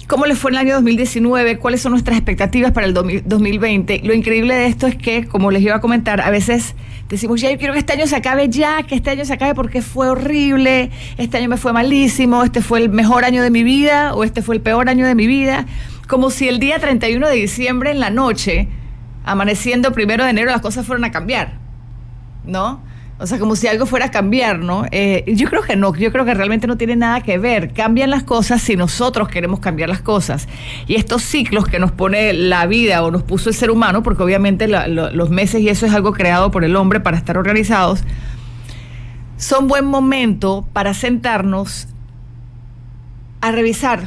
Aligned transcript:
cómo 0.06 0.24
les 0.24 0.38
fue 0.38 0.50
en 0.52 0.56
el 0.56 0.60
año 0.60 0.74
2019, 0.74 1.58
cuáles 1.58 1.82
son 1.82 1.92
nuestras 1.92 2.16
expectativas 2.16 2.72
para 2.72 2.86
el 2.86 2.94
2020. 2.94 4.02
Lo 4.04 4.14
increíble 4.14 4.54
de 4.54 4.66
esto 4.66 4.86
es 4.86 4.96
que, 4.96 5.26
como 5.26 5.50
les 5.50 5.62
iba 5.62 5.74
a 5.74 5.80
comentar, 5.80 6.20
a 6.20 6.30
veces 6.30 6.76
decimos, 7.08 7.40
ya 7.40 7.56
quiero 7.56 7.72
que 7.72 7.80
este 7.80 7.94
año 7.94 8.06
se 8.06 8.14
acabe 8.14 8.48
ya, 8.48 8.84
que 8.84 8.94
este 8.94 9.10
año 9.10 9.24
se 9.24 9.32
acabe 9.32 9.54
porque 9.54 9.82
fue 9.82 10.08
horrible, 10.08 10.90
este 11.16 11.38
año 11.38 11.48
me 11.48 11.56
fue 11.56 11.72
malísimo, 11.72 12.44
este 12.44 12.62
fue 12.62 12.80
el 12.80 12.88
mejor 12.88 13.24
año 13.24 13.42
de 13.42 13.50
mi 13.50 13.64
vida 13.64 14.14
o 14.14 14.22
este 14.22 14.42
fue 14.42 14.54
el 14.54 14.60
peor 14.60 14.88
año 14.88 15.06
de 15.06 15.16
mi 15.16 15.26
vida. 15.26 15.66
Como 16.06 16.30
si 16.30 16.48
el 16.48 16.60
día 16.60 16.78
31 16.78 17.28
de 17.28 17.34
diciembre 17.34 17.90
en 17.90 18.00
la 18.00 18.10
noche 18.10 18.68
amaneciendo 19.30 19.92
primero 19.92 20.24
de 20.24 20.30
enero 20.30 20.50
las 20.50 20.60
cosas 20.60 20.86
fueron 20.86 21.04
a 21.04 21.10
cambiar, 21.10 21.52
¿no? 22.44 22.80
O 23.20 23.26
sea, 23.26 23.40
como 23.40 23.56
si 23.56 23.66
algo 23.66 23.84
fuera 23.84 24.06
a 24.06 24.10
cambiar, 24.12 24.60
¿no? 24.60 24.84
Eh, 24.92 25.24
yo 25.34 25.48
creo 25.48 25.62
que 25.62 25.74
no, 25.74 25.92
yo 25.96 26.12
creo 26.12 26.24
que 26.24 26.34
realmente 26.34 26.68
no 26.68 26.76
tiene 26.76 26.94
nada 26.94 27.20
que 27.20 27.36
ver. 27.36 27.72
Cambian 27.72 28.10
las 28.10 28.22
cosas 28.22 28.62
si 28.62 28.76
nosotros 28.76 29.28
queremos 29.28 29.58
cambiar 29.58 29.88
las 29.88 30.00
cosas. 30.00 30.46
Y 30.86 30.94
estos 30.94 31.22
ciclos 31.22 31.66
que 31.66 31.80
nos 31.80 31.90
pone 31.90 32.32
la 32.32 32.66
vida 32.66 33.02
o 33.02 33.10
nos 33.10 33.24
puso 33.24 33.48
el 33.48 33.56
ser 33.56 33.72
humano, 33.72 34.04
porque 34.04 34.22
obviamente 34.22 34.68
los 34.68 35.30
meses 35.30 35.62
y 35.62 35.68
eso 35.68 35.84
es 35.84 35.94
algo 35.94 36.12
creado 36.12 36.52
por 36.52 36.62
el 36.62 36.76
hombre 36.76 37.00
para 37.00 37.16
estar 37.16 37.36
organizados, 37.36 38.04
son 39.36 39.66
buen 39.66 39.84
momento 39.84 40.68
para 40.72 40.94
sentarnos 40.94 41.88
a 43.40 43.50
revisar, 43.50 44.02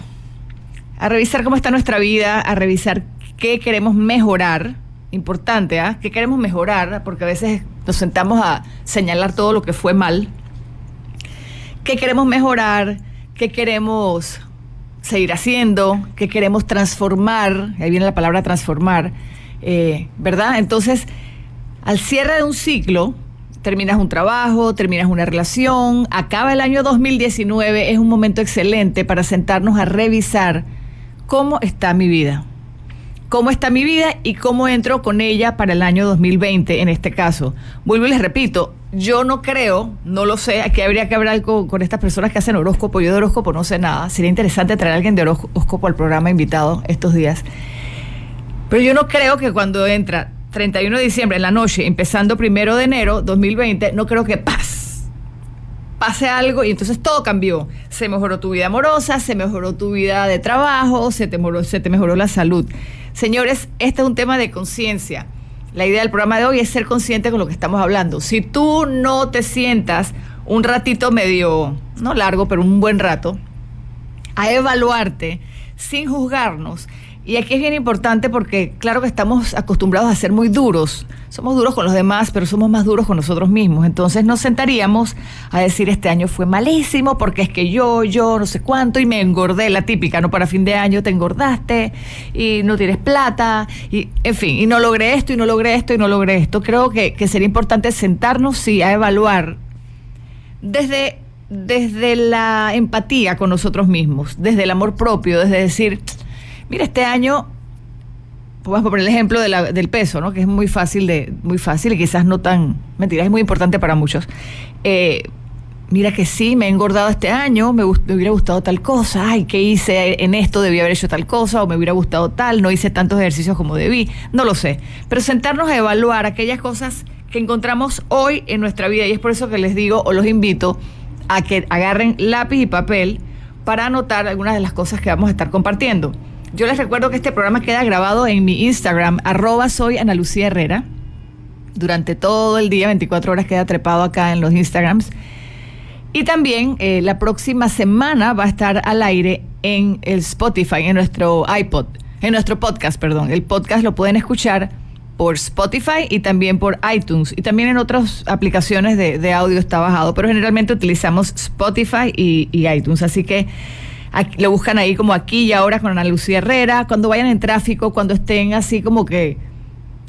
a 0.97 1.09
revisar 1.09 1.43
cómo 1.43 1.57
está 1.57 1.69
nuestra 1.69 1.99
vida, 1.99 2.39
a 2.39 2.55
revisar 2.55 3.03
qué 3.35 3.59
queremos 3.59 3.93
mejorar 3.93 4.75
importante, 5.11 5.79
¿ah? 5.79 5.99
¿Qué 6.01 6.09
queremos 6.09 6.39
mejorar? 6.39 7.03
Porque 7.03 7.25
a 7.25 7.27
veces 7.27 7.61
nos 7.85 7.95
sentamos 7.95 8.41
a 8.43 8.63
señalar 8.85 9.33
todo 9.33 9.53
lo 9.53 9.61
que 9.61 9.73
fue 9.73 9.93
mal. 9.93 10.29
¿Qué 11.83 11.97
queremos 11.97 12.25
mejorar? 12.25 12.97
¿Qué 13.35 13.51
queremos 13.51 14.39
seguir 15.01 15.33
haciendo? 15.33 15.99
¿Qué 16.15 16.29
queremos 16.29 16.65
transformar? 16.65 17.75
Ahí 17.79 17.89
viene 17.89 18.05
la 18.05 18.15
palabra 18.15 18.41
transformar, 18.41 19.11
eh, 19.61 20.07
¿verdad? 20.17 20.57
Entonces, 20.57 21.05
al 21.83 21.99
cierre 21.99 22.37
de 22.37 22.43
un 22.43 22.53
ciclo, 22.53 23.13
terminas 23.61 23.97
un 23.97 24.09
trabajo, 24.09 24.73
terminas 24.75 25.07
una 25.07 25.25
relación, 25.25 26.07
acaba 26.11 26.53
el 26.53 26.61
año 26.61 26.83
2019, 26.83 27.91
es 27.91 27.97
un 27.97 28.07
momento 28.07 28.41
excelente 28.41 29.05
para 29.05 29.23
sentarnos 29.23 29.77
a 29.77 29.85
revisar 29.85 30.63
cómo 31.27 31.59
está 31.61 31.93
mi 31.93 32.07
vida 32.07 32.45
cómo 33.31 33.49
está 33.49 33.69
mi 33.69 33.85
vida 33.85 34.17
y 34.23 34.33
cómo 34.33 34.67
entro 34.67 35.01
con 35.01 35.21
ella 35.21 35.55
para 35.55 35.71
el 35.71 35.83
año 35.83 36.05
2020 36.05 36.81
en 36.81 36.89
este 36.89 37.11
caso. 37.11 37.55
Vuelvo 37.85 38.05
y 38.05 38.09
les 38.09 38.21
repito, 38.21 38.73
yo 38.91 39.23
no 39.23 39.41
creo, 39.41 39.93
no 40.03 40.25
lo 40.25 40.35
sé, 40.35 40.61
aquí 40.61 40.81
habría 40.81 41.07
que 41.07 41.15
hablar 41.15 41.41
con, 41.41 41.81
estas 41.81 42.01
personas 42.01 42.33
que 42.33 42.39
hacen 42.39 42.57
horóscopo. 42.57 42.99
Yo 42.99 43.11
de 43.11 43.17
horóscopo 43.17 43.53
no 43.53 43.63
sé 43.63 43.79
nada. 43.79 44.09
Sería 44.09 44.27
interesante 44.27 44.75
traer 44.75 44.91
a 44.91 44.95
alguien 44.97 45.15
de 45.15 45.21
horóscopo 45.21 45.87
al 45.87 45.95
programa 45.95 46.29
invitado 46.29 46.83
estos 46.89 47.13
días. 47.13 47.45
Pero 48.69 48.83
yo 48.83 48.93
no 48.93 49.07
creo 49.07 49.37
que 49.37 49.53
cuando 49.53 49.87
entra 49.87 50.33
31 50.51 50.97
de 50.97 51.03
diciembre 51.05 51.37
en 51.37 51.43
la 51.43 51.51
noche, 51.51 51.87
empezando 51.87 52.35
primero 52.35 52.75
de 52.75 52.83
enero 52.83 53.21
2020, 53.21 53.93
no 53.93 54.07
creo 54.07 54.25
que 54.25 54.35
paz, 54.35 55.05
pase 55.99 56.27
algo 56.27 56.65
y 56.65 56.71
entonces 56.71 57.01
todo 57.01 57.23
cambió. 57.23 57.69
Se 57.87 58.09
mejoró 58.09 58.41
tu 58.41 58.49
vida 58.49 58.65
amorosa, 58.65 59.21
se 59.21 59.35
mejoró 59.35 59.75
tu 59.75 59.91
vida 59.91 60.27
de 60.27 60.39
trabajo, 60.39 61.11
se 61.11 61.27
te 61.27 61.37
mejoró, 61.37 61.63
se 61.63 61.79
te 61.79 61.89
mejoró 61.89 62.17
la 62.17 62.27
salud. 62.27 62.65
Señores, 63.13 63.69
este 63.79 64.01
es 64.01 64.07
un 64.07 64.15
tema 64.15 64.37
de 64.37 64.51
conciencia. 64.51 65.27
La 65.73 65.85
idea 65.85 66.01
del 66.01 66.11
programa 66.11 66.39
de 66.39 66.45
hoy 66.45 66.59
es 66.59 66.69
ser 66.69 66.85
consciente 66.85 67.29
con 67.29 67.39
lo 67.39 67.47
que 67.47 67.53
estamos 67.53 67.81
hablando. 67.81 68.19
Si 68.19 68.41
tú 68.41 68.85
no 68.85 69.29
te 69.29 69.43
sientas 69.43 70.13
un 70.45 70.63
ratito 70.63 71.11
medio, 71.11 71.75
no 72.01 72.13
largo, 72.13 72.47
pero 72.47 72.61
un 72.61 72.79
buen 72.79 72.99
rato, 72.99 73.37
a 74.35 74.51
evaluarte 74.51 75.39
sin 75.75 76.09
juzgarnos, 76.09 76.87
y 77.23 77.35
aquí 77.35 77.53
es 77.53 77.59
bien 77.59 77.73
importante 77.73 78.29
porque 78.31 78.73
claro 78.79 78.99
que 78.99 79.07
estamos 79.07 79.53
acostumbrados 79.53 80.09
a 80.09 80.15
ser 80.15 80.31
muy 80.31 80.49
duros. 80.49 81.05
Somos 81.29 81.55
duros 81.55 81.75
con 81.75 81.85
los 81.85 81.93
demás, 81.93 82.31
pero 82.31 82.47
somos 82.47 82.67
más 82.69 82.83
duros 82.83 83.05
con 83.05 83.15
nosotros 83.15 83.47
mismos. 83.47 83.85
Entonces 83.85 84.25
nos 84.25 84.39
sentaríamos 84.39 85.15
a 85.51 85.59
decir 85.59 85.87
este 85.89 86.09
año 86.09 86.27
fue 86.27 86.47
malísimo 86.47 87.19
porque 87.19 87.43
es 87.43 87.49
que 87.49 87.69
yo, 87.69 88.03
yo, 88.03 88.39
no 88.39 88.47
sé 88.47 88.61
cuánto 88.61 88.99
y 88.99 89.05
me 89.05 89.21
engordé, 89.21 89.69
la 89.69 89.83
típica, 89.83 90.19
¿no? 90.19 90.31
Para 90.31 90.47
fin 90.47 90.65
de 90.65 90.73
año 90.73 91.03
te 91.03 91.11
engordaste 91.11 91.93
y 92.33 92.61
no 92.63 92.75
tienes 92.75 92.97
plata 92.97 93.67
y, 93.91 94.09
en 94.23 94.33
fin, 94.33 94.55
y 94.57 94.65
no 94.65 94.79
logré 94.79 95.13
esto 95.13 95.31
y 95.31 95.37
no 95.37 95.45
logré 95.45 95.75
esto 95.75 95.93
y 95.93 95.99
no 95.99 96.07
logré 96.07 96.37
esto. 96.37 96.63
Creo 96.63 96.89
que, 96.89 97.13
que 97.13 97.27
sería 97.27 97.45
importante 97.45 97.91
sentarnos, 97.91 98.57
sí, 98.57 98.81
a 98.81 98.93
evaluar 98.93 99.57
desde, 100.63 101.19
desde 101.49 102.15
la 102.15 102.71
empatía 102.73 103.37
con 103.37 103.51
nosotros 103.51 103.87
mismos, 103.87 104.37
desde 104.39 104.63
el 104.63 104.71
amor 104.71 104.95
propio, 104.95 105.39
desde 105.39 105.59
decir 105.59 106.01
Mira, 106.71 106.85
este 106.85 107.03
año, 107.03 107.47
vamos 108.63 108.79
a 108.79 108.89
poner 108.89 109.05
el 109.05 109.13
ejemplo 109.13 109.41
del 109.41 109.89
peso, 109.89 110.21
¿no? 110.21 110.31
Que 110.31 110.39
es 110.39 110.47
muy 110.47 110.69
fácil 110.69 111.05
de, 111.05 111.33
muy 111.43 111.57
fácil 111.57 111.91
y 111.91 111.97
quizás 111.97 112.23
no 112.23 112.39
tan, 112.39 112.77
mentira, 112.97 113.25
es 113.25 113.29
muy 113.29 113.41
importante 113.41 113.77
para 113.77 113.93
muchos. 113.93 114.25
Eh, 114.85 115.23
mira 115.89 116.13
que 116.13 116.25
sí, 116.25 116.55
me 116.55 116.67
he 116.67 116.69
engordado 116.69 117.09
este 117.09 117.29
año, 117.29 117.73
me, 117.73 117.83
me, 117.83 118.13
hubiera 118.13 118.31
gustado 118.31 118.63
tal 118.63 118.81
cosa, 118.81 119.31
ay, 119.31 119.43
¿qué 119.43 119.61
hice 119.61 120.23
en 120.23 120.33
esto? 120.33 120.61
Debí 120.61 120.79
haber 120.79 120.93
hecho 120.93 121.09
tal 121.09 121.27
cosa, 121.27 121.61
o 121.61 121.67
me 121.67 121.75
hubiera 121.75 121.91
gustado 121.91 122.31
tal, 122.31 122.61
no 122.61 122.71
hice 122.71 122.89
tantos 122.89 123.19
ejercicios 123.19 123.57
como 123.57 123.75
debí, 123.75 124.09
no 124.31 124.45
lo 124.45 124.55
sé. 124.55 124.79
Pero 125.09 125.19
sentarnos 125.19 125.67
a 125.67 125.75
evaluar 125.75 126.25
aquellas 126.25 126.61
cosas 126.61 127.03
que 127.31 127.39
encontramos 127.39 128.01
hoy 128.07 128.45
en 128.47 128.61
nuestra 128.61 128.87
vida, 128.87 129.05
y 129.07 129.11
es 129.11 129.19
por 129.19 129.31
eso 129.31 129.49
que 129.49 129.57
les 129.57 129.75
digo 129.75 130.03
o 130.05 130.13
los 130.13 130.25
invito 130.25 130.79
a 131.27 131.41
que 131.41 131.65
agarren 131.69 132.15
lápiz 132.17 132.61
y 132.61 132.65
papel 132.65 133.19
para 133.65 133.87
anotar 133.87 134.25
algunas 134.29 134.53
de 134.53 134.61
las 134.61 134.71
cosas 134.71 135.01
que 135.01 135.09
vamos 135.09 135.27
a 135.27 135.31
estar 135.31 135.49
compartiendo. 135.49 136.13
Yo 136.53 136.67
les 136.67 136.77
recuerdo 136.77 137.09
que 137.09 137.15
este 137.15 137.31
programa 137.31 137.61
queda 137.61 137.81
grabado 137.85 138.27
en 138.27 138.43
mi 138.43 138.65
Instagram, 138.65 139.19
arroba 139.23 139.69
soy 139.69 139.97
Ana 139.97 140.15
Lucía 140.15 140.47
Herrera. 140.47 140.83
Durante 141.75 142.13
todo 142.13 142.59
el 142.59 142.69
día, 142.69 142.87
24 142.87 143.31
horas, 143.31 143.45
queda 143.45 143.65
trepado 143.65 144.03
acá 144.03 144.33
en 144.33 144.41
los 144.41 144.51
Instagrams. 144.51 145.11
Y 146.11 146.25
también 146.25 146.75
eh, 146.79 147.01
la 147.01 147.19
próxima 147.19 147.69
semana 147.69 148.33
va 148.33 148.43
a 148.43 148.47
estar 148.47 148.81
al 148.83 149.01
aire 149.01 149.43
en 149.63 149.99
el 150.01 150.19
Spotify, 150.19 150.81
en 150.83 150.95
nuestro 150.95 151.45
iPod, 151.57 151.85
en 152.19 152.33
nuestro 152.33 152.59
podcast, 152.59 152.99
perdón. 152.99 153.31
El 153.31 153.43
podcast 153.43 153.81
lo 153.81 153.95
pueden 153.95 154.17
escuchar 154.17 154.71
por 155.15 155.35
Spotify 155.35 156.07
y 156.09 156.19
también 156.19 156.59
por 156.59 156.79
iTunes. 156.93 157.33
Y 157.33 157.43
también 157.43 157.69
en 157.69 157.77
otras 157.77 158.25
aplicaciones 158.27 158.97
de, 158.97 159.33
audio 159.33 159.57
está 159.57 159.79
bajado, 159.79 160.13
pero 160.13 160.27
generalmente 160.27 160.73
utilizamos 160.73 161.33
Spotify 161.33 162.11
y 162.13 162.67
iTunes. 162.67 163.03
Así 163.03 163.23
que 163.23 163.47
lo 164.37 164.51
buscan 164.51 164.77
ahí 164.77 164.95
como 164.95 165.13
aquí 165.13 165.45
y 165.45 165.53
ahora 165.53 165.79
con 165.79 165.91
Ana 165.91 166.03
Lucía 166.03 166.39
Herrera, 166.39 166.85
cuando 166.87 167.09
vayan 167.09 167.27
en 167.27 167.39
tráfico, 167.39 167.93
cuando 167.93 168.13
estén 168.13 168.53
así 168.53 168.81
como 168.81 169.05
que 169.05 169.37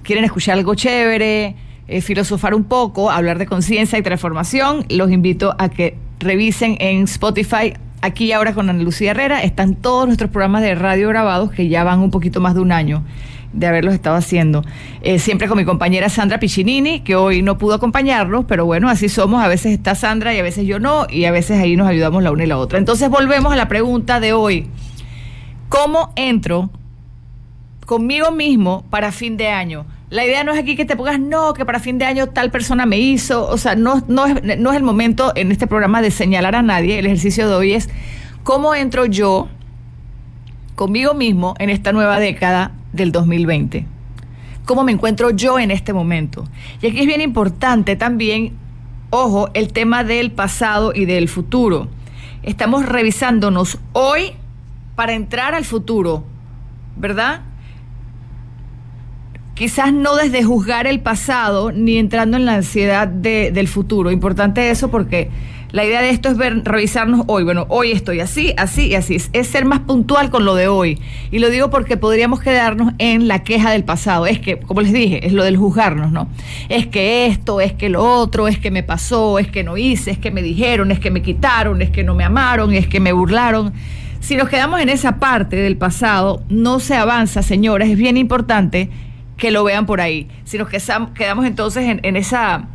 quieren 0.03 0.25
escuchar 0.25 0.59
algo 0.59 0.75
chévere, 0.75 1.55
eh, 1.89 2.01
filosofar 2.01 2.55
un 2.55 2.65
poco, 2.65 3.11
hablar 3.11 3.39
de 3.39 3.47
conciencia 3.47 3.99
y 3.99 4.03
transformación, 4.03 4.85
los 4.89 5.11
invito 5.11 5.55
a 5.59 5.69
que 5.69 5.97
revisen 6.19 6.77
en 6.81 7.05
Spotify. 7.05 7.75
Aquí 8.01 8.25
y 8.25 8.33
ahora 8.33 8.53
con 8.53 8.69
Ana 8.69 8.83
Lucía 8.83 9.13
Herrera, 9.13 9.45
están 9.45 9.77
todos 9.77 10.07
nuestros 10.07 10.31
programas 10.31 10.63
de 10.63 10.75
radio 10.75 11.09
grabados 11.09 11.53
que 11.53 11.69
ya 11.69 11.85
van 11.85 12.01
un 12.01 12.11
poquito 12.11 12.41
más 12.41 12.55
de 12.55 12.61
un 12.61 12.73
año 12.73 13.05
de 13.53 13.67
haberlos 13.67 13.95
estado 13.95 14.17
haciendo. 14.17 14.65
Eh, 15.03 15.19
siempre 15.19 15.49
con 15.49 15.59
mi 15.59 15.65
compañera 15.65 16.09
Sandra 16.09 16.39
Piccinini, 16.39 17.01
que 17.01 17.17
hoy 17.17 17.43
no 17.43 17.59
pudo 17.59 17.75
acompañarlos, 17.75 18.45
pero 18.47 18.65
bueno, 18.65 18.89
así 18.89 19.09
somos. 19.09 19.43
A 19.43 19.49
veces 19.49 19.73
está 19.73 19.95
Sandra 19.95 20.35
y 20.35 20.39
a 20.39 20.43
veces 20.43 20.67
yo 20.67 20.79
no, 20.79 21.07
y 21.09 21.25
a 21.25 21.31
veces 21.31 21.61
ahí 21.61 21.77
nos 21.77 21.89
ayudamos 21.89 22.23
la 22.23 22.31
una 22.31 22.45
y 22.45 22.47
la 22.47 22.59
otra. 22.59 22.79
Entonces 22.79 23.09
volvemos 23.11 23.53
a 23.53 23.57
la 23.57 23.69
pregunta 23.69 24.21
de 24.21 24.33
hoy. 24.33 24.67
¿Cómo 25.69 26.13
entro 26.17 26.71
conmigo 27.87 28.31
mismo 28.31 28.85
para 28.91 29.13
fin 29.13 29.37
de 29.37 29.49
año? 29.49 29.87
La 30.11 30.27
idea 30.27 30.45
no 30.45 30.53
es 30.53 30.59
aquí 30.59 30.77
que 30.77 30.85
te 30.85 30.95
pongas, 30.95 31.19
no, 31.19 31.55
que 31.55 31.65
para 31.65 31.81
fin 31.81 31.97
de 31.97 32.05
año 32.05 32.29
tal 32.29 32.51
persona 32.51 32.85
me 32.85 32.99
hizo. 32.99 33.49
O 33.49 33.57
sea, 33.57 33.75
no, 33.75 34.03
no, 34.09 34.27
no 34.29 34.71
es 34.71 34.77
el 34.77 34.83
momento 34.83 35.33
en 35.35 35.51
este 35.51 35.67
programa 35.67 36.03
de 36.03 36.11
señalar 36.11 36.55
a 36.55 36.63
nadie. 36.63 36.99
El 36.99 37.07
ejercicio 37.07 37.49
de 37.49 37.55
hoy 37.55 37.73
es 37.73 37.89
cómo 38.43 38.75
entro 38.75 39.07
yo 39.07 39.49
conmigo 40.75 41.15
mismo 41.15 41.55
en 41.59 41.71
esta 41.71 41.93
nueva 41.93 42.19
década 42.19 42.73
del 42.93 43.13
2020. 43.13 43.87
¿Cómo 44.65 44.85
me 44.85 44.93
encuentro 44.93 45.31
yo 45.31 45.59
en 45.59 45.71
este 45.71 45.93
momento? 45.93 46.45
Y 46.81 46.87
aquí 46.87 47.01
es 47.01 47.07
bien 47.07 47.21
importante 47.21 47.97
también, 47.97 48.53
ojo, 49.11 49.51
el 49.55 49.73
tema 49.73 50.05
del 50.05 50.31
pasado 50.31 50.93
y 50.95 51.05
del 51.05 51.29
futuro. 51.29 51.89
Estamos 52.43 52.87
revisándonos 52.87 53.79
hoy 53.93 54.33
para 54.95 55.15
entrar 55.15 55.55
al 55.55 55.65
futuro, 55.65 56.25
¿verdad? 56.97 57.43
Quizás 59.55 59.93
no 59.93 60.17
desde 60.17 60.45
juzgar 60.45 60.87
el 60.87 61.01
pasado 61.01 61.73
ni 61.73 61.99
entrando 61.99 62.37
en 62.37 62.45
la 62.45 62.55
ansiedad 62.55 63.07
del 63.07 63.69
futuro. 63.69 64.11
Importante 64.11 64.71
eso 64.71 64.91
porque 64.91 65.31
la 65.73 65.87
idea 65.87 66.03
de 66.03 66.11
esto 66.11 66.29
es 66.29 66.37
ver, 66.37 66.63
revisarnos 66.65 67.25
hoy. 67.29 67.45
Bueno, 67.45 67.65
hoy 67.71 67.93
estoy 67.93 68.21
así, 68.21 68.53
así 68.59 68.89
y 68.89 68.95
así. 68.95 69.17
Es 69.33 69.47
ser 69.47 69.65
más 69.65 69.81
puntual 69.81 70.29
con 70.29 70.45
lo 70.45 70.55
de 70.55 70.69
hoy. 70.69 71.01
Y 71.31 71.39
lo 71.39 71.49
digo 71.49 71.71
porque 71.71 71.97
podríamos 71.97 72.41
quedarnos 72.41 72.93
en 72.99 73.27
la 73.27 73.43
queja 73.43 73.71
del 73.71 73.83
pasado. 73.83 74.27
Es 74.27 74.39
que, 74.39 74.59
como 74.59 74.83
les 74.83 74.93
dije, 74.93 75.27
es 75.27 75.33
lo 75.33 75.45
del 75.45 75.57
juzgarnos, 75.57 76.13
¿no? 76.13 76.29
Es 76.69 76.87
que 76.87 77.25
esto, 77.25 77.63
es 77.63 77.73
que 77.73 77.89
lo 77.89 78.05
otro, 78.05 78.49
es 78.49 78.59
que 78.59 78.71
me 78.71 78.83
pasó, 78.83 79.39
es 79.39 79.49
que 79.49 79.65
no 79.65 79.79
hice, 79.79 80.11
es 80.11 80.19
que 80.19 80.31
me 80.31 80.43
dijeron, 80.43 80.91
es 80.91 81.01
que 81.01 81.11
me 81.11 81.23
quitaron, 81.23 81.81
es 81.81 81.89
que 81.89 82.05
no 82.05 82.15
me 82.15 82.25
amaron, 82.25 82.75
es 82.75 82.87
que 82.87 83.01
me 83.01 83.13
burlaron. 83.13 83.73
Si 84.21 84.37
nos 84.37 84.51
quedamos 84.51 84.79
en 84.79 84.91
esa 84.91 85.19
parte 85.19 85.57
del 85.57 85.79
pasado, 85.79 86.43
no 86.51 86.81
se 86.81 86.97
avanza, 86.97 87.43
señoras. 87.43 87.89
Es 87.89 87.97
bien 87.97 88.19
importante 88.19 88.91
que 89.39 89.51
lo 89.51 89.65
vean 89.65 89.87
por 89.87 90.03
ahí. 90.03 90.29
Si 90.45 90.59
nos 90.59 90.69
quedamos 90.69 91.47
entonces 91.47 91.99
en 92.03 92.17
esa 92.17 92.69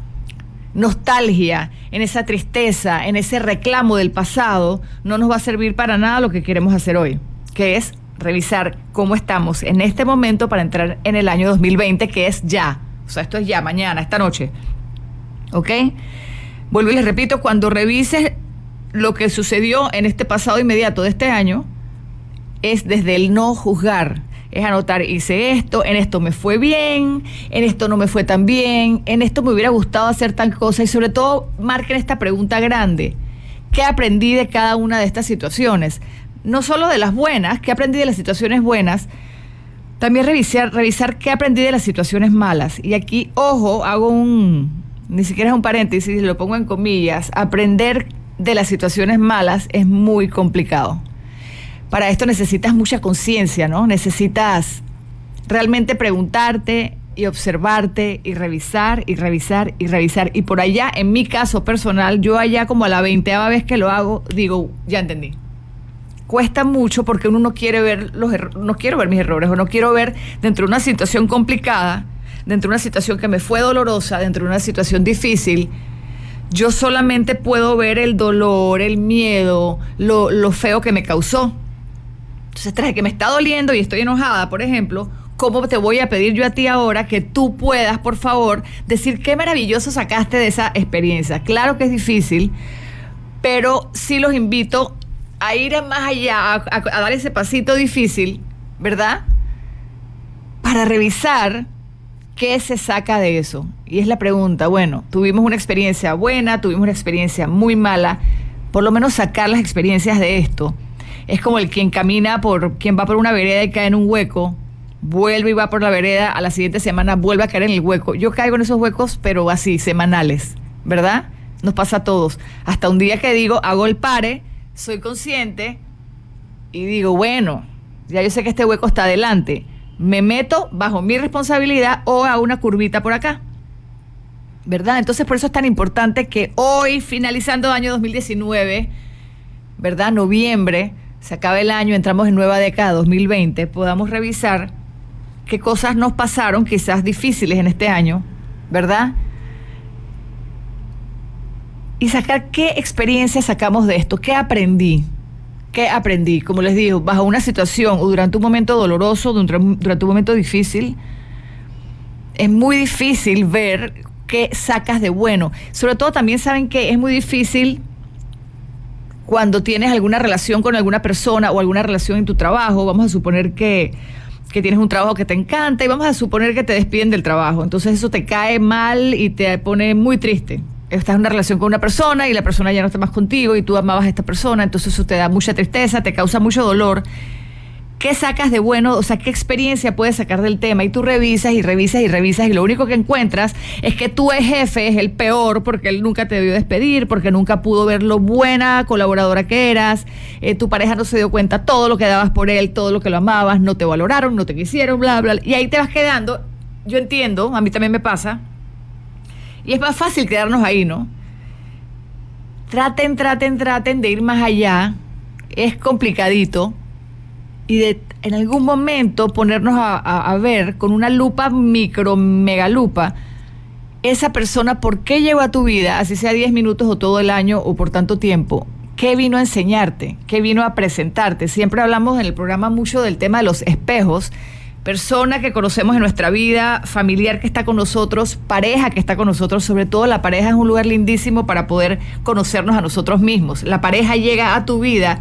nostalgia, 0.77 1.71
en 1.91 2.01
esa 2.01 2.23
tristeza, 2.23 3.07
en 3.07 3.15
ese 3.15 3.39
reclamo 3.39 3.97
del 3.97 4.11
pasado, 4.11 4.81
no 5.03 5.17
nos 5.17 5.29
va 5.29 5.35
a 5.35 5.39
servir 5.39 5.75
para 5.75 5.97
nada 5.97 6.21
lo 6.21 6.29
que 6.29 6.43
queremos 6.43 6.73
hacer 6.73 6.95
hoy, 6.95 7.19
que 7.53 7.75
es 7.75 7.93
revisar 8.19 8.77
cómo 8.93 9.15
estamos 9.15 9.63
en 9.63 9.81
este 9.81 10.05
momento 10.05 10.47
para 10.49 10.61
entrar 10.61 10.99
en 11.03 11.15
el 11.15 11.29
año 11.29 11.49
2020, 11.49 12.07
que 12.07 12.27
es 12.27 12.43
ya. 12.43 12.79
O 13.05 13.09
sea, 13.09 13.23
esto 13.23 13.39
es 13.39 13.47
ya, 13.47 13.61
mañana, 13.61 14.01
esta 14.01 14.19
noche. 14.19 14.51
¿Ok? 15.51 15.69
Vuelvo 16.69 16.91
y 16.91 16.95
les 16.95 17.05
repito, 17.05 17.41
cuando 17.41 17.71
revises 17.71 18.33
lo 18.91 19.15
que 19.15 19.29
sucedió 19.29 19.91
en 19.93 20.05
este 20.05 20.25
pasado 20.25 20.59
inmediato 20.59 21.01
de 21.01 21.09
este 21.09 21.31
año, 21.31 21.65
es 22.61 22.87
desde 22.87 23.15
el 23.15 23.33
no 23.33 23.55
juzgar, 23.55 24.21
es 24.57 24.65
anotar, 24.65 25.03
hice 25.03 25.51
esto, 25.51 25.85
en 25.85 25.95
esto 25.95 26.19
me 26.19 26.31
fue 26.31 26.57
bien, 26.57 27.23
en 27.51 27.63
esto 27.63 27.87
no 27.87 27.95
me 27.95 28.07
fue 28.07 28.23
tan 28.23 28.47
bien, 28.47 29.03
en 29.05 29.21
esto 29.21 29.43
me 29.43 29.53
hubiera 29.53 29.69
gustado 29.69 30.07
hacer 30.07 30.33
tal 30.33 30.55
cosa 30.55 30.81
y 30.81 30.87
sobre 30.87 31.09
todo 31.09 31.51
marquen 31.59 31.95
esta 31.95 32.17
pregunta 32.17 32.59
grande. 32.59 33.15
¿Qué 33.71 33.83
aprendí 33.83 34.33
de 34.33 34.47
cada 34.47 34.75
una 34.75 34.97
de 34.97 35.05
estas 35.05 35.27
situaciones? 35.27 36.01
No 36.43 36.63
solo 36.63 36.87
de 36.87 36.97
las 36.97 37.13
buenas, 37.13 37.59
¿qué 37.59 37.71
aprendí 37.71 37.99
de 37.99 38.07
las 38.07 38.15
situaciones 38.15 38.63
buenas? 38.63 39.09
También 39.99 40.25
revisar, 40.25 40.73
revisar 40.73 41.19
qué 41.19 41.29
aprendí 41.29 41.61
de 41.61 41.71
las 41.71 41.83
situaciones 41.83 42.31
malas. 42.31 42.79
Y 42.83 42.95
aquí, 42.95 43.29
ojo, 43.35 43.85
hago 43.85 44.07
un, 44.07 44.83
ni 45.07 45.23
siquiera 45.23 45.51
es 45.51 45.55
un 45.55 45.61
paréntesis, 45.61 46.23
lo 46.23 46.35
pongo 46.35 46.55
en 46.55 46.65
comillas, 46.65 47.29
aprender 47.35 48.07
de 48.39 48.55
las 48.55 48.67
situaciones 48.67 49.19
malas 49.19 49.67
es 49.71 49.85
muy 49.85 50.29
complicado 50.29 50.99
para 51.89 52.09
esto 52.09 52.25
necesitas 52.25 52.73
mucha 52.73 52.99
conciencia, 53.01 53.67
¿no? 53.67 53.87
Necesitas 53.87 54.81
realmente 55.47 55.95
preguntarte 55.95 56.97
y 57.15 57.25
observarte 57.25 58.21
y 58.23 58.35
revisar 58.35 59.03
y 59.07 59.15
revisar 59.15 59.73
y 59.79 59.87
revisar. 59.87 60.31
Y 60.33 60.43
por 60.43 60.61
allá, 60.61 60.91
en 60.93 61.11
mi 61.11 61.25
caso 61.25 61.63
personal, 61.63 62.21
yo 62.21 62.37
allá 62.37 62.67
como 62.67 62.85
a 62.85 62.89
la 62.89 63.01
veinteava 63.01 63.49
vez 63.49 63.63
que 63.63 63.77
lo 63.77 63.89
hago, 63.89 64.23
digo, 64.33 64.69
ya 64.85 64.99
entendí. 64.99 65.33
Cuesta 66.27 66.63
mucho 66.63 67.05
porque 67.05 67.27
uno 67.27 67.39
no 67.39 67.53
quiere 67.53 67.81
ver 67.81 68.13
los 68.13 68.31
no 68.55 68.75
quiero 68.75 68.97
ver 68.97 69.07
mis 69.07 69.19
errores 69.19 69.49
o 69.49 69.55
no 69.55 69.65
quiero 69.65 69.93
ver 69.93 70.13
dentro 70.41 70.65
de 70.65 70.71
una 70.71 70.81
situación 70.81 71.25
complicada, 71.27 72.05
dentro 72.45 72.69
de 72.69 72.73
una 72.73 72.79
situación 72.79 73.17
que 73.17 73.29
me 73.29 73.39
fue 73.39 73.61
dolorosa, 73.61 74.19
dentro 74.19 74.43
de 74.43 74.49
una 74.49 74.59
situación 74.59 75.03
difícil, 75.05 75.69
yo 76.51 76.71
solamente 76.71 77.35
puedo 77.35 77.77
ver 77.77 77.97
el 77.97 78.17
dolor, 78.17 78.81
el 78.81 78.97
miedo, 78.97 79.79
lo, 79.97 80.29
lo 80.29 80.51
feo 80.51 80.81
que 80.81 80.91
me 80.91 81.03
causó. 81.03 81.55
Entonces, 82.57 82.73
tras 82.73 82.91
que 82.93 83.03
me 83.03 83.09
está 83.09 83.27
doliendo 83.27 83.71
y 83.75 83.79
estoy 83.79 83.99
enojada, 83.99 84.49
por 84.49 84.63
ejemplo, 84.63 85.11
¿cómo 85.35 85.67
te 85.67 85.77
voy 85.77 85.99
a 85.99 86.09
pedir 86.09 86.33
yo 86.33 86.43
a 86.43 86.49
ti 86.49 86.65
ahora 86.65 87.05
que 87.05 87.21
tú 87.21 87.55
puedas, 87.55 87.99
por 87.99 88.15
favor, 88.15 88.63
decir 88.87 89.21
qué 89.21 89.35
maravilloso 89.35 89.91
sacaste 89.91 90.37
de 90.37 90.47
esa 90.47 90.71
experiencia? 90.73 91.43
Claro 91.43 91.77
que 91.77 91.83
es 91.83 91.91
difícil, 91.91 92.51
pero 93.43 93.91
sí 93.93 94.17
los 94.17 94.33
invito 94.33 94.95
a 95.39 95.53
ir 95.53 95.79
más 95.83 95.99
allá, 95.99 96.55
a, 96.55 96.63
a 96.65 96.99
dar 96.99 97.11
ese 97.11 97.29
pasito 97.29 97.75
difícil, 97.75 98.41
¿verdad? 98.79 99.25
Para 100.63 100.83
revisar 100.85 101.67
qué 102.35 102.59
se 102.59 102.75
saca 102.75 103.19
de 103.19 103.37
eso. 103.37 103.67
Y 103.85 103.99
es 103.99 104.07
la 104.07 104.17
pregunta, 104.17 104.65
bueno, 104.65 105.03
tuvimos 105.11 105.45
una 105.45 105.55
experiencia 105.55 106.15
buena, 106.15 106.59
tuvimos 106.59 106.81
una 106.81 106.91
experiencia 106.91 107.47
muy 107.47 107.75
mala, 107.75 108.17
por 108.71 108.83
lo 108.83 108.89
menos 108.89 109.13
sacar 109.13 109.47
las 109.47 109.59
experiencias 109.59 110.19
de 110.19 110.39
esto. 110.39 110.73
Es 111.27 111.41
como 111.41 111.59
el 111.59 111.69
quien 111.69 111.89
camina 111.89 112.41
por, 112.41 112.77
quien 112.77 112.97
va 112.97 113.05
por 113.05 113.17
una 113.17 113.31
vereda 113.31 113.63
y 113.63 113.71
cae 113.71 113.87
en 113.87 113.95
un 113.95 114.09
hueco, 114.09 114.55
vuelve 115.01 115.49
y 115.49 115.53
va 115.53 115.69
por 115.69 115.81
la 115.81 115.89
vereda, 115.89 116.31
a 116.31 116.41
la 116.41 116.51
siguiente 116.51 116.79
semana 116.79 117.15
vuelve 117.15 117.43
a 117.43 117.47
caer 117.47 117.63
en 117.63 117.71
el 117.71 117.81
hueco. 117.81 118.15
Yo 118.15 118.31
caigo 118.31 118.55
en 118.55 118.61
esos 118.61 118.79
huecos, 118.79 119.19
pero 119.21 119.49
así, 119.49 119.77
semanales, 119.77 120.55
¿verdad? 120.85 121.29
Nos 121.63 121.73
pasa 121.73 121.97
a 121.97 122.03
todos. 122.03 122.39
Hasta 122.65 122.89
un 122.89 122.97
día 122.97 123.19
que 123.19 123.33
digo, 123.33 123.59
hago 123.63 123.85
el 123.85 123.97
pare, 123.97 124.41
soy 124.73 124.99
consciente 124.99 125.79
y 126.71 126.85
digo, 126.85 127.15
bueno, 127.15 127.65
ya 128.07 128.21
yo 128.21 128.29
sé 128.29 128.43
que 128.43 128.49
este 128.49 128.65
hueco 128.65 128.87
está 128.87 129.03
adelante. 129.03 129.65
Me 129.97 130.21
meto 130.21 130.69
bajo 130.71 131.01
mi 131.01 131.17
responsabilidad 131.17 132.01
o 132.05 132.25
a 132.25 132.39
una 132.39 132.59
curvita 132.59 133.01
por 133.01 133.13
acá. 133.13 133.41
¿Verdad? 134.65 134.99
Entonces 134.99 135.25
por 135.25 135.37
eso 135.37 135.47
es 135.47 135.51
tan 135.51 135.65
importante 135.65 136.27
que 136.27 136.51
hoy, 136.55 136.99
finalizando 137.01 137.71
año 137.71 137.91
2019, 137.91 138.89
¿verdad? 139.77 140.11
Noviembre, 140.11 140.93
se 141.19 141.33
acaba 141.33 141.59
el 141.59 141.71
año, 141.71 141.95
entramos 141.95 142.27
en 142.27 142.35
nueva 142.35 142.57
década 142.57 142.93
2020, 142.93 143.67
podamos 143.67 144.09
revisar 144.09 144.71
qué 145.45 145.59
cosas 145.59 145.95
nos 145.95 146.13
pasaron, 146.13 146.65
quizás 146.65 147.03
difíciles 147.03 147.57
en 147.57 147.67
este 147.67 147.87
año, 147.87 148.23
¿verdad? 148.69 149.13
Y 151.99 152.09
sacar 152.09 152.49
qué 152.51 152.73
experiencia 152.77 153.41
sacamos 153.41 153.87
de 153.87 153.95
esto, 153.95 154.17
qué 154.17 154.35
aprendí, 154.35 155.03
qué 155.71 155.89
aprendí, 155.89 156.41
como 156.41 156.61
les 156.61 156.75
digo, 156.75 157.01
bajo 157.01 157.23
una 157.23 157.41
situación 157.41 157.97
o 157.99 158.07
durante 158.07 158.37
un 158.37 158.43
momento 158.43 158.77
doloroso, 158.77 159.33
durante 159.33 160.05
un 160.05 160.07
momento 160.07 160.33
difícil, 160.33 160.95
es 162.35 162.49
muy 162.49 162.77
difícil 162.77 163.45
ver 163.45 164.05
qué 164.27 164.49
sacas 164.53 165.01
de 165.01 165.09
bueno. 165.09 165.51
Sobre 165.71 165.95
todo 165.95 166.11
también 166.11 166.37
saben 166.37 166.69
que 166.69 166.91
es 166.91 166.99
muy 166.99 167.11
difícil 167.11 167.81
cuando 169.27 169.61
tienes 169.61 169.91
alguna 169.91 170.19
relación 170.19 170.61
con 170.61 170.77
alguna 170.77 171.01
persona 171.01 171.51
o 171.51 171.59
alguna 171.59 171.83
relación 171.83 172.17
en 172.17 172.25
tu 172.25 172.35
trabajo, 172.35 172.85
vamos 172.85 173.07
a 173.07 173.09
suponer 173.09 173.51
que, 173.51 173.91
que 174.53 174.61
tienes 174.61 174.79
un 174.79 174.87
trabajo 174.87 175.15
que 175.15 175.25
te 175.25 175.33
encanta 175.33 175.83
y 175.83 175.87
vamos 175.89 176.07
a 176.07 176.13
suponer 176.13 176.55
que 176.55 176.63
te 176.63 176.71
despiden 176.71 177.09
del 177.09 177.23
trabajo. 177.23 177.61
Entonces 177.61 177.93
eso 177.93 178.09
te 178.09 178.23
cae 178.23 178.57
mal 178.59 179.13
y 179.13 179.29
te 179.29 179.57
pone 179.57 179.95
muy 179.95 180.17
triste. 180.17 180.61
Estás 180.89 181.15
en 181.15 181.19
una 181.19 181.29
relación 181.29 181.59
con 181.59 181.67
una 181.67 181.79
persona 181.79 182.29
y 182.29 182.33
la 182.33 182.41
persona 182.41 182.71
ya 182.71 182.79
no 182.79 182.87
está 182.87 182.99
más 182.99 183.09
contigo 183.09 183.57
y 183.57 183.63
tú 183.63 183.75
amabas 183.75 184.05
a 184.05 184.07
esta 184.07 184.23
persona, 184.23 184.63
entonces 184.63 184.93
eso 184.93 185.05
te 185.05 185.15
da 185.15 185.27
mucha 185.27 185.53
tristeza, 185.53 186.01
te 186.01 186.13
causa 186.13 186.39
mucho 186.39 186.63
dolor 186.63 187.03
¿Qué 187.99 188.13
sacas 188.13 188.51
de 188.51 188.59
bueno? 188.59 188.95
O 188.95 189.01
sea, 189.01 189.17
¿qué 189.17 189.31
experiencia 189.31 189.95
puedes 189.95 190.17
sacar 190.17 190.43
del 190.43 190.59
tema? 190.59 190.83
Y 190.83 190.89
tú 190.89 191.01
revisas 191.01 191.53
y 191.53 191.63
revisas 191.63 192.01
y 192.01 192.07
revisas 192.07 192.47
y 192.47 192.53
lo 192.53 192.61
único 192.61 192.85
que 192.85 192.93
encuentras 192.93 193.55
es 193.81 193.95
que 193.95 194.07
tu 194.07 194.27
jefe 194.27 194.87
es 194.87 194.97
el 194.97 195.09
peor 195.09 195.63
porque 195.63 195.89
él 195.89 196.03
nunca 196.03 196.27
te 196.27 196.35
debió 196.35 196.53
despedir, 196.53 197.07
porque 197.07 197.31
nunca 197.31 197.63
pudo 197.63 197.87
ver 197.87 198.03
lo 198.03 198.19
buena 198.19 198.85
colaboradora 198.87 199.47
que 199.47 199.71
eras, 199.71 200.05
eh, 200.41 200.53
tu 200.53 200.69
pareja 200.69 200.93
no 200.93 201.05
se 201.05 201.17
dio 201.17 201.31
cuenta 201.31 201.65
todo 201.65 201.89
lo 201.89 201.97
que 201.97 202.05
dabas 202.05 202.29
por 202.29 202.51
él, 202.51 202.71
todo 202.71 202.91
lo 202.91 202.99
que 202.99 203.09
lo 203.09 203.17
amabas, 203.17 203.59
no 203.59 203.75
te 203.75 203.85
valoraron, 203.85 204.35
no 204.35 204.45
te 204.45 204.53
quisieron, 204.53 204.99
bla, 204.99 205.19
bla. 205.21 205.37
Y 205.43 205.55
ahí 205.55 205.67
te 205.67 205.79
vas 205.79 205.89
quedando. 205.89 206.41
Yo 206.85 206.99
entiendo, 206.99 207.55
a 207.55 207.61
mí 207.61 207.71
también 207.71 207.91
me 207.91 207.99
pasa. 207.99 208.41
Y 209.65 209.73
es 209.73 209.79
más 209.79 209.95
fácil 209.95 210.29
quedarnos 210.29 210.63
ahí, 210.63 210.85
¿no? 210.85 211.07
Traten, 212.69 213.15
traten, 213.15 213.57
traten 213.57 214.01
de 214.01 214.11
ir 214.11 214.21
más 214.21 214.43
allá. 214.43 214.93
Es 215.49 215.77
complicadito 215.77 216.75
y 217.67 217.77
de 217.77 218.01
en 218.23 218.33
algún 218.33 218.63
momento 218.63 219.27
ponernos 219.27 219.75
a, 219.77 220.37
ver 220.41 220.77
con 220.77 220.91
una 220.91 221.09
lupa 221.09 221.49
micro, 221.49 222.15
mega 222.15 222.67
lupa, 222.67 223.15
esa 224.03 224.31
persona, 224.31 224.79
¿por 224.79 224.99
qué 224.99 225.21
llegó 225.21 225.39
a 225.41 225.51
tu 225.51 225.63
vida, 225.63 225.99
así 225.99 226.15
sea 226.15 226.33
10 226.33 226.51
minutos 226.51 226.87
o 226.87 226.97
todo 226.97 227.19
el 227.19 227.29
año 227.29 227.59
o 227.59 227.75
por 227.75 227.89
tanto 227.89 228.17
tiempo? 228.17 228.67
¿Qué 228.95 229.15
vino 229.15 229.37
a 229.37 229.41
enseñarte? 229.41 230.17
¿Qué 230.27 230.41
vino 230.41 230.63
a 230.63 230.73
presentarte? 230.73 231.47
Siempre 231.47 231.81
hablamos 231.81 232.19
en 232.19 232.25
el 232.25 232.33
programa 232.33 232.69
mucho 232.69 233.01
del 233.01 233.17
tema 233.17 233.39
de 233.39 233.43
los 233.43 233.61
espejos. 233.63 234.31
Persona 234.83 235.39
que 235.39 235.53
conocemos 235.53 235.95
en 235.95 236.01
nuestra 236.01 236.29
vida, 236.29 236.81
familiar 236.85 237.39
que 237.39 237.47
está 237.47 237.65
con 237.65 237.75
nosotros, 237.75 238.39
pareja 238.47 238.89
que 238.89 238.99
está 238.99 239.15
con 239.15 239.27
nosotros, 239.27 239.63
sobre 239.63 239.85
todo 239.85 240.07
la 240.07 240.21
pareja 240.21 240.49
es 240.49 240.55
un 240.55 240.67
lugar 240.67 240.85
lindísimo 240.85 241.45
para 241.45 241.67
poder 241.67 241.99
conocernos 242.23 242.75
a 242.75 242.81
nosotros 242.81 243.19
mismos. 243.19 243.63
La 243.63 243.81
pareja 243.81 244.15
llega 244.15 244.55
a 244.55 244.65
tu 244.65 244.79
vida 244.79 245.19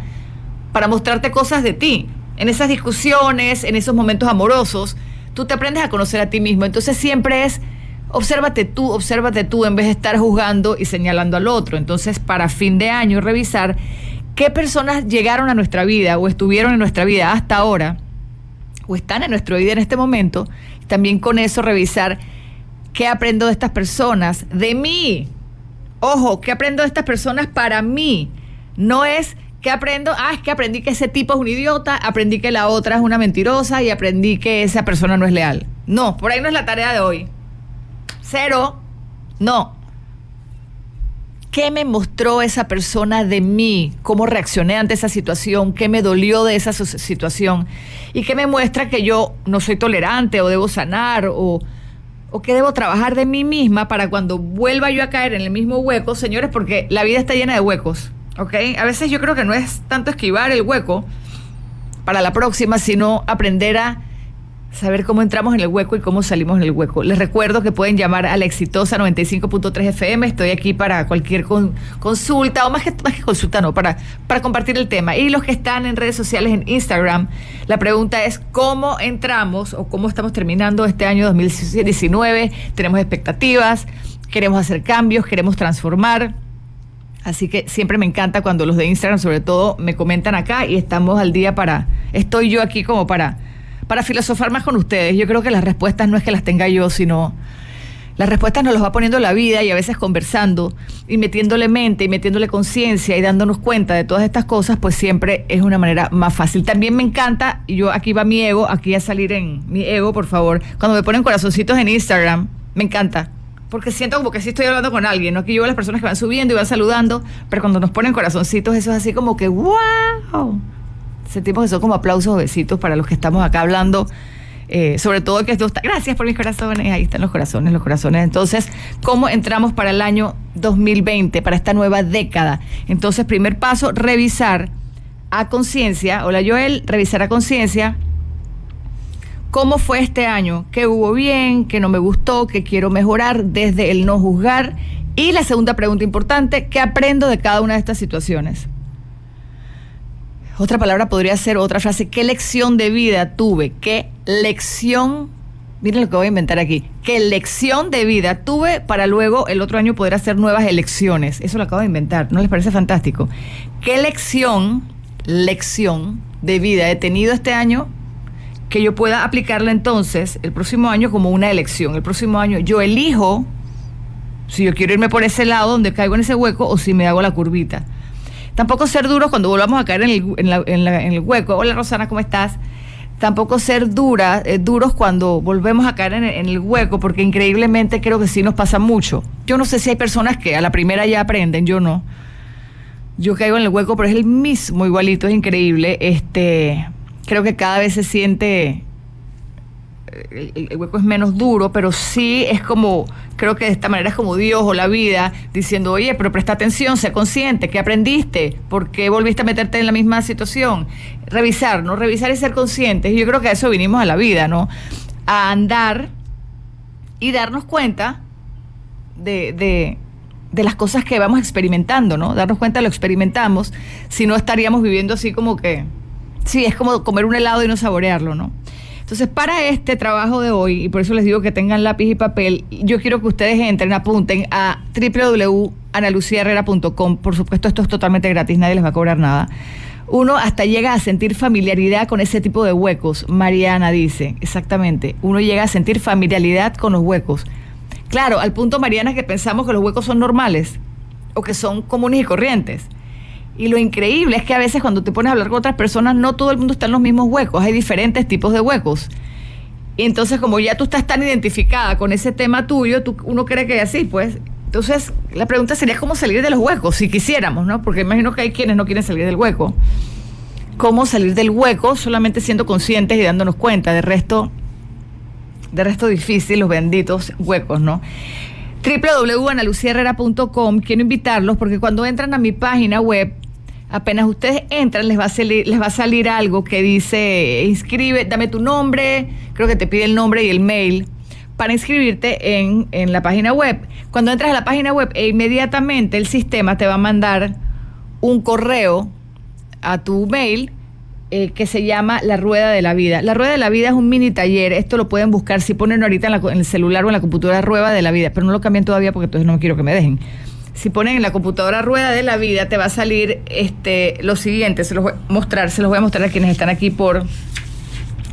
para 0.71 0.87
mostrarte 0.87 1.31
cosas 1.31 1.63
de 1.63 1.73
ti, 1.73 2.07
en 2.37 2.49
esas 2.49 2.69
discusiones, 2.69 3.63
en 3.63 3.75
esos 3.75 3.93
momentos 3.93 4.29
amorosos, 4.29 4.95
tú 5.33 5.45
te 5.45 5.53
aprendes 5.53 5.83
a 5.83 5.89
conocer 5.89 6.21
a 6.21 6.29
ti 6.29 6.39
mismo. 6.39 6.65
Entonces 6.65 6.95
siempre 6.97 7.43
es, 7.43 7.61
obsérvate 8.09 8.65
tú, 8.65 8.91
obsérvate 8.91 9.43
tú 9.43 9.65
en 9.65 9.75
vez 9.75 9.87
de 9.87 9.91
estar 9.91 10.17
juzgando 10.17 10.77
y 10.77 10.85
señalando 10.85 11.37
al 11.37 11.47
otro. 11.47 11.77
Entonces, 11.77 12.19
para 12.19 12.49
fin 12.49 12.77
de 12.77 12.89
año, 12.89 13.21
revisar 13.21 13.77
qué 14.35 14.49
personas 14.51 15.07
llegaron 15.07 15.49
a 15.49 15.55
nuestra 15.55 15.83
vida 15.83 16.17
o 16.17 16.27
estuvieron 16.27 16.73
en 16.73 16.79
nuestra 16.79 17.05
vida 17.05 17.33
hasta 17.33 17.57
ahora 17.57 17.97
o 18.87 18.95
están 18.95 19.23
en 19.23 19.31
nuestra 19.31 19.57
vida 19.57 19.73
en 19.73 19.79
este 19.79 19.97
momento. 19.97 20.47
También 20.87 21.19
con 21.19 21.39
eso 21.39 21.61
revisar 21.61 22.19
qué 22.93 23.07
aprendo 23.07 23.47
de 23.47 23.51
estas 23.51 23.71
personas, 23.71 24.45
de 24.51 24.73
mí. 24.73 25.27
Ojo, 25.99 26.39
qué 26.41 26.51
aprendo 26.51 26.83
de 26.83 26.87
estas 26.87 27.03
personas 27.03 27.47
para 27.47 27.81
mí. 27.81 28.31
No 28.75 29.05
es 29.05 29.35
¿Qué 29.67 29.71
aprendo? 29.71 30.13
Ah, 30.17 30.31
es 30.31 30.39
que 30.39 30.49
aprendí 30.49 30.81
que 30.81 30.91
ese 30.91 31.09
tipo 31.09 31.33
es 31.33 31.39
un 31.41 31.47
idiota, 31.49 31.97
aprendí 31.97 32.39
que 32.39 32.53
la 32.53 32.69
otra 32.69 32.95
es 32.95 33.01
una 33.01 33.17
mentirosa 33.17 33.83
y 33.83 33.89
aprendí 33.89 34.37
que 34.37 34.63
esa 34.63 34.85
persona 34.85 35.17
no 35.17 35.25
es 35.25 35.33
leal. 35.33 35.65
No, 35.85 36.15
por 36.15 36.31
ahí 36.31 36.39
no 36.39 36.47
es 36.47 36.53
la 36.53 36.63
tarea 36.63 36.93
de 36.93 37.01
hoy. 37.01 37.27
Cero, 38.21 38.79
no. 39.39 39.75
¿Qué 41.51 41.69
me 41.69 41.83
mostró 41.83 42.41
esa 42.41 42.69
persona 42.69 43.25
de 43.25 43.41
mí? 43.41 43.91
¿Cómo 44.03 44.25
reaccioné 44.25 44.77
ante 44.77 44.93
esa 44.93 45.09
situación? 45.09 45.73
¿Qué 45.73 45.89
me 45.89 46.01
dolió 46.01 46.45
de 46.45 46.55
esa 46.55 46.71
situación? 46.71 47.67
¿Y 48.13 48.23
qué 48.23 48.35
me 48.35 48.47
muestra 48.47 48.87
que 48.87 49.03
yo 49.03 49.35
no 49.45 49.59
soy 49.59 49.75
tolerante 49.75 50.39
o 50.39 50.47
debo 50.47 50.69
sanar 50.69 51.27
o, 51.27 51.59
o 52.31 52.41
que 52.41 52.53
debo 52.53 52.71
trabajar 52.71 53.15
de 53.15 53.25
mí 53.25 53.43
misma 53.43 53.89
para 53.89 54.09
cuando 54.09 54.37
vuelva 54.37 54.91
yo 54.91 55.03
a 55.03 55.09
caer 55.09 55.33
en 55.33 55.41
el 55.41 55.49
mismo 55.49 55.79
hueco, 55.79 56.15
señores, 56.15 56.51
porque 56.53 56.87
la 56.89 57.03
vida 57.03 57.19
está 57.19 57.33
llena 57.33 57.53
de 57.53 57.59
huecos. 57.59 58.13
¿Ok? 58.37 58.53
A 58.77 58.85
veces 58.85 59.09
yo 59.09 59.19
creo 59.19 59.35
que 59.35 59.45
no 59.45 59.53
es 59.53 59.81
tanto 59.87 60.11
esquivar 60.11 60.51
el 60.51 60.61
hueco 60.61 61.05
para 62.05 62.21
la 62.21 62.33
próxima, 62.33 62.79
sino 62.79 63.23
aprender 63.27 63.77
a 63.77 64.01
saber 64.71 65.05
cómo 65.05 65.21
entramos 65.21 65.53
en 65.55 65.61
el 65.61 65.67
hueco 65.67 65.95
y 65.95 65.99
cómo 65.99 66.21
salimos 66.21 66.57
en 66.57 66.63
el 66.63 66.71
hueco. 66.71 67.03
Les 67.03 67.17
recuerdo 67.17 67.61
que 67.61 67.71
pueden 67.71 67.97
llamar 67.97 68.25
a 68.25 68.37
la 68.37 68.45
exitosa 68.45 68.97
95.3 68.97 69.87
FM. 69.89 70.27
Estoy 70.27 70.51
aquí 70.51 70.73
para 70.73 71.07
cualquier 71.07 71.45
consulta, 71.99 72.67
o 72.67 72.69
más 72.69 72.83
que, 72.83 72.93
más 73.03 73.13
que 73.13 73.21
consulta, 73.21 73.61
no, 73.61 73.73
para, 73.73 73.97
para 74.27 74.41
compartir 74.41 74.77
el 74.77 74.87
tema. 74.87 75.15
Y 75.15 75.29
los 75.29 75.43
que 75.43 75.51
están 75.51 75.85
en 75.85 75.95
redes 75.95 76.15
sociales, 76.15 76.53
en 76.53 76.67
Instagram, 76.67 77.27
la 77.65 77.77
pregunta 77.79 78.23
es 78.23 78.39
cómo 78.51 78.99
entramos 78.99 79.73
o 79.73 79.87
cómo 79.87 80.07
estamos 80.07 80.33
terminando 80.33 80.85
este 80.85 81.05
año 81.05 81.25
2019. 81.25 82.51
Tenemos 82.75 82.99
expectativas, 82.99 83.87
queremos 84.29 84.59
hacer 84.59 84.83
cambios, 84.83 85.25
queremos 85.25 85.55
transformar 85.55 86.46
Así 87.27 87.49
que 87.49 87.65
siempre 87.67 87.97
me 87.97 88.05
encanta 88.05 88.41
cuando 88.41 88.65
los 88.65 88.77
de 88.77 88.85
Instagram, 88.85 89.19
sobre 89.19 89.41
todo, 89.41 89.75
me 89.79 89.97
comentan 89.97 90.33
acá 90.33 90.65
y 90.65 90.77
estamos 90.77 91.19
al 91.19 91.33
día 91.33 91.55
para. 91.55 91.89
Estoy 92.13 92.49
yo 92.49 92.61
aquí 92.61 92.85
como 92.85 93.05
para, 93.05 93.37
para 93.87 94.01
filosofar 94.01 94.49
más 94.49 94.63
con 94.63 94.77
ustedes. 94.77 95.17
Yo 95.17 95.27
creo 95.27 95.41
que 95.41 95.51
las 95.51 95.61
respuestas 95.61 96.07
no 96.07 96.15
es 96.15 96.23
que 96.23 96.31
las 96.31 96.43
tenga 96.43 96.69
yo, 96.69 96.89
sino. 96.89 97.35
Las 98.15 98.29
respuestas 98.29 98.63
nos 98.63 98.73
las 98.73 98.81
va 98.81 98.93
poniendo 98.93 99.19
la 99.19 99.33
vida 99.33 99.61
y 99.61 99.69
a 99.71 99.75
veces 99.75 99.97
conversando 99.97 100.73
y 101.09 101.17
metiéndole 101.17 101.67
mente 101.67 102.05
y 102.05 102.07
metiéndole 102.07 102.47
conciencia 102.47 103.17
y 103.17 103.21
dándonos 103.21 103.57
cuenta 103.57 103.93
de 103.93 104.05
todas 104.05 104.23
estas 104.23 104.45
cosas, 104.45 104.77
pues 104.77 104.95
siempre 104.95 105.43
es 105.49 105.61
una 105.61 105.77
manera 105.77 106.07
más 106.13 106.33
fácil. 106.33 106.63
También 106.63 106.95
me 106.95 107.03
encanta, 107.03 107.61
y 107.67 107.75
yo 107.75 107.91
aquí 107.91 108.13
va 108.13 108.23
mi 108.23 108.39
ego, 108.39 108.69
aquí 108.69 108.95
a 108.95 109.01
salir 109.01 109.33
en 109.33 109.69
mi 109.69 109.83
ego, 109.83 110.13
por 110.13 110.27
favor, 110.27 110.61
cuando 110.79 110.95
me 110.95 111.03
ponen 111.03 111.23
corazoncitos 111.23 111.77
en 111.77 111.89
Instagram, 111.89 112.47
me 112.73 112.85
encanta 112.85 113.31
porque 113.69 113.91
siento 113.91 114.17
como 114.17 114.31
que 114.31 114.41
sí 114.41 114.49
estoy 114.49 114.65
hablando 114.65 114.91
con 114.91 115.05
alguien, 115.05 115.33
¿no? 115.33 115.43
Que 115.45 115.53
yo 115.53 115.61
veo 115.61 115.67
las 115.67 115.75
personas 115.75 116.01
que 116.01 116.05
van 116.05 116.15
subiendo 116.15 116.53
y 116.53 116.57
van 116.57 116.65
saludando, 116.65 117.23
pero 117.49 117.61
cuando 117.61 117.79
nos 117.79 117.91
ponen 117.91 118.13
corazoncitos, 118.13 118.75
eso 118.75 118.91
es 118.91 118.97
así 118.97 119.13
como 119.13 119.37
que 119.37 119.47
¡wow! 119.47 120.59
Sentimos 121.29 121.63
que 121.63 121.67
son 121.67 121.81
como 121.81 121.93
aplausos 121.93 122.37
besitos 122.37 122.79
para 122.79 122.95
los 122.95 123.05
que 123.05 123.13
estamos 123.13 123.43
acá 123.43 123.61
hablando 123.61 124.07
eh, 124.69 124.99
sobre 124.99 125.21
todo 125.21 125.45
que 125.45 125.53
esto 125.53 125.65
está, 125.65 125.79
gracias 125.81 126.17
por 126.17 126.25
mis 126.25 126.35
corazones, 126.35 126.91
ahí 126.91 127.03
están 127.03 127.21
los 127.21 127.31
corazones, 127.31 127.71
los 127.71 127.81
corazones. 127.81 128.23
Entonces, 128.23 128.69
¿cómo 129.01 129.29
entramos 129.29 129.73
para 129.73 129.91
el 129.91 130.01
año 130.01 130.35
2020, 130.55 131.41
para 131.41 131.55
esta 131.55 131.73
nueva 131.73 132.03
década? 132.03 132.59
Entonces, 132.87 133.25
primer 133.25 133.59
paso, 133.59 133.91
revisar 133.93 134.69
a 135.29 135.47
conciencia, 135.47 136.25
hola 136.25 136.41
Joel, 136.45 136.83
revisar 136.85 137.21
a 137.21 137.29
conciencia 137.29 137.95
cómo 139.57 139.79
fue 139.79 140.01
este 140.01 140.27
año, 140.27 140.65
qué 140.71 140.85
hubo 140.85 141.13
bien, 141.13 141.65
qué 141.65 141.79
no 141.79 141.89
me 141.89 141.97
gustó, 141.97 142.45
qué 142.45 142.63
quiero 142.63 142.91
mejorar 142.91 143.43
desde 143.43 143.89
el 143.89 144.05
no 144.05 144.19
juzgar. 144.19 144.75
Y 145.15 145.31
la 145.31 145.43
segunda 145.43 145.75
pregunta 145.75 146.03
importante, 146.03 146.67
¿qué 146.67 146.79
aprendo 146.79 147.27
de 147.27 147.39
cada 147.39 147.61
una 147.61 147.73
de 147.73 147.79
estas 147.79 147.97
situaciones? 147.97 148.67
Otra 150.59 150.77
palabra 150.77 151.09
podría 151.09 151.35
ser 151.37 151.57
otra 151.57 151.79
frase, 151.79 152.07
¿qué 152.07 152.23
lección 152.23 152.77
de 152.77 152.91
vida 152.91 153.35
tuve? 153.35 153.73
¿Qué 153.81 154.11
lección, 154.27 155.31
miren 155.81 156.01
lo 156.01 156.09
que 156.11 156.17
voy 156.17 156.25
a 156.25 156.29
inventar 156.29 156.59
aquí, 156.59 156.85
qué 157.01 157.19
lección 157.19 157.89
de 157.89 158.05
vida 158.05 158.43
tuve 158.43 158.79
para 158.79 159.07
luego 159.07 159.47
el 159.47 159.63
otro 159.63 159.79
año 159.79 159.95
poder 159.95 160.13
hacer 160.13 160.37
nuevas 160.37 160.67
elecciones? 160.67 161.41
Eso 161.41 161.57
lo 161.57 161.63
acabo 161.63 161.79
de 161.79 161.87
inventar, 161.87 162.31
¿no 162.31 162.41
les 162.41 162.49
parece 162.49 162.69
fantástico? 162.69 163.27
¿Qué 163.81 163.99
lección, 163.99 164.83
lección 165.25 166.21
de 166.43 166.59
vida 166.59 166.91
he 166.91 166.95
tenido 166.95 167.33
este 167.33 167.53
año 167.53 167.87
que 168.69 168.81
yo 168.81 168.95
pueda 168.95 169.23
aplicarla 169.23 169.71
entonces 169.71 170.39
el 170.43 170.51
próximo 170.51 170.89
año 170.89 171.11
como 171.11 171.29
una 171.31 171.49
elección? 171.51 171.95
El 171.95 172.03
próximo 172.03 172.39
año 172.39 172.59
yo 172.59 172.81
elijo 172.81 173.45
si 174.47 174.63
yo 174.63 174.73
quiero 174.73 174.93
irme 174.93 175.09
por 175.09 175.23
ese 175.23 175.45
lado 175.45 175.71
donde 175.71 175.93
caigo 175.93 176.15
en 176.15 176.21
ese 176.21 176.35
hueco 176.35 176.67
o 176.67 176.77
si 176.77 176.93
me 176.93 177.07
hago 177.07 177.21
la 177.21 177.31
curvita. 177.31 177.85
Tampoco 178.55 178.87
ser 178.87 179.07
duros 179.07 179.29
cuando 179.29 179.49
volvamos 179.49 179.79
a 179.79 179.85
caer 179.85 180.03
en 180.03 180.09
el, 180.09 181.19
hueco. 181.19 181.55
Hola 181.55 181.75
Rosana, 181.75 182.07
¿cómo 182.07 182.19
estás? 182.19 182.57
Tampoco 183.19 183.59
ser 183.59 183.93
dura, 183.93 184.41
eh, 184.45 184.57
duros 184.57 184.93
cuando 184.93 185.41
volvemos 185.41 185.85
a 185.85 185.95
caer 185.95 186.13
en, 186.13 186.23
el 186.23 186.59
hueco, 186.59 186.99
porque 186.99 187.21
increíblemente 187.21 188.01
creo 188.01 188.19
que 188.19 188.27
sí 188.27 188.41
nos 188.41 188.53
pasa 188.53 188.79
mucho. 188.79 189.23
Yo 189.45 189.57
no 189.57 189.65
sé 189.65 189.79
si 189.79 189.91
hay 189.91 189.95
personas 189.95 190.37
que 190.37 190.55
a 190.55 190.61
la 190.61 190.71
primera 190.71 191.05
ya 191.05 191.21
aprenden, 191.21 191.65
yo 191.65 191.79
no. 191.79 192.03
Yo 193.17 193.35
caigo 193.35 193.57
en 193.57 193.63
el 193.63 193.69
hueco, 193.69 193.95
pero 193.95 194.09
es 194.09 194.15
el 194.15 194.23
mismo 194.23 194.85
igualito, 194.85 195.27
es 195.27 195.33
increíble. 195.33 195.97
Este, 195.99 196.87
creo 197.27 197.43
que 197.43 197.55
cada 197.55 197.77
vez 197.77 197.93
se 197.93 198.03
siente 198.03 198.83
el, 200.31 200.75
hueco 200.77 200.97
es 200.97 201.03
menos 201.03 201.37
duro, 201.37 201.71
pero 201.71 201.91
sí 201.91 202.45
es 202.49 202.61
como, 202.61 203.05
creo 203.35 203.55
que 203.55 203.65
de 203.65 203.71
esta 203.71 203.89
manera 203.89 204.09
es 204.09 204.15
como 204.15 204.35
Dios 204.35 204.61
o 204.63 204.73
la 204.73 204.87
vida 204.87 205.33
diciendo, 205.53 205.91
oye, 205.91 206.15
pero 206.15 206.31
presta 206.31 206.53
atención, 206.53 206.97
sé 206.97 207.11
consciente, 207.11 207.69
¿qué 207.69 207.79
aprendiste? 207.79 208.57
¿Por 208.69 208.89
qué 208.91 209.09
volviste 209.09 209.41
a 209.41 209.45
meterte 209.45 209.79
en 209.79 209.85
la 209.85 209.91
misma 209.91 210.21
situación? 210.21 210.87
Revisar, 211.27 211.83
¿no? 211.83 211.95
Revisar 211.95 212.31
y 212.31 212.37
ser 212.37 212.53
conscientes. 212.53 213.11
Y 213.11 213.17
yo 213.17 213.27
creo 213.27 213.41
que 213.41 213.49
a 213.49 213.51
eso 213.51 213.69
vinimos 213.69 214.01
a 214.01 214.05
la 214.05 214.15
vida, 214.15 214.47
¿no? 214.47 214.69
A 215.25 215.51
andar 215.51 216.09
y 217.19 217.31
darnos 217.31 217.65
cuenta 217.65 218.21
de, 219.17 219.53
de, 219.53 219.97
de 220.51 220.63
las 220.63 220.75
cosas 220.75 221.03
que 221.03 221.19
vamos 221.19 221.39
experimentando, 221.39 222.17
¿no? 222.17 222.33
Darnos 222.33 222.57
cuenta 222.57 222.79
de 222.79 222.83
lo 222.83 222.89
experimentamos, 222.89 223.73
si 224.09 224.25
no 224.25 224.35
estaríamos 224.35 224.81
viviendo 224.81 225.13
así 225.13 225.33
como 225.33 225.57
que, 225.57 225.83
sí, 226.47 226.65
es 226.65 226.75
como 226.75 227.03
comer 227.03 227.25
un 227.25 227.35
helado 227.35 227.63
y 227.63 227.67
no 227.67 227.77
saborearlo, 227.77 228.35
¿no? 228.35 228.51
Entonces, 229.07 229.29
para 229.29 229.63
este 229.63 229.95
trabajo 229.95 230.41
de 230.41 230.51
hoy, 230.51 230.83
y 230.83 230.89
por 230.89 230.99
eso 230.99 231.13
les 231.13 231.23
digo 231.23 231.39
que 231.39 231.53
tengan 231.53 231.83
lápiz 231.83 232.09
y 232.09 232.15
papel, 232.15 232.65
yo 232.69 232.99
quiero 232.99 233.21
que 233.21 233.27
ustedes 233.27 233.57
entren, 233.57 233.93
apunten 233.93 234.47
a 234.51 234.83
www.analuciaherrera.com. 234.93 237.15
Por 237.15 237.35
supuesto, 237.35 237.69
esto 237.69 237.83
es 237.83 237.87
totalmente 237.87 238.27
gratis, 238.27 238.57
nadie 238.57 238.75
les 238.75 238.83
va 238.83 238.89
a 238.89 238.93
cobrar 238.93 239.17
nada. 239.17 239.47
Uno 240.09 240.35
hasta 240.35 240.65
llega 240.65 240.93
a 240.93 240.99
sentir 240.99 241.35
familiaridad 241.35 242.09
con 242.09 242.19
ese 242.19 242.41
tipo 242.41 242.65
de 242.65 242.73
huecos. 242.73 243.25
Mariana 243.29 243.91
dice, 243.91 244.35
exactamente. 244.41 245.15
Uno 245.21 245.39
llega 245.39 245.63
a 245.63 245.67
sentir 245.67 246.01
familiaridad 246.01 246.75
con 246.75 246.91
los 246.93 247.01
huecos. 247.01 247.45
Claro, 248.09 248.39
al 248.39 248.51
punto, 248.51 248.79
Mariana, 248.79 249.13
que 249.13 249.23
pensamos 249.23 249.65
que 249.65 249.73
los 249.73 249.81
huecos 249.81 250.05
son 250.05 250.19
normales 250.19 250.79
o 251.33 251.41
que 251.41 251.53
son 251.53 251.81
comunes 251.81 252.21
y 252.21 252.23
corrientes. 252.23 252.85
Y 253.57 253.69
lo 253.69 253.77
increíble 253.77 254.37
es 254.37 254.43
que 254.43 254.53
a 254.53 254.59
veces 254.59 254.81
cuando 254.81 255.03
te 255.03 255.11
pones 255.11 255.29
a 255.29 255.33
hablar 255.33 255.49
con 255.49 255.57
otras 255.57 255.75
personas, 255.75 256.15
no 256.15 256.35
todo 256.35 256.51
el 256.51 256.57
mundo 256.57 256.73
está 256.73 256.85
en 256.85 256.91
los 256.91 257.01
mismos 257.01 257.27
huecos, 257.27 257.63
hay 257.63 257.73
diferentes 257.73 258.27
tipos 258.27 258.53
de 258.53 258.61
huecos. 258.61 259.09
Y 259.97 260.03
entonces, 260.03 260.39
como 260.39 260.59
ya 260.59 260.77
tú 260.77 260.83
estás 260.83 261.07
tan 261.07 261.23
identificada 261.23 261.97
con 261.97 262.11
ese 262.11 262.31
tema 262.31 262.67
tuyo, 262.67 263.01
tú, 263.01 263.17
uno 263.23 263.45
cree 263.45 263.65
que 263.65 263.81
así, 263.81 264.03
pues. 264.03 264.37
Entonces, 264.65 265.11
la 265.33 265.47
pregunta 265.47 265.73
sería 265.75 265.97
cómo 265.97 266.13
salir 266.13 266.43
de 266.43 266.51
los 266.51 266.59
huecos, 266.59 266.97
si 266.97 267.09
quisiéramos, 267.09 267.65
¿no? 267.65 267.81
Porque 267.81 268.01
imagino 268.01 268.31
que 268.31 268.41
hay 268.41 268.51
quienes 268.51 268.75
no 268.75 268.85
quieren 268.85 269.03
salir 269.03 269.25
del 269.25 269.35
hueco. 269.35 269.73
¿Cómo 270.77 271.07
salir 271.07 271.33
del 271.33 271.49
hueco 271.49 271.95
solamente 271.95 272.41
siendo 272.41 272.67
conscientes 272.67 273.17
y 273.17 273.23
dándonos 273.23 273.55
cuenta? 273.55 273.93
De 273.93 274.03
resto, 274.03 274.51
de 275.71 275.83
resto 275.83 276.05
difícil, 276.05 276.59
los 276.59 276.69
benditos 276.69 277.33
huecos, 277.39 277.81
¿no? 277.81 278.01
www.analucierrera.com 278.83 280.79
Quiero 280.79 281.01
invitarlos 281.01 281.57
porque 281.57 281.79
cuando 281.79 282.05
entran 282.05 282.33
a 282.35 282.37
mi 282.37 282.51
página 282.51 283.01
web 283.01 283.33
apenas 283.89 284.25
ustedes 284.25 284.63
entran, 284.69 285.07
les 285.07 285.17
va 285.17 285.25
a 285.25 285.29
salir, 285.29 285.67
les 285.67 285.79
va 285.79 285.87
a 285.87 285.91
salir 285.91 286.29
algo 286.29 286.63
que 286.63 286.81
dice, 286.81 287.63
inscribe, 287.67 288.25
dame 288.25 288.47
tu 288.47 288.59
nombre, 288.59 289.29
creo 289.53 289.67
que 289.67 289.75
te 289.75 289.87
pide 289.87 290.05
el 290.05 290.15
nombre 290.15 290.43
y 290.43 290.49
el 290.49 290.59
mail 290.59 291.07
para 291.55 291.73
inscribirte 291.73 292.59
en, 292.59 292.87
en 292.91 293.11
la 293.11 293.21
página 293.21 293.53
web. 293.53 293.79
Cuando 294.11 294.31
entras 294.31 294.51
a 294.51 294.53
la 294.53 294.63
página 294.63 294.93
web, 294.93 295.09
e 295.13 295.29
inmediatamente 295.29 296.17
el 296.17 296.27
sistema 296.27 296.77
te 296.77 296.85
va 296.85 296.95
a 296.95 296.99
mandar 296.99 297.55
un 298.21 298.41
correo 298.41 299.09
a 299.81 300.03
tu 300.03 300.27
mail 300.27 300.71
eh, 301.29 301.51
que 301.51 301.65
se 301.65 301.83
llama 301.83 302.21
La 302.23 302.37
Rueda 302.37 302.71
de 302.71 302.81
la 302.81 302.93
Vida. 302.93 303.21
La 303.21 303.33
Rueda 303.33 303.51
de 303.51 303.57
la 303.57 303.69
Vida 303.69 303.89
es 303.89 303.93
un 303.93 304.09
mini 304.09 304.31
taller, 304.31 304.73
esto 304.73 304.97
lo 304.97 305.09
pueden 305.09 305.31
buscar 305.31 305.61
si 305.61 305.73
ponen 305.73 306.03
ahorita 306.03 306.27
en, 306.27 306.33
en 306.33 306.57
el 306.57 306.65
celular 306.65 307.05
o 307.05 307.09
en 307.09 307.13
la 307.13 307.21
computadora 307.21 307.61
Rueda 307.61 307.91
de 307.91 308.01
la 308.01 308.11
Vida, 308.11 308.31
pero 308.33 308.45
no 308.45 308.51
lo 308.51 308.61
cambien 308.61 308.85
todavía 308.85 309.11
porque 309.11 309.25
entonces 309.25 309.45
no 309.45 309.59
quiero 309.59 309.75
que 309.75 309.83
me 309.83 309.93
dejen 309.93 310.19
si 310.77 310.91
ponen 310.91 311.15
en 311.15 311.23
la 311.23 311.31
computadora 311.31 311.81
rueda 311.81 312.11
de 312.11 312.21
la 312.21 312.37
vida, 312.37 312.69
te 312.69 312.77
va 312.77 312.85
a 312.85 312.89
salir 312.89 313.41
este, 313.47 314.15
lo 314.21 314.35
siguiente, 314.35 314.83
se 314.83 314.93
los 314.93 315.03
voy 315.03 315.13
a 315.13 315.31
mostrar, 315.33 315.71
se 315.71 315.81
los 315.81 315.89
voy 315.89 315.97
a 315.97 316.01
mostrar 316.01 316.23
a 316.25 316.29
quienes 316.29 316.51
están 316.51 316.69
aquí 316.69 316.91
por, 316.91 317.23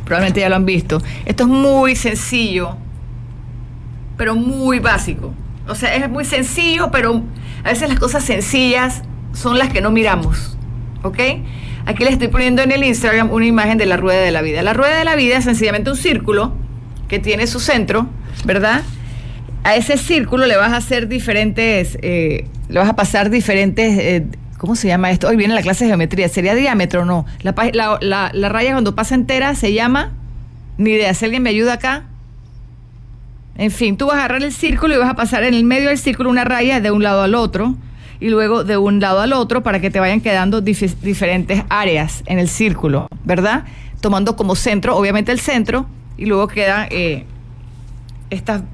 probablemente 0.05 0.41
ya 0.41 0.49
lo 0.49 0.55
han 0.55 0.65
visto. 0.65 1.01
Esto 1.25 1.43
es 1.45 1.49
muy 1.49 1.95
sencillo, 1.95 2.77
pero 4.15 4.35
muy 4.35 4.77
básico. 4.77 5.33
O 5.67 5.73
sea, 5.73 5.95
es 5.95 6.07
muy 6.07 6.23
sencillo, 6.23 6.91
pero 6.91 7.23
a 7.63 7.69
veces 7.69 7.89
las 7.89 7.99
cosas 7.99 8.23
sencillas 8.23 9.01
son 9.33 9.57
las 9.57 9.73
que 9.73 9.81
no 9.81 9.89
miramos. 9.89 10.55
¿Ok? 11.01 11.17
Aquí 11.87 12.03
les 12.03 12.13
estoy 12.13 12.27
poniendo 12.27 12.61
en 12.61 12.71
el 12.71 12.83
Instagram 12.83 13.31
una 13.31 13.47
imagen 13.47 13.79
de 13.79 13.87
la 13.87 13.97
rueda 13.97 14.21
de 14.21 14.29
la 14.29 14.43
vida. 14.43 14.61
La 14.61 14.73
rueda 14.73 14.97
de 14.97 15.03
la 15.03 15.15
vida 15.15 15.37
es 15.37 15.45
sencillamente 15.45 15.89
un 15.89 15.97
círculo 15.97 16.53
que 17.07 17.17
tiene 17.17 17.47
su 17.47 17.59
centro, 17.59 18.07
¿verdad? 18.45 18.83
A 19.65 19.75
ese 19.75 19.97
círculo 19.97 20.45
le 20.45 20.57
vas 20.57 20.71
a 20.73 20.77
hacer 20.77 21.07
diferentes, 21.07 21.97
eh, 22.03 22.45
le 22.69 22.79
vas 22.79 22.87
a 22.87 22.95
pasar 22.95 23.31
diferentes, 23.31 23.97
eh, 23.97 24.27
¿cómo 24.59 24.75
se 24.75 24.87
llama 24.87 25.09
esto? 25.09 25.27
Hoy 25.27 25.37
viene 25.37 25.55
la 25.55 25.63
clase 25.63 25.85
de 25.85 25.89
geometría, 25.89 26.29
¿sería 26.29 26.53
diámetro 26.53 27.01
o 27.01 27.05
no? 27.05 27.25
La, 27.41 27.97
la, 28.31 28.49
raya 28.49 28.73
cuando 28.73 28.93
pasa 28.93 29.15
entera 29.15 29.55
se 29.55 29.73
llama, 29.73 30.13
ni 30.77 30.91
idea, 30.91 31.11
alguien 31.19 31.41
me 31.41 31.49
ayuda 31.49 31.73
acá. 31.73 32.03
En 33.57 33.71
fin, 33.71 33.97
tú 33.97 34.05
vas 34.05 34.17
a 34.17 34.19
agarrar 34.19 34.43
el 34.43 34.53
círculo 34.53 34.93
y 34.93 34.97
vas 34.99 35.09
a 35.09 35.15
pasar 35.15 35.43
en 35.43 35.55
el 35.55 35.63
medio 35.63 35.89
del 35.89 35.97
círculo 35.97 36.29
una 36.29 36.43
raya 36.43 36.79
de 36.79 36.91
un 36.91 37.01
lado 37.01 37.23
al 37.23 37.33
otro 37.33 37.73
y 38.19 38.29
luego 38.29 38.63
de 38.63 38.77
un 38.77 38.99
lado 38.99 39.21
al 39.21 39.33
otro 39.33 39.63
para 39.63 39.79
que 39.79 39.89
te 39.89 39.99
vayan 39.99 40.21
quedando 40.21 40.61
diferentes 40.61 41.63
áreas 41.69 42.21
en 42.27 42.37
el 42.37 42.49
círculo, 42.49 43.07
¿verdad? 43.23 43.63
Tomando 43.99 44.35
como 44.35 44.55
centro, 44.55 44.95
obviamente 44.95 45.31
el 45.31 45.39
centro, 45.39 45.87
y 46.17 46.27
luego 46.27 46.47
queda 46.47 46.87
eh, 46.91 47.25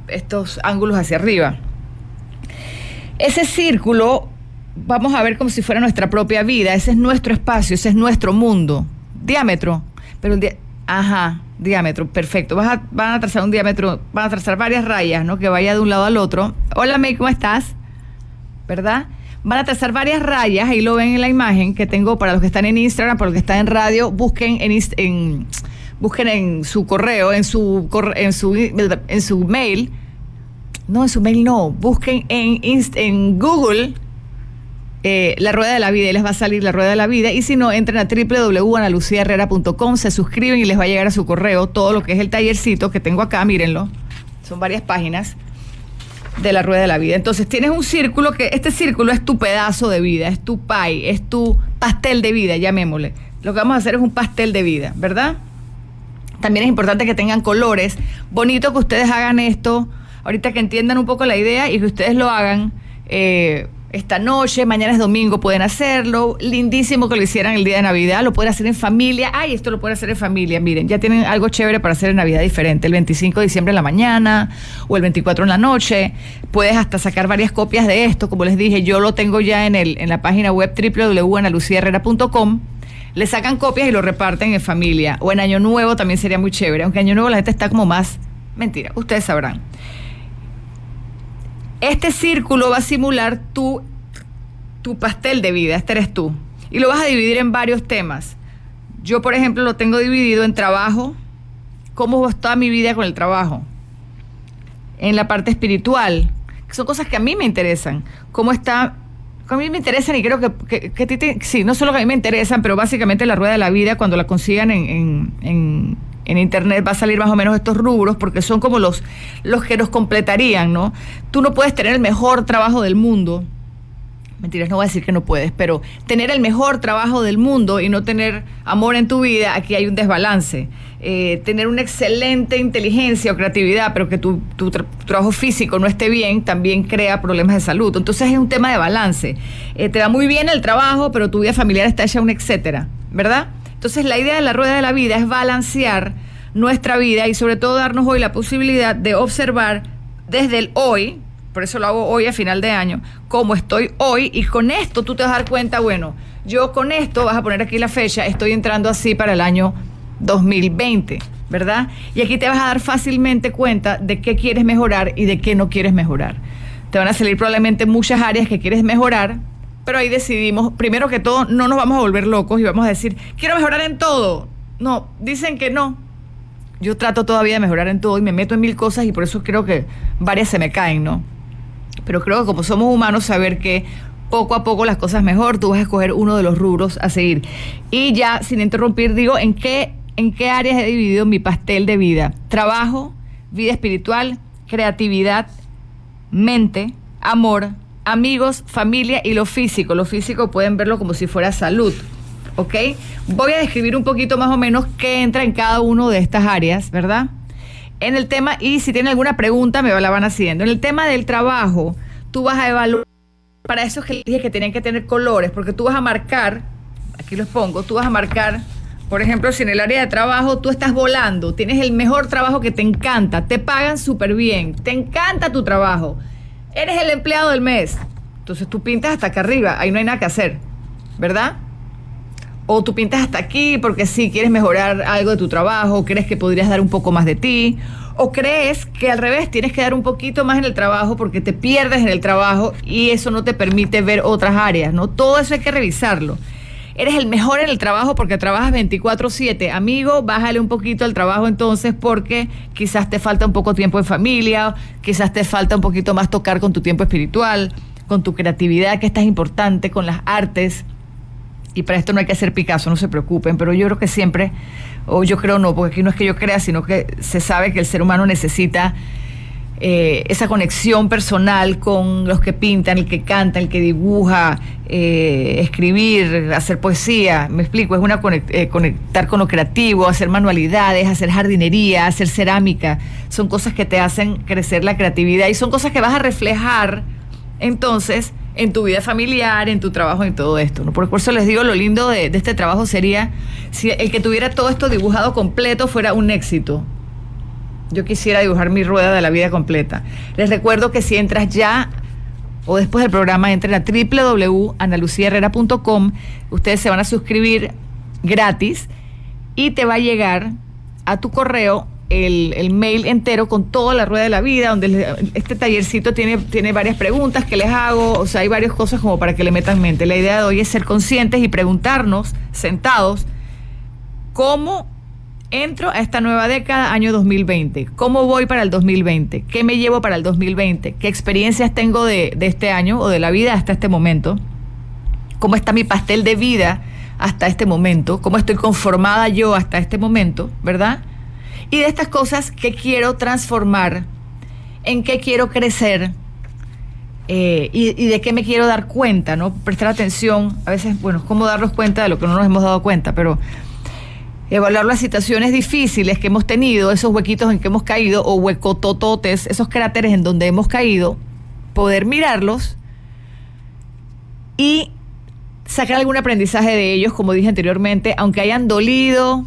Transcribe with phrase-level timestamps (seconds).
[0.07, 1.57] estos ángulos hacia arriba.
[3.17, 4.29] Ese círculo,
[4.75, 7.95] vamos a ver como si fuera nuestra propia vida, ese es nuestro espacio, ese es
[7.95, 8.85] nuestro mundo.
[9.23, 9.83] Diámetro,
[10.19, 12.59] pero el ajá, diámetro, perfecto.
[12.59, 15.37] A, van a trazar un diámetro, van a trazar varias rayas, ¿no?
[15.37, 16.55] Que vaya de un lado al otro.
[16.75, 17.75] Hola, May, ¿cómo estás?
[18.67, 19.05] ¿Verdad?
[19.43, 22.41] Van a trazar varias rayas, ahí lo ven en la imagen que tengo para los
[22.41, 25.47] que están en Instagram, para los que están en radio, busquen en, en
[26.01, 29.91] busquen en su correo, en su, en su, en su mail,
[30.87, 32.59] no, en su mail no, busquen en,
[32.95, 33.93] en Google
[35.03, 37.07] eh, la rueda de la vida y les va a salir la rueda de la
[37.07, 37.31] vida.
[37.31, 41.25] Y si no, entren a www.analuciaherrera.com, se suscriben y les va a llegar a su
[41.25, 43.89] correo todo lo que es el tallercito que tengo acá, mírenlo.
[44.43, 45.37] Son varias páginas
[46.41, 47.15] de la rueda de la vida.
[47.15, 51.09] Entonces tienes un círculo que este círculo es tu pedazo de vida, es tu pie,
[51.09, 53.13] es tu pastel de vida, llamémosle.
[53.41, 55.37] Lo que vamos a hacer es un pastel de vida, ¿verdad?
[56.41, 57.97] También es importante que tengan colores.
[58.31, 59.87] Bonito que ustedes hagan esto,
[60.23, 62.73] ahorita que entiendan un poco la idea y que ustedes lo hagan.
[63.07, 66.37] Eh, esta noche, mañana es domingo, pueden hacerlo.
[66.39, 69.31] Lindísimo que lo hicieran el día de Navidad, lo pueden hacer en familia.
[69.33, 70.61] Ay, esto lo pueden hacer en familia.
[70.61, 72.87] Miren, ya tienen algo chévere para hacer en Navidad diferente.
[72.87, 74.49] El 25 de diciembre en la mañana
[74.87, 76.13] o el 24 en la noche.
[76.51, 78.29] Puedes hasta sacar varias copias de esto.
[78.29, 82.61] Como les dije, yo lo tengo ya en, el, en la página web www.analuciaherrera.com.
[83.13, 85.17] Le sacan copias y lo reparten en familia.
[85.19, 86.83] O en Año Nuevo también sería muy chévere.
[86.83, 88.19] Aunque Año Nuevo la gente está como más.
[88.55, 89.61] Mentira, ustedes sabrán.
[91.81, 93.81] Este círculo va a simular tu,
[94.81, 96.33] tu pastel de vida, este eres tú.
[96.69, 98.37] Y lo vas a dividir en varios temas.
[99.03, 101.15] Yo, por ejemplo, lo tengo dividido en trabajo,
[101.95, 103.63] cómo toda mi vida con el trabajo.
[104.99, 106.29] En la parte espiritual,
[106.67, 108.03] que son cosas que a mí me interesan.
[108.31, 108.95] Cómo está
[109.51, 112.13] a mí me interesan y creo que, que, sí, no solo que a mí me
[112.13, 116.85] interesan, pero básicamente la rueda de la vida, cuando la consigan en, en en internet
[116.85, 119.03] va a salir más o menos estos rubros porque son como los,
[119.43, 120.93] los que nos completarían, ¿no?
[121.31, 123.43] Tú no puedes tener el mejor trabajo del mundo.
[124.41, 127.79] Mentiras, no voy a decir que no puedes, pero tener el mejor trabajo del mundo
[127.79, 130.67] y no tener amor en tu vida, aquí hay un desbalance.
[130.99, 134.41] Eh, tener una excelente inteligencia o creatividad, pero que tu,
[135.05, 137.95] trabajo físico no esté bien, también crea problemas de salud.
[137.95, 139.37] Entonces es un tema de balance.
[139.75, 142.87] Eh, te va muy bien el trabajo, pero tu vida familiar está hecha un etcétera,
[143.11, 143.47] ¿verdad?
[143.75, 146.13] Entonces la idea de la rueda de la vida es balancear
[146.55, 149.83] nuestra vida y sobre todo darnos hoy la posibilidad de observar
[150.27, 151.19] desde el hoy,
[151.53, 155.03] por eso lo hago hoy a final de año, cómo estoy hoy y con esto
[155.03, 156.13] tú te vas a dar cuenta, bueno,
[156.45, 159.73] yo con esto, vas a poner aquí la fecha, estoy entrando así para el año
[160.19, 161.89] 2020, ¿verdad?
[162.15, 165.55] Y aquí te vas a dar fácilmente cuenta de qué quieres mejorar y de qué
[165.55, 166.35] no quieres mejorar.
[166.89, 169.37] Te van a salir probablemente muchas áreas que quieres mejorar,
[169.85, 172.89] pero ahí decidimos, primero que todo, no nos vamos a volver locos y vamos a
[172.89, 174.47] decir, quiero mejorar en todo.
[174.79, 175.97] No, dicen que no.
[176.79, 179.23] Yo trato todavía de mejorar en todo y me meto en mil cosas y por
[179.23, 179.85] eso creo que
[180.19, 181.21] varias se me caen, ¿no?
[182.05, 183.85] Pero creo que como somos humanos, saber que
[184.29, 187.09] poco a poco las cosas mejor, tú vas a escoger uno de los rubros a
[187.09, 187.43] seguir.
[187.91, 191.97] Y ya, sin interrumpir, digo, ¿en qué, en qué áreas he dividido mi pastel de
[191.97, 192.33] vida?
[192.47, 193.13] Trabajo,
[193.51, 195.47] vida espiritual, creatividad,
[196.31, 197.71] mente, amor,
[198.05, 199.95] amigos, familia y lo físico.
[199.95, 201.93] Lo físico pueden verlo como si fuera salud.
[202.55, 202.75] ¿Ok?
[203.27, 206.45] Voy a describir un poquito más o menos qué entra en cada una de estas
[206.45, 207.27] áreas, ¿verdad?
[208.01, 210.63] En el tema, y si tienen alguna pregunta, me la van haciendo.
[210.63, 211.95] En el tema del trabajo,
[212.31, 213.05] tú vas a evaluar.
[213.61, 216.63] Para eso es que dije que tienen que tener colores, porque tú vas a marcar,
[217.19, 218.61] aquí los pongo, tú vas a marcar,
[219.07, 222.59] por ejemplo, si en el área de trabajo tú estás volando, tienes el mejor trabajo
[222.59, 226.17] que te encanta, te pagan súper bien, te encanta tu trabajo
[226.73, 227.97] Eres el empleado del mes.
[228.39, 230.57] Entonces tú pintas hasta acá arriba, ahí no hay nada que hacer,
[231.17, 231.57] ¿verdad?
[232.73, 236.37] O tú pintas hasta aquí porque sí quieres mejorar algo de tu trabajo, crees que
[236.37, 237.77] podrías dar un poco más de ti,
[238.15, 241.41] o crees que al revés tienes que dar un poquito más en el trabajo porque
[241.41, 245.09] te pierdes en el trabajo y eso no te permite ver otras áreas, ¿no?
[245.09, 246.37] Todo eso hay que revisarlo
[246.95, 249.71] eres el mejor en el trabajo porque trabajas 24/7.
[249.71, 254.05] Amigo, bájale un poquito al trabajo entonces porque quizás te falta un poco tiempo en
[254.05, 257.73] familia, quizás te falta un poquito más tocar con tu tiempo espiritual,
[258.07, 260.85] con tu creatividad, que es importante, con las artes.
[261.73, 264.07] Y para esto no hay que hacer Picasso, no se preocupen, pero yo creo que
[264.07, 264.51] siempre,
[265.05, 267.71] o yo creo no, porque aquí no es que yo crea, sino que se sabe
[267.71, 268.93] que el ser humano necesita
[269.83, 275.55] eh, esa conexión personal con los que pintan, el que canta, el que dibuja, eh,
[275.59, 281.31] escribir, hacer poesía, me explico, es una eh, conectar con lo creativo, hacer manualidades, hacer
[281.31, 285.99] jardinería, hacer cerámica, son cosas que te hacen crecer la creatividad y son cosas que
[285.99, 287.01] vas a reflejar
[287.59, 290.83] entonces en tu vida familiar, en tu trabajo y todo esto.
[290.91, 293.31] Por eso les digo, lo lindo de este trabajo sería
[293.71, 296.83] si el que tuviera todo esto dibujado completo fuera un éxito
[297.91, 300.03] yo quisiera dibujar mi rueda de la vida completa.
[300.37, 301.89] Les recuerdo que si entras ya
[302.65, 306.11] o después del programa, entren a www.analuciaherrera.com,
[306.51, 307.71] ustedes se van a suscribir
[308.23, 308.87] gratis
[309.55, 310.51] y te va a llegar
[311.05, 315.55] a tu correo el, mail entero con toda la rueda de la vida, donde este
[315.55, 319.35] tallercito tiene, tiene varias preguntas que les hago, o sea, hay varias cosas como para
[319.35, 320.05] que le metan mente.
[320.05, 323.25] La idea de hoy es ser conscientes y preguntarnos, sentados,
[324.33, 324.87] cómo
[325.51, 327.87] entro a esta nueva década, año 2020.
[327.95, 329.43] ¿Cómo voy para el 2020?
[329.43, 330.93] ¿Qué me llevo para el 2020?
[330.93, 334.37] ¿Qué experiencias tengo de, este año o de la vida hasta este momento?
[335.39, 336.81] ¿Cómo está mi pastel de vida
[337.19, 338.21] hasta este momento?
[338.21, 340.49] ¿Cómo estoy conformada yo hasta este momento?
[340.63, 341.03] ¿Verdad?
[341.71, 344.03] Y de estas cosas, ¿qué quiero transformar?
[344.83, 346.11] ¿En qué quiero crecer?
[347.27, 349.53] Eh, y, y, de qué me quiero dar cuenta, ¿no?
[349.53, 352.83] Prestar atención, a veces, bueno, cómo darnos cuenta de lo que no nos hemos dado
[352.83, 353.39] cuenta, pero
[354.49, 359.47] evaluar las situaciones difíciles que hemos tenido, esos huequitos en que hemos caído, o huecotototes,
[359.47, 361.15] esos cráteres en donde hemos caído,
[361.73, 362.75] poder mirarlos
[364.57, 364.91] y
[365.65, 369.45] sacar algún aprendizaje de ellos, como dije anteriormente, aunque hayan dolido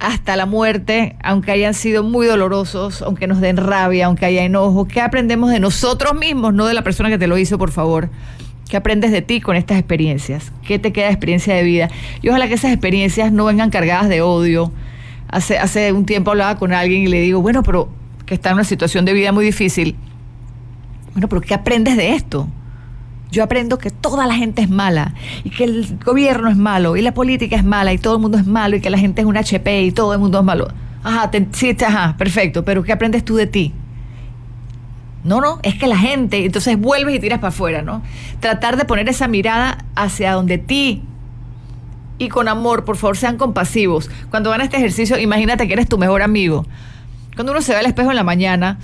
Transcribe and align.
hasta 0.00 0.34
la 0.34 0.46
muerte, 0.46 1.14
aunque 1.22 1.52
hayan 1.52 1.74
sido 1.74 2.02
muy 2.02 2.26
dolorosos, 2.26 3.02
aunque 3.02 3.26
nos 3.26 3.40
den 3.40 3.58
rabia, 3.58 4.06
aunque 4.06 4.24
haya 4.24 4.42
enojo, 4.42 4.88
¿qué 4.88 5.02
aprendemos 5.02 5.50
de 5.50 5.60
nosotros 5.60 6.14
mismos, 6.14 6.54
no 6.54 6.66
de 6.66 6.74
la 6.74 6.82
persona 6.82 7.10
que 7.10 7.18
te 7.18 7.26
lo 7.26 7.36
hizo, 7.36 7.58
por 7.58 7.70
favor? 7.70 8.08
¿Qué 8.68 8.78
aprendes 8.78 9.12
de 9.12 9.20
ti 9.20 9.40
con 9.42 9.56
estas 9.56 9.78
experiencias? 9.78 10.52
¿Qué 10.66 10.78
te 10.78 10.92
queda 10.92 11.06
de 11.06 11.12
experiencia 11.12 11.54
de 11.54 11.62
vida? 11.64 11.90
Y 12.22 12.30
ojalá 12.30 12.48
que 12.48 12.54
esas 12.54 12.72
experiencias 12.72 13.30
no 13.30 13.44
vengan 13.44 13.68
cargadas 13.68 14.08
de 14.08 14.22
odio. 14.22 14.72
Hace, 15.28 15.58
hace 15.58 15.92
un 15.92 16.06
tiempo 16.06 16.30
hablaba 16.30 16.56
con 16.56 16.72
alguien 16.72 17.02
y 17.02 17.06
le 17.06 17.20
digo, 17.20 17.42
bueno, 17.42 17.62
pero 17.62 17.90
que 18.24 18.34
está 18.34 18.50
en 18.50 18.54
una 18.54 18.64
situación 18.64 19.04
de 19.04 19.12
vida 19.12 19.32
muy 19.32 19.44
difícil. 19.44 19.96
Bueno, 21.12 21.28
pero 21.28 21.42
¿qué 21.42 21.52
aprendes 21.52 21.96
de 21.96 22.14
esto? 22.14 22.48
Yo 23.30 23.44
aprendo 23.44 23.78
que 23.78 23.90
toda 23.90 24.26
la 24.26 24.34
gente 24.34 24.62
es 24.62 24.70
mala 24.70 25.14
y 25.44 25.50
que 25.50 25.64
el 25.64 25.98
gobierno 26.04 26.48
es 26.48 26.56
malo 26.56 26.96
y 26.96 27.02
la 27.02 27.14
política 27.14 27.56
es 27.56 27.64
mala 27.64 27.92
y 27.92 27.98
todo 27.98 28.16
el 28.16 28.20
mundo 28.20 28.38
es 28.38 28.46
malo 28.46 28.76
y 28.76 28.80
que 28.80 28.90
la 28.90 28.98
gente 28.98 29.20
es 29.20 29.26
un 29.26 29.36
HP 29.36 29.82
y 29.82 29.92
todo 29.92 30.12
el 30.12 30.18
mundo 30.18 30.38
es 30.38 30.44
malo. 30.44 30.68
Ajá, 31.02 31.30
sí, 31.52 31.76
ajá, 31.86 32.16
perfecto, 32.18 32.64
pero 32.64 32.82
¿qué 32.82 32.92
aprendes 32.92 33.24
tú 33.24 33.36
de 33.36 33.46
ti? 33.46 33.72
No, 35.22 35.40
no, 35.40 35.60
es 35.62 35.74
que 35.74 35.86
la 35.86 35.98
gente, 35.98 36.44
entonces 36.44 36.78
vuelves 36.78 37.14
y 37.14 37.20
tiras 37.20 37.38
para 37.38 37.48
afuera, 37.48 37.82
¿no? 37.82 38.02
Tratar 38.40 38.76
de 38.76 38.84
poner 38.84 39.08
esa 39.08 39.28
mirada 39.28 39.84
hacia 39.94 40.32
donde 40.32 40.58
ti 40.58 41.02
y 42.20 42.28
con 42.28 42.48
amor, 42.48 42.84
por 42.84 42.96
favor, 42.96 43.16
sean 43.16 43.38
compasivos. 43.38 44.10
Cuando 44.28 44.50
van 44.50 44.60
a 44.60 44.64
este 44.64 44.76
ejercicio, 44.76 45.18
imagínate 45.18 45.66
que 45.66 45.72
eres 45.72 45.88
tu 45.88 45.98
mejor 45.98 46.22
amigo. 46.22 46.66
Cuando 47.34 47.52
uno 47.52 47.62
se 47.62 47.72
ve 47.72 47.78
al 47.78 47.86
espejo 47.86 48.10
en 48.10 48.16
la 48.16 48.24
mañana, 48.24 48.78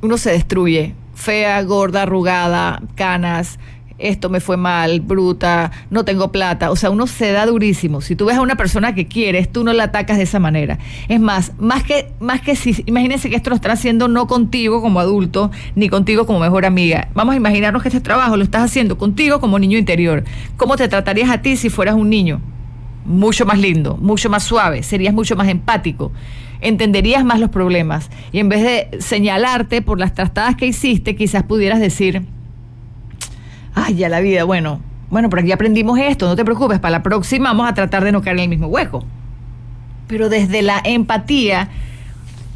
uno 0.00 0.16
se 0.16 0.30
destruye. 0.30 0.94
Fea, 1.14 1.62
gorda, 1.62 2.02
arrugada, 2.02 2.80
canas, 2.94 3.58
esto 4.00 4.28
me 4.28 4.40
fue 4.40 4.56
mal, 4.56 5.00
bruta, 5.00 5.70
no 5.90 6.04
tengo 6.04 6.32
plata. 6.32 6.70
O 6.70 6.76
sea, 6.76 6.90
uno 6.90 7.06
se 7.06 7.32
da 7.32 7.46
durísimo. 7.46 8.00
Si 8.00 8.16
tú 8.16 8.26
ves 8.26 8.36
a 8.36 8.40
una 8.40 8.56
persona 8.56 8.94
que 8.94 9.06
quieres, 9.06 9.50
tú 9.50 9.64
no 9.64 9.72
la 9.72 9.84
atacas 9.84 10.16
de 10.16 10.24
esa 10.24 10.38
manera. 10.38 10.78
Es 11.08 11.20
más, 11.20 11.52
más 11.58 11.84
que, 11.84 12.12
más 12.20 12.40
que 12.40 12.56
si, 12.56 12.82
imagínense 12.86 13.30
que 13.30 13.36
esto 13.36 13.50
lo 13.50 13.56
están 13.56 13.72
haciendo 13.72 14.08
no 14.08 14.26
contigo 14.26 14.80
como 14.80 15.00
adulto, 15.00 15.50
ni 15.74 15.88
contigo 15.88 16.26
como 16.26 16.40
mejor 16.40 16.64
amiga. 16.64 17.08
Vamos 17.14 17.34
a 17.34 17.36
imaginarnos 17.36 17.82
que 17.82 17.88
este 17.88 18.00
trabajo 18.00 18.36
lo 18.36 18.44
estás 18.44 18.62
haciendo 18.62 18.98
contigo 18.98 19.40
como 19.40 19.58
niño 19.58 19.78
interior. 19.78 20.24
¿Cómo 20.56 20.76
te 20.76 20.88
tratarías 20.88 21.30
a 21.30 21.42
ti 21.42 21.56
si 21.56 21.70
fueras 21.70 21.94
un 21.94 22.10
niño? 22.10 22.40
Mucho 23.04 23.46
más 23.46 23.58
lindo, 23.58 23.96
mucho 23.96 24.28
más 24.28 24.42
suave, 24.42 24.82
serías 24.82 25.14
mucho 25.14 25.36
más 25.36 25.48
empático 25.48 26.12
entenderías 26.60 27.24
más 27.24 27.40
los 27.40 27.50
problemas 27.50 28.10
y 28.32 28.38
en 28.38 28.48
vez 28.48 28.62
de 28.62 29.00
señalarte 29.00 29.82
por 29.82 29.98
las 29.98 30.14
trastadas 30.14 30.56
que 30.56 30.66
hiciste, 30.66 31.16
quizás 31.16 31.44
pudieras 31.44 31.80
decir, 31.80 32.22
ay, 33.74 33.94
ya 33.94 34.08
la 34.08 34.20
vida, 34.20 34.44
bueno, 34.44 34.80
bueno, 35.10 35.28
por 35.28 35.40
aquí 35.40 35.52
aprendimos 35.52 35.98
esto, 35.98 36.26
no 36.26 36.36
te 36.36 36.44
preocupes, 36.44 36.78
para 36.78 36.92
la 36.92 37.02
próxima 37.02 37.50
vamos 37.50 37.68
a 37.68 37.74
tratar 37.74 38.04
de 38.04 38.12
no 38.12 38.22
caer 38.22 38.36
en 38.36 38.44
el 38.44 38.48
mismo 38.48 38.68
hueco. 38.68 39.04
Pero 40.06 40.28
desde 40.28 40.62
la 40.62 40.80
empatía 40.84 41.68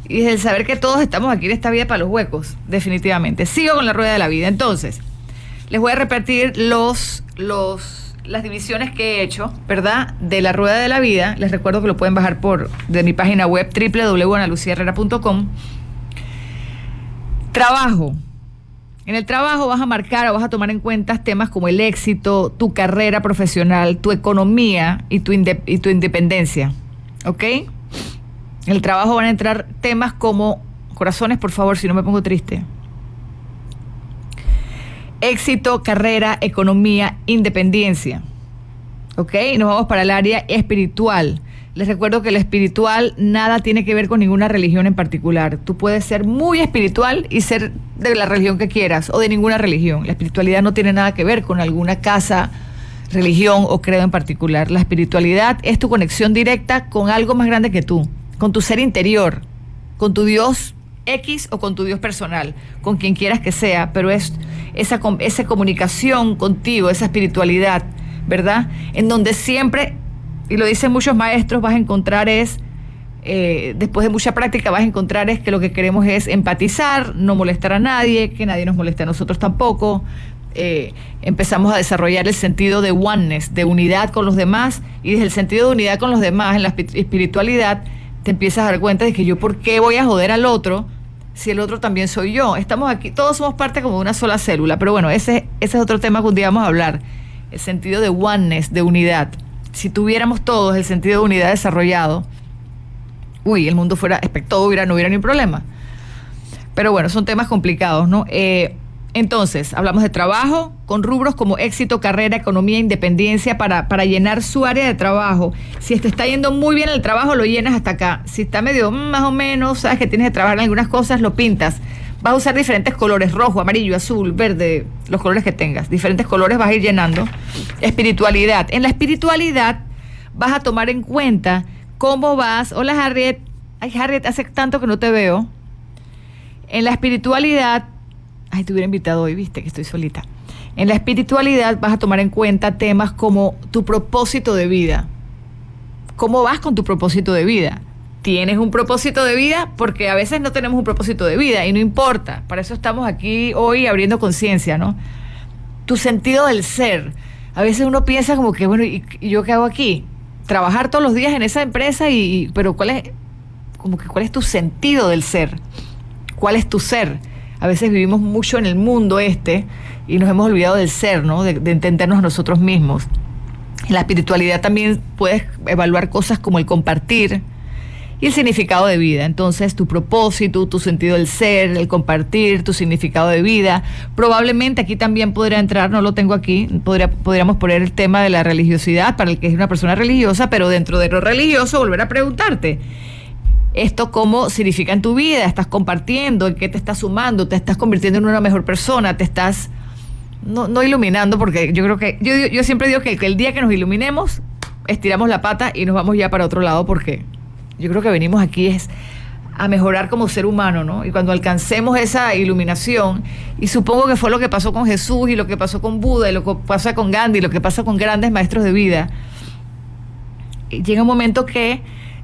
y 0.07 0.17
desde 0.17 0.31
el 0.31 0.39
saber 0.39 0.65
que 0.65 0.75
todos 0.75 1.01
estamos 1.01 1.33
aquí 1.33 1.47
en 1.47 1.51
esta 1.51 1.71
vida 1.71 1.87
para 1.87 1.99
los 1.99 2.09
huecos, 2.09 2.57
definitivamente. 2.67 3.45
Sigo 3.45 3.75
con 3.75 3.85
la 3.85 3.93
rueda 3.93 4.13
de 4.13 4.19
la 4.19 4.27
vida. 4.27 4.47
Entonces, 4.47 5.01
les 5.69 5.81
voy 5.81 5.91
a 5.91 5.95
repetir 5.95 6.57
los, 6.57 7.23
los, 7.37 8.15
las 8.23 8.43
divisiones 8.43 8.91
que 8.91 9.17
he 9.19 9.23
hecho, 9.23 9.51
¿verdad? 9.67 10.13
De 10.19 10.41
la 10.41 10.53
rueda 10.53 10.77
de 10.77 10.89
la 10.89 10.99
vida. 10.99 11.35
Les 11.37 11.51
recuerdo 11.51 11.81
que 11.81 11.87
lo 11.87 11.97
pueden 11.97 12.13
bajar 12.13 12.39
por 12.39 12.69
de 12.87 13.03
mi 13.03 13.13
página 13.13 13.47
web 13.47 13.69
www.analuciaherrera.com. 13.73 15.47
Trabajo, 17.51 18.15
en 19.05 19.15
el 19.15 19.25
trabajo 19.25 19.67
vas 19.67 19.81
a 19.81 19.85
marcar 19.85 20.27
o 20.27 20.33
vas 20.33 20.43
a 20.43 20.49
tomar 20.49 20.71
en 20.71 20.79
cuenta 20.79 21.23
temas 21.23 21.49
como 21.49 21.67
el 21.67 21.79
éxito, 21.79 22.51
tu 22.51 22.73
carrera 22.73 23.21
profesional, 23.21 23.97
tu 23.97 24.11
economía 24.11 25.05
y 25.09 25.19
tu, 25.19 25.31
independencia. 25.31 26.73
¿Ok? 27.25 27.43
En 27.43 27.67
el 28.65 28.81
trabajo 28.81 29.15
van 29.15 29.25
a 29.25 29.29
entrar 29.29 29.67
temas 29.79 30.13
como, 30.13 30.63
corazones, 30.95 31.37
por 31.37 31.51
favor, 31.51 31.77
si 31.77 31.87
no 31.87 31.93
me 31.93 32.01
pongo 32.01 32.23
triste. 32.23 32.63
Éxito, 35.21 35.83
carrera, 35.83 36.39
economía, 36.41 37.17
independencia. 37.27 38.23
¿Ok? 39.17 39.35
Nos 39.59 39.67
vamos 39.67 39.85
para 39.85 40.01
el 40.01 40.09
área 40.09 40.39
espiritual. 40.47 41.41
Les 41.75 41.89
recuerdo 41.89 42.21
que 42.21 42.31
lo 42.31 42.37
espiritual 42.37 43.13
nada 43.17 43.59
tiene 43.59 43.83
que 43.83 43.93
ver 43.93 44.07
con 44.07 44.21
ninguna 44.21 44.47
religión 44.47 44.87
en 44.87 44.93
particular. 44.93 45.57
Tú 45.57 45.75
puedes 45.75 46.05
ser 46.05 46.23
muy 46.23 46.61
espiritual 46.61 47.27
y 47.29 47.41
ser 47.41 47.73
de 47.97 48.15
la 48.15 48.25
religión 48.25 48.57
que 48.57 48.69
quieras 48.69 49.11
o 49.13 49.19
de 49.19 49.27
ninguna 49.27 49.57
religión. 49.57 50.05
La 50.05 50.13
espiritualidad 50.13 50.61
no 50.61 50.73
tiene 50.73 50.93
nada 50.93 51.13
que 51.13 51.25
ver 51.25 51.43
con 51.43 51.59
alguna 51.59 51.99
casa, 51.99 52.49
religión 53.11 53.65
o 53.67 53.81
credo 53.81 54.03
en 54.03 54.11
particular. 54.11 54.71
La 54.71 54.79
espiritualidad 54.79 55.57
es 55.63 55.77
tu 55.77 55.89
conexión 55.89 56.33
directa 56.33 56.85
con 56.85 57.09
algo 57.09 57.35
más 57.35 57.47
grande 57.47 57.71
que 57.71 57.81
tú, 57.81 58.07
con 58.37 58.53
tu 58.53 58.61
ser 58.61 58.79
interior, 58.79 59.41
con 59.97 60.13
tu 60.13 60.23
Dios 60.23 60.75
X 61.05 61.49
o 61.51 61.59
con 61.59 61.75
tu 61.75 61.83
Dios 61.83 61.99
personal, 61.99 62.55
con 62.81 62.95
quien 62.95 63.15
quieras 63.15 63.41
que 63.41 63.51
sea, 63.51 63.91
pero 63.91 64.11
es 64.11 64.31
esa, 64.75 65.01
esa 65.19 65.43
comunicación 65.43 66.37
contigo, 66.37 66.89
esa 66.89 67.03
espiritualidad, 67.03 67.83
¿verdad? 68.29 68.69
En 68.93 69.09
donde 69.09 69.33
siempre 69.33 69.97
y 70.49 70.57
lo 70.57 70.65
dicen 70.65 70.91
muchos 70.91 71.15
maestros, 71.15 71.61
vas 71.61 71.73
a 71.73 71.77
encontrar 71.77 72.29
es, 72.29 72.59
eh, 73.23 73.73
después 73.77 74.05
de 74.05 74.09
mucha 74.09 74.33
práctica, 74.33 74.69
vas 74.71 74.81
a 74.81 74.83
encontrar 74.83 75.29
es 75.29 75.39
que 75.39 75.51
lo 75.51 75.59
que 75.59 75.71
queremos 75.71 76.05
es 76.05 76.27
empatizar, 76.27 77.15
no 77.15 77.35
molestar 77.35 77.73
a 77.73 77.79
nadie, 77.79 78.31
que 78.31 78.45
nadie 78.45 78.65
nos 78.65 78.75
moleste 78.75 79.03
a 79.03 79.05
nosotros 79.05 79.39
tampoco. 79.39 80.03
Eh, 80.53 80.93
empezamos 81.21 81.73
a 81.73 81.77
desarrollar 81.77 82.27
el 82.27 82.33
sentido 82.33 82.81
de 82.81 82.91
oneness, 82.91 83.53
de 83.53 83.65
unidad 83.65 84.11
con 84.11 84.25
los 84.25 84.35
demás, 84.35 84.81
y 85.03 85.11
desde 85.11 85.25
el 85.25 85.31
sentido 85.31 85.67
de 85.67 85.73
unidad 85.73 85.99
con 85.99 86.11
los 86.11 86.21
demás 86.21 86.55
en 86.55 86.63
la 86.63 86.73
espiritualidad, 86.77 87.83
te 88.23 88.31
empiezas 88.31 88.67
a 88.67 88.71
dar 88.71 88.79
cuenta 88.79 89.05
de 89.05 89.13
que 89.13 89.25
yo 89.25 89.37
por 89.37 89.57
qué 89.57 89.79
voy 89.79 89.95
a 89.97 90.05
joder 90.05 90.31
al 90.31 90.45
otro 90.45 90.87
si 91.33 91.51
el 91.51 91.59
otro 91.59 91.79
también 91.79 92.07
soy 92.07 92.31
yo. 92.31 92.55
Estamos 92.55 92.89
aquí, 92.89 93.11
todos 93.11 93.37
somos 93.37 93.55
parte 93.55 93.81
como 93.81 93.95
de 93.95 94.01
una 94.01 94.13
sola 94.13 94.37
célula, 94.37 94.79
pero 94.79 94.93
bueno, 94.93 95.09
ese, 95.09 95.47
ese 95.59 95.77
es 95.77 95.83
otro 95.83 95.99
tema 95.99 96.21
que 96.21 96.27
un 96.27 96.35
día 96.35 96.47
vamos 96.47 96.63
a 96.63 96.67
hablar, 96.67 97.01
el 97.51 97.59
sentido 97.59 97.99
de 97.99 98.09
oneness, 98.09 98.71
de 98.71 98.81
unidad 98.81 99.29
si 99.75 99.89
tuviéramos 99.89 100.41
todos 100.41 100.75
el 100.77 100.85
sentido 100.85 101.19
de 101.19 101.25
unidad 101.25 101.49
desarrollado, 101.49 102.23
uy, 103.43 103.67
el 103.67 103.75
mundo 103.75 103.97
fuera 103.97 104.17
espectacular, 104.17 104.67
hubiera, 104.67 104.85
no 104.85 104.93
hubiera 104.93 105.09
ni 105.09 105.17
problema. 105.17 105.63
Pero 106.73 106.93
bueno, 106.93 107.09
son 107.09 107.25
temas 107.25 107.47
complicados, 107.47 108.07
¿no? 108.07 108.25
Eh, 108.29 108.77
entonces, 109.13 109.73
hablamos 109.73 110.01
de 110.01 110.09
trabajo 110.09 110.73
con 110.85 111.03
rubros 111.03 111.35
como 111.35 111.57
éxito, 111.57 111.99
carrera, 111.99 112.37
economía, 112.37 112.79
independencia 112.79 113.57
para, 113.57 113.89
para 113.89 114.05
llenar 114.05 114.41
su 114.43 114.65
área 114.65 114.85
de 114.85 114.93
trabajo. 114.93 115.53
Si 115.79 115.99
te 115.99 116.07
está 116.07 116.25
yendo 116.25 116.51
muy 116.51 116.75
bien 116.75 116.87
el 116.87 117.01
trabajo, 117.01 117.35
lo 117.35 117.43
llenas 117.45 117.73
hasta 117.75 117.91
acá. 117.91 118.21
Si 118.25 118.43
está 118.43 118.61
medio 118.61 118.91
más 118.91 119.23
o 119.23 119.31
menos, 119.31 119.79
sabes 119.79 119.99
que 119.99 120.07
tienes 120.07 120.27
que 120.27 120.31
trabajar 120.31 120.57
en 120.57 120.63
algunas 120.63 120.87
cosas, 120.87 121.19
lo 121.19 121.33
pintas. 121.33 121.81
Vas 122.25 122.33
a 122.33 122.37
usar 122.37 122.55
diferentes 122.55 122.95
colores, 122.95 123.33
rojo, 123.33 123.61
amarillo, 123.61 123.95
azul, 123.95 124.31
verde, 124.31 124.87
los 125.09 125.21
colores 125.21 125.43
que 125.43 125.51
tengas. 125.51 125.91
Diferentes 125.91 126.25
colores 126.25 126.57
vas 126.57 126.69
a 126.69 126.73
ir 126.73 126.81
llenando. 126.81 127.23
Espiritualidad. 127.81 128.65
En 128.71 128.81
la 128.81 128.87
espiritualidad 128.87 129.81
vas 130.33 130.51
a 130.51 130.59
tomar 130.61 130.89
en 130.89 131.03
cuenta 131.03 131.65
cómo 131.99 132.35
vas. 132.35 132.71
Hola 132.71 132.93
Harriet. 133.05 133.41
Ay 133.79 133.93
Harriet, 133.95 134.25
hace 134.25 134.43
tanto 134.43 134.79
que 134.79 134.87
no 134.87 134.97
te 134.97 135.11
veo. 135.11 135.45
En 136.67 136.85
la 136.85 136.89
espiritualidad. 136.93 137.89
Ay, 138.49 138.63
te 138.63 138.73
hubiera 138.73 138.85
invitado 138.85 139.21
hoy, 139.21 139.35
viste 139.35 139.61
que 139.61 139.67
estoy 139.67 139.83
solita. 139.83 140.23
En 140.77 140.87
la 140.87 140.95
espiritualidad 140.95 141.79
vas 141.79 141.93
a 141.93 141.99
tomar 141.99 142.19
en 142.19 142.31
cuenta 142.31 142.79
temas 142.79 143.11
como 143.11 143.53
tu 143.69 143.85
propósito 143.85 144.55
de 144.55 144.65
vida. 144.65 145.07
¿Cómo 146.15 146.41
vas 146.41 146.59
con 146.59 146.73
tu 146.73 146.83
propósito 146.83 147.33
de 147.33 147.45
vida? 147.45 147.83
Tienes 148.25 148.57
un 148.57 148.71
propósito 148.71 149.23
de 149.23 149.35
vida, 149.35 149.69
porque 149.77 150.09
a 150.09 150.15
veces 150.15 150.41
no 150.41 150.51
tenemos 150.51 150.79
un 150.79 150.83
propósito 150.83 151.25
de 151.25 151.37
vida 151.37 151.63
y 151.67 151.73
no 151.73 151.77
importa. 151.77 152.41
Para 152.47 152.61
eso 152.61 152.73
estamos 152.73 153.07
aquí 153.07 153.53
hoy 153.53 153.85
abriendo 153.85 154.17
conciencia, 154.17 154.79
¿no? 154.79 154.95
Tu 155.85 155.95
sentido 155.95 156.47
del 156.47 156.63
ser. 156.63 157.13
A 157.53 157.61
veces 157.61 157.85
uno 157.85 158.03
piensa 158.03 158.35
como 158.35 158.51
que, 158.51 158.65
bueno, 158.65 158.83
¿y, 158.83 159.03
yo 159.21 159.43
qué 159.43 159.53
hago 159.53 159.63
aquí? 159.63 160.05
Trabajar 160.47 160.89
todos 160.89 161.03
los 161.03 161.13
días 161.13 161.33
en 161.33 161.43
esa 161.43 161.61
empresa 161.61 162.09
y, 162.09 162.49
pero 162.55 162.75
¿cuál 162.75 162.89
es, 162.89 163.03
como 163.77 163.95
que 163.99 164.07
cuál 164.07 164.25
es 164.25 164.31
tu 164.31 164.41
sentido 164.41 165.07
del 165.09 165.21
ser? 165.21 165.59
¿Cuál 166.35 166.55
es 166.55 166.67
tu 166.67 166.79
ser? 166.79 167.19
A 167.59 167.67
veces 167.67 167.91
vivimos 167.91 168.19
mucho 168.19 168.57
en 168.57 168.65
el 168.65 168.75
mundo 168.75 169.19
este 169.19 169.67
y 170.07 170.17
nos 170.17 170.27
hemos 170.27 170.47
olvidado 170.47 170.77
del 170.77 170.89
ser, 170.89 171.23
¿no? 171.23 171.43
De, 171.43 171.53
de 171.53 171.69
entendernos 171.69 172.23
nosotros 172.23 172.57
mismos. 172.57 173.07
En 173.87 173.93
la 173.93 173.99
espiritualidad 173.99 174.61
también 174.61 174.99
puedes 175.15 175.43
evaluar 175.67 176.09
cosas 176.09 176.39
como 176.39 176.57
el 176.57 176.65
compartir, 176.65 177.43
y 178.25 178.29
el 178.29 178.33
significado 178.33 178.87
de 178.87 178.97
vida. 178.97 179.23
Entonces, 179.23 179.75
tu 179.75 179.85
propósito, 179.85 180.65
tu 180.65 180.79
sentido 180.79 181.15
del 181.15 181.27
ser, 181.27 181.77
el 181.77 181.87
compartir, 181.87 182.63
tu 182.63 182.73
significado 182.73 183.29
de 183.29 183.43
vida. 183.43 183.83
Probablemente 184.15 184.81
aquí 184.81 184.95
también 184.95 185.31
podría 185.31 185.59
entrar, 185.59 185.91
no 185.91 186.01
lo 186.01 186.15
tengo 186.15 186.33
aquí, 186.33 186.67
podría, 186.83 187.11
podríamos 187.11 187.57
poner 187.57 187.83
el 187.83 187.91
tema 187.91 188.23
de 188.23 188.31
la 188.31 188.41
religiosidad 188.41 189.15
para 189.15 189.29
el 189.29 189.37
que 189.37 189.45
es 189.45 189.53
una 189.53 189.67
persona 189.67 189.93
religiosa, 189.93 190.49
pero 190.49 190.69
dentro 190.69 190.97
de 190.97 191.07
lo 191.07 191.21
religioso 191.21 191.77
volver 191.77 192.01
a 192.01 192.07
preguntarte. 192.07 192.79
Esto 193.75 194.09
cómo 194.09 194.49
significa 194.49 194.91
en 194.91 195.03
tu 195.03 195.13
vida, 195.13 195.45
estás 195.45 195.67
compartiendo, 195.67 196.47
en 196.47 196.55
qué 196.55 196.67
te 196.67 196.79
estás 196.79 196.97
sumando, 196.97 197.47
te 197.47 197.55
estás 197.55 197.77
convirtiendo 197.77 198.17
en 198.17 198.25
una 198.25 198.41
mejor 198.41 198.65
persona, 198.65 199.17
te 199.17 199.23
estás 199.23 199.69
no, 200.43 200.81
iluminando, 200.81 201.37
porque 201.37 201.73
yo 201.73 201.83
creo 201.83 201.97
que, 201.97 202.17
yo, 202.21 202.33
yo 202.51 202.63
siempre 202.63 202.87
digo 202.87 203.01
que, 203.01 203.17
que 203.17 203.27
el 203.27 203.37
día 203.37 203.53
que 203.53 203.61
nos 203.61 203.71
iluminemos, 203.71 204.41
estiramos 204.87 205.29
la 205.29 205.43
pata 205.43 205.71
y 205.75 205.85
nos 205.85 205.93
vamos 205.93 206.17
ya 206.17 206.31
para 206.31 206.43
otro 206.43 206.61
lado, 206.61 206.87
porque 206.87 207.23
yo 207.77 207.89
creo 207.89 208.01
que 208.01 208.09
venimos 208.09 208.41
aquí 208.41 208.67
es 208.67 208.89
a 209.57 209.67
mejorar 209.67 210.09
como 210.09 210.27
ser 210.27 210.45
humano, 210.45 210.83
¿no? 210.83 211.05
Y 211.05 211.11
cuando 211.11 211.31
alcancemos 211.31 211.97
esa 211.97 212.35
iluminación, 212.35 213.23
y 213.59 213.67
supongo 213.67 214.05
que 214.07 214.17
fue 214.17 214.29
lo 214.29 214.39
que 214.39 214.49
pasó 214.49 214.73
con 214.73 214.85
Jesús 214.85 215.29
y 215.29 215.35
lo 215.35 215.47
que 215.47 215.55
pasó 215.55 215.81
con 215.81 216.01
Buda 216.01 216.29
y 216.29 216.33
lo 216.33 216.43
que 216.43 216.55
pasa 216.67 216.93
con 216.93 217.11
Gandhi, 217.11 217.39
y 217.39 217.41
lo 217.41 217.49
que 217.49 217.61
pasa 217.61 217.83
con 217.83 217.97
grandes 217.97 218.31
maestros 218.31 218.63
de 218.63 218.73
vida, 218.73 219.09
llega 220.69 221.01
un 221.01 221.07
momento 221.07 221.45
que, 221.45 221.81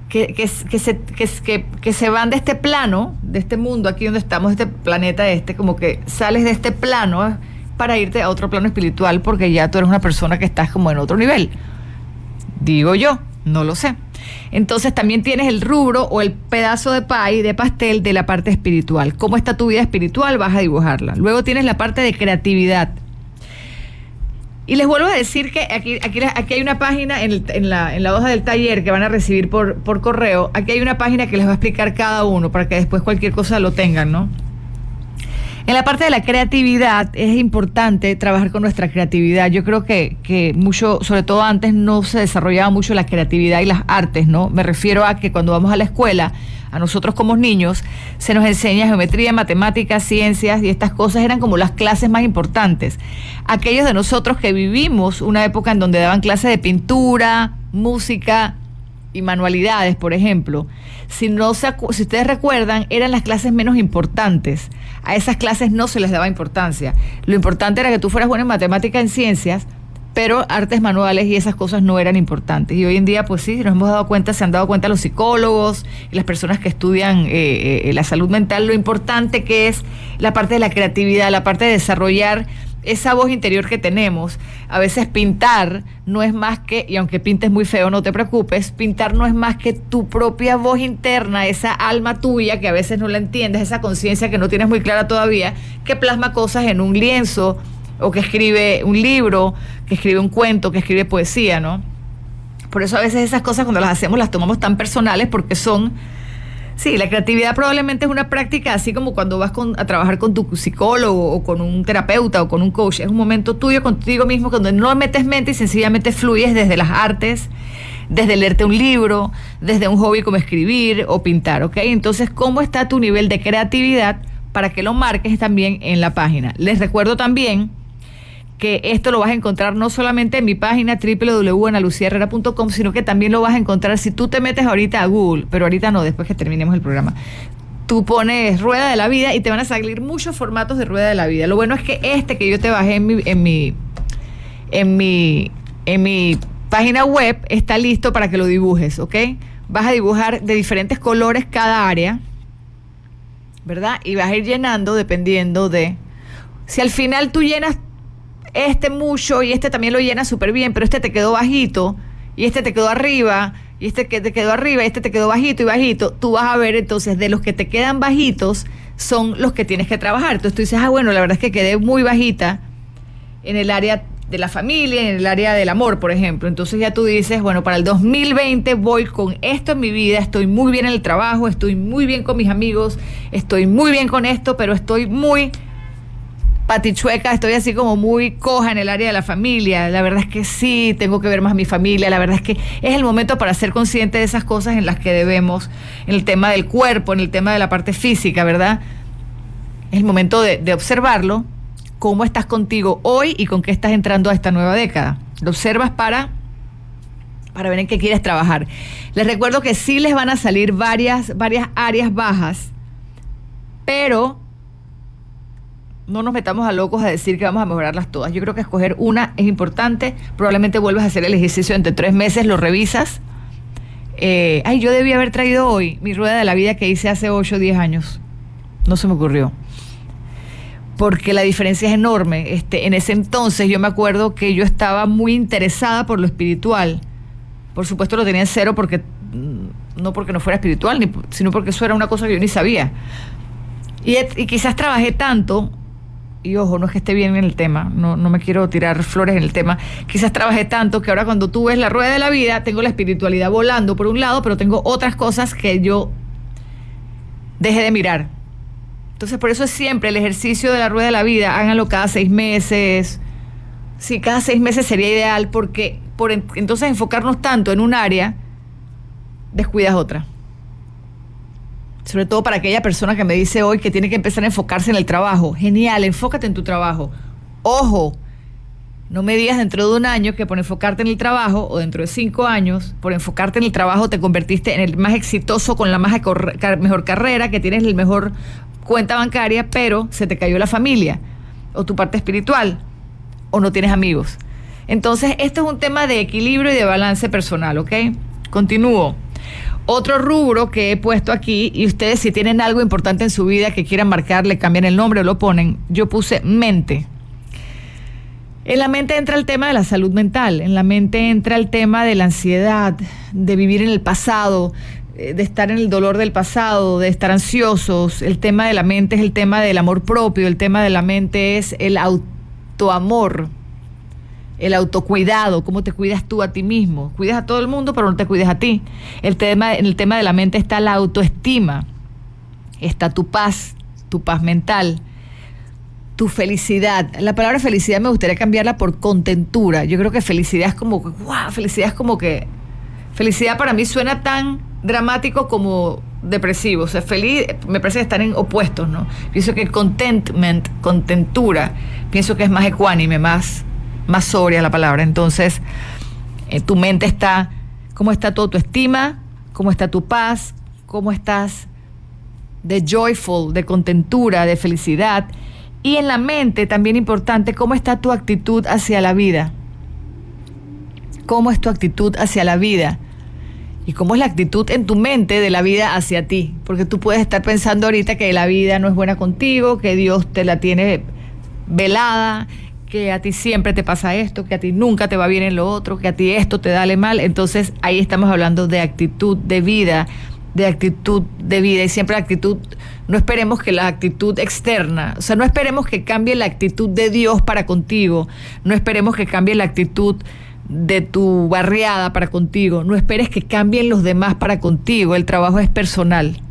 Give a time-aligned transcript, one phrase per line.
[0.09, 4.19] que, que, se, que, que, se van de este plano, de este mundo aquí donde
[4.19, 7.37] estamos, este planeta este, como que sales de este plano
[7.77, 10.91] para irte a otro plano espiritual porque ya tú eres una persona que estás como
[10.91, 11.49] en otro nivel.
[12.59, 13.95] Digo yo, no lo sé.
[14.51, 18.49] Entonces también tienes el rubro o el pedazo de pay, de pastel de la parte
[18.49, 19.15] espiritual.
[19.15, 20.37] ¿Cómo está tu vida espiritual?
[20.37, 21.15] Vas a dibujarla.
[21.15, 22.91] Luego tienes la parte de creatividad.
[24.67, 27.95] Y les vuelvo a decir que aquí, aquí, aquí hay una página en, en, la,
[27.95, 30.51] en, la, hoja del taller que van a recibir por, por correo.
[30.53, 33.33] Aquí hay una página que les va a explicar cada uno para que después cualquier
[33.33, 34.29] cosa lo tengan, ¿no?
[35.67, 39.49] En la parte de la creatividad es importante trabajar con nuestra creatividad.
[39.51, 43.65] Yo creo que, que mucho, sobre todo antes, no se desarrollaba mucho la creatividad y
[43.65, 44.49] las artes, ¿no?
[44.49, 46.33] Me refiero a que cuando vamos a la escuela,
[46.71, 47.83] a nosotros como niños,
[48.17, 52.97] se nos enseña geometría, matemáticas, ciencias y estas cosas eran como las clases más importantes.
[53.45, 58.55] Aquellos de nosotros que vivimos una época en donde daban clases de pintura, música,
[59.13, 60.67] y manualidades, por ejemplo,
[61.07, 64.69] si, no si ustedes recuerdan, eran las clases menos importantes.
[65.03, 66.93] A esas clases no se les daba importancia.
[67.25, 69.65] Lo importante era que tú fueras bueno en matemática, en ciencias,
[70.13, 72.77] pero artes manuales y esas cosas no eran importantes.
[72.77, 75.01] Y hoy en día, pues sí, nos hemos dado cuenta, se han dado cuenta los
[75.01, 79.83] psicólogos y las personas que estudian eh, eh, la salud mental, lo importante que es
[80.17, 82.45] la parte de la creatividad, la parte de desarrollar
[82.83, 87.51] esa voz interior que tenemos, a veces pintar no es más que, y aunque pintes
[87.51, 91.73] muy feo, no te preocupes, pintar no es más que tu propia voz interna, esa
[91.73, 95.07] alma tuya que a veces no la entiendes, esa conciencia que no tienes muy clara
[95.07, 95.53] todavía,
[95.85, 97.57] que plasma cosas en un lienzo
[97.99, 99.53] o que escribe un libro,
[99.85, 101.81] que escribe un cuento, que escribe poesía, ¿no?
[102.71, 105.91] Por eso a veces esas cosas cuando las hacemos las tomamos tan personales porque son
[106.81, 110.47] Sí, la creatividad probablemente es una práctica así como cuando vas a trabajar con tu
[110.55, 113.01] psicólogo o con un terapeuta o con un coach.
[113.01, 116.89] Es un momento tuyo contigo mismo donde no metes mente y sencillamente fluyes desde las
[116.89, 117.49] artes,
[118.09, 121.77] desde leerte un libro, desde un hobby como escribir o pintar, ¿ok?
[121.83, 124.17] Entonces, ¿cómo está tu nivel de creatividad
[124.51, 126.51] para que lo marques también en la página?
[126.57, 127.69] Les recuerdo también
[128.61, 133.31] que esto lo vas a encontrar no solamente en mi página www.analuciaherrera.com, sino que también
[133.31, 136.27] lo vas a encontrar si tú te metes ahorita a Google, pero ahorita no, después
[136.27, 137.15] que terminemos el programa.
[137.87, 141.09] Tú pones Rueda de la Vida y te van a salir muchos formatos de Rueda
[141.09, 141.47] de la Vida.
[141.47, 143.73] Lo bueno es que este que yo te bajé en mi, en mi,
[144.69, 145.51] en mi,
[145.87, 146.37] en mi
[146.69, 149.15] página web está listo para que lo dibujes, ¿ok?
[149.69, 152.19] Vas a dibujar de diferentes colores cada área,
[153.65, 153.99] ¿verdad?
[154.03, 155.97] Y vas a ir llenando dependiendo de...
[156.67, 157.79] Si al final tú llenas
[158.53, 161.95] este mucho y este también lo llena súper bien, pero este te quedó bajito
[162.35, 165.27] y este te quedó arriba y este que te quedó arriba y este te quedó
[165.27, 169.41] bajito y bajito, tú vas a ver entonces de los que te quedan bajitos son
[169.41, 170.33] los que tienes que trabajar.
[170.33, 172.61] Entonces tú dices, ah, bueno, la verdad es que quedé muy bajita
[173.43, 176.47] en el área de la familia, en el área del amor, por ejemplo.
[176.47, 180.47] Entonces ya tú dices, bueno, para el 2020 voy con esto en mi vida, estoy
[180.47, 182.99] muy bien en el trabajo, estoy muy bien con mis amigos,
[183.31, 185.51] estoy muy bien con esto, pero estoy muy
[186.71, 189.89] patichueca, estoy así como muy coja en el área de la familia.
[189.89, 192.09] La verdad es que sí, tengo que ver más a mi familia.
[192.09, 194.97] La verdad es que es el momento para ser consciente de esas cosas en las
[194.97, 195.69] que debemos,
[196.07, 198.79] en el tema del cuerpo, en el tema de la parte física, ¿verdad?
[199.91, 201.43] Es el momento de, observarlo,
[201.99, 205.17] cómo estás contigo hoy y con qué estás entrando a esta nueva década.
[205.41, 206.29] Lo observas para
[207.51, 208.65] para ver en qué quieres trabajar.
[209.13, 212.71] Les recuerdo que sí les van a salir varias, varias áreas bajas,
[213.83, 214.40] pero
[216.11, 218.33] no nos metamos a locos a decir que vamos a mejorarlas todas.
[218.33, 220.13] Yo creo que escoger una es importante.
[220.35, 223.21] Probablemente vuelvas a hacer el ejercicio entre tres meses, lo revisas.
[224.17, 227.29] Eh, ay, yo debía haber traído hoy mi rueda de la vida que hice hace
[227.29, 228.19] 8 o 10 años.
[228.87, 229.53] No se me ocurrió.
[230.97, 232.53] Porque la diferencia es enorme.
[232.53, 236.99] Este, en ese entonces yo me acuerdo que yo estaba muy interesada por lo espiritual.
[237.73, 241.69] Por supuesto lo tenía en cero porque mm, no porque no fuera espiritual, sino porque
[241.69, 242.91] eso era una cosa que yo ni sabía.
[244.03, 245.71] y quizás trabajé tanto
[246.43, 249.03] y ojo, no es que esté bien en el tema, no, no me quiero tirar
[249.03, 249.77] flores en el tema,
[250.07, 252.89] quizás trabajé tanto que ahora cuando tú ves la rueda de la vida, tengo la
[252.89, 256.11] espiritualidad volando por un lado, pero tengo otras cosas que yo
[257.59, 258.27] dejé de mirar.
[259.13, 262.07] Entonces, por eso es siempre el ejercicio de la rueda de la vida, háganlo cada
[262.07, 263.19] seis meses.
[263.99, 268.33] Sí, cada seis meses sería ideal porque por entonces enfocarnos tanto en un área,
[269.53, 270.25] descuidas otra
[272.03, 274.91] sobre todo para aquella persona que me dice hoy que tiene que empezar a enfocarse
[274.91, 275.53] en el trabajo.
[275.53, 277.11] Genial, enfócate en tu trabajo.
[277.63, 278.17] Ojo,
[279.09, 282.01] no me digas dentro de un año que por enfocarte en el trabajo o dentro
[282.01, 285.91] de cinco años, por enfocarte en el trabajo te convertiste en el más exitoso con
[285.91, 286.13] la más
[286.79, 288.31] mejor carrera, que tienes el mejor
[288.85, 291.19] cuenta bancaria, pero se te cayó la familia
[291.73, 292.79] o tu parte espiritual
[293.49, 294.37] o no tienes amigos.
[294.87, 297.91] Entonces, esto es un tema de equilibrio y de balance personal, ¿ok?
[298.49, 299.15] Continúo.
[299.93, 303.71] Otro rubro que he puesto aquí, y ustedes si tienen algo importante en su vida
[303.71, 307.07] que quieran marcar, le cambian el nombre o lo ponen, yo puse mente.
[308.63, 311.69] En la mente entra el tema de la salud mental, en la mente entra el
[311.69, 312.95] tema de la ansiedad,
[313.33, 314.71] de vivir en el pasado,
[315.17, 318.21] eh, de estar en el dolor del pasado, de estar ansiosos.
[318.21, 321.01] El tema de la mente es el tema del amor propio, el tema de la
[321.01, 323.49] mente es el autoamor
[324.61, 327.11] el autocuidado, cómo te cuidas tú a ti mismo.
[327.17, 328.81] Cuidas a todo el mundo, pero no te cuidas a ti.
[329.23, 331.83] El tema, en el tema de la mente está la autoestima,
[332.79, 333.75] está tu paz,
[334.09, 335.01] tu paz mental,
[336.15, 337.09] tu felicidad.
[337.19, 339.83] La palabra felicidad me gustaría cambiarla por contentura.
[339.83, 342.47] Yo creo que felicidad es como, wow, felicidad es como que,
[343.13, 346.83] felicidad para mí suena tan dramático como depresivo.
[346.83, 349.07] O sea, feliz, me parece que están en opuestos, ¿no?
[349.31, 351.73] Pienso que contentment, contentura,
[352.11, 353.65] pienso que es más ecuánime, más
[354.07, 355.03] más sobria la palabra.
[355.03, 355.61] Entonces,
[356.49, 357.51] eh, tu mente está,
[357.93, 359.19] cómo está tu autoestima,
[359.53, 360.53] cómo está tu paz,
[360.85, 361.67] cómo estás
[362.63, 365.25] de joyful, de contentura, de felicidad.
[365.83, 369.51] Y en la mente, también importante, cómo está tu actitud hacia la vida.
[371.25, 372.99] ¿Cómo es tu actitud hacia la vida?
[373.85, 376.53] y cómo es la actitud en tu mente de la vida hacia ti.
[376.65, 380.31] Porque tú puedes estar pensando ahorita que la vida no es buena contigo, que Dios
[380.31, 381.03] te la tiene
[381.67, 382.47] velada,
[382.91, 385.55] que a ti siempre te pasa esto, que a ti nunca te va bien en
[385.55, 387.21] lo otro, que a ti esto te dale mal.
[387.21, 390.07] Entonces ahí estamos hablando de actitud de vida,
[390.55, 392.57] de actitud de vida y siempre la actitud,
[393.07, 397.09] no esperemos que la actitud externa, o sea, no esperemos que cambie la actitud de
[397.09, 398.27] Dios para contigo,
[398.65, 400.17] no esperemos que cambie la actitud
[400.67, 405.59] de tu barriada para contigo, no esperes que cambien los demás para contigo, el trabajo
[405.59, 406.41] es personal,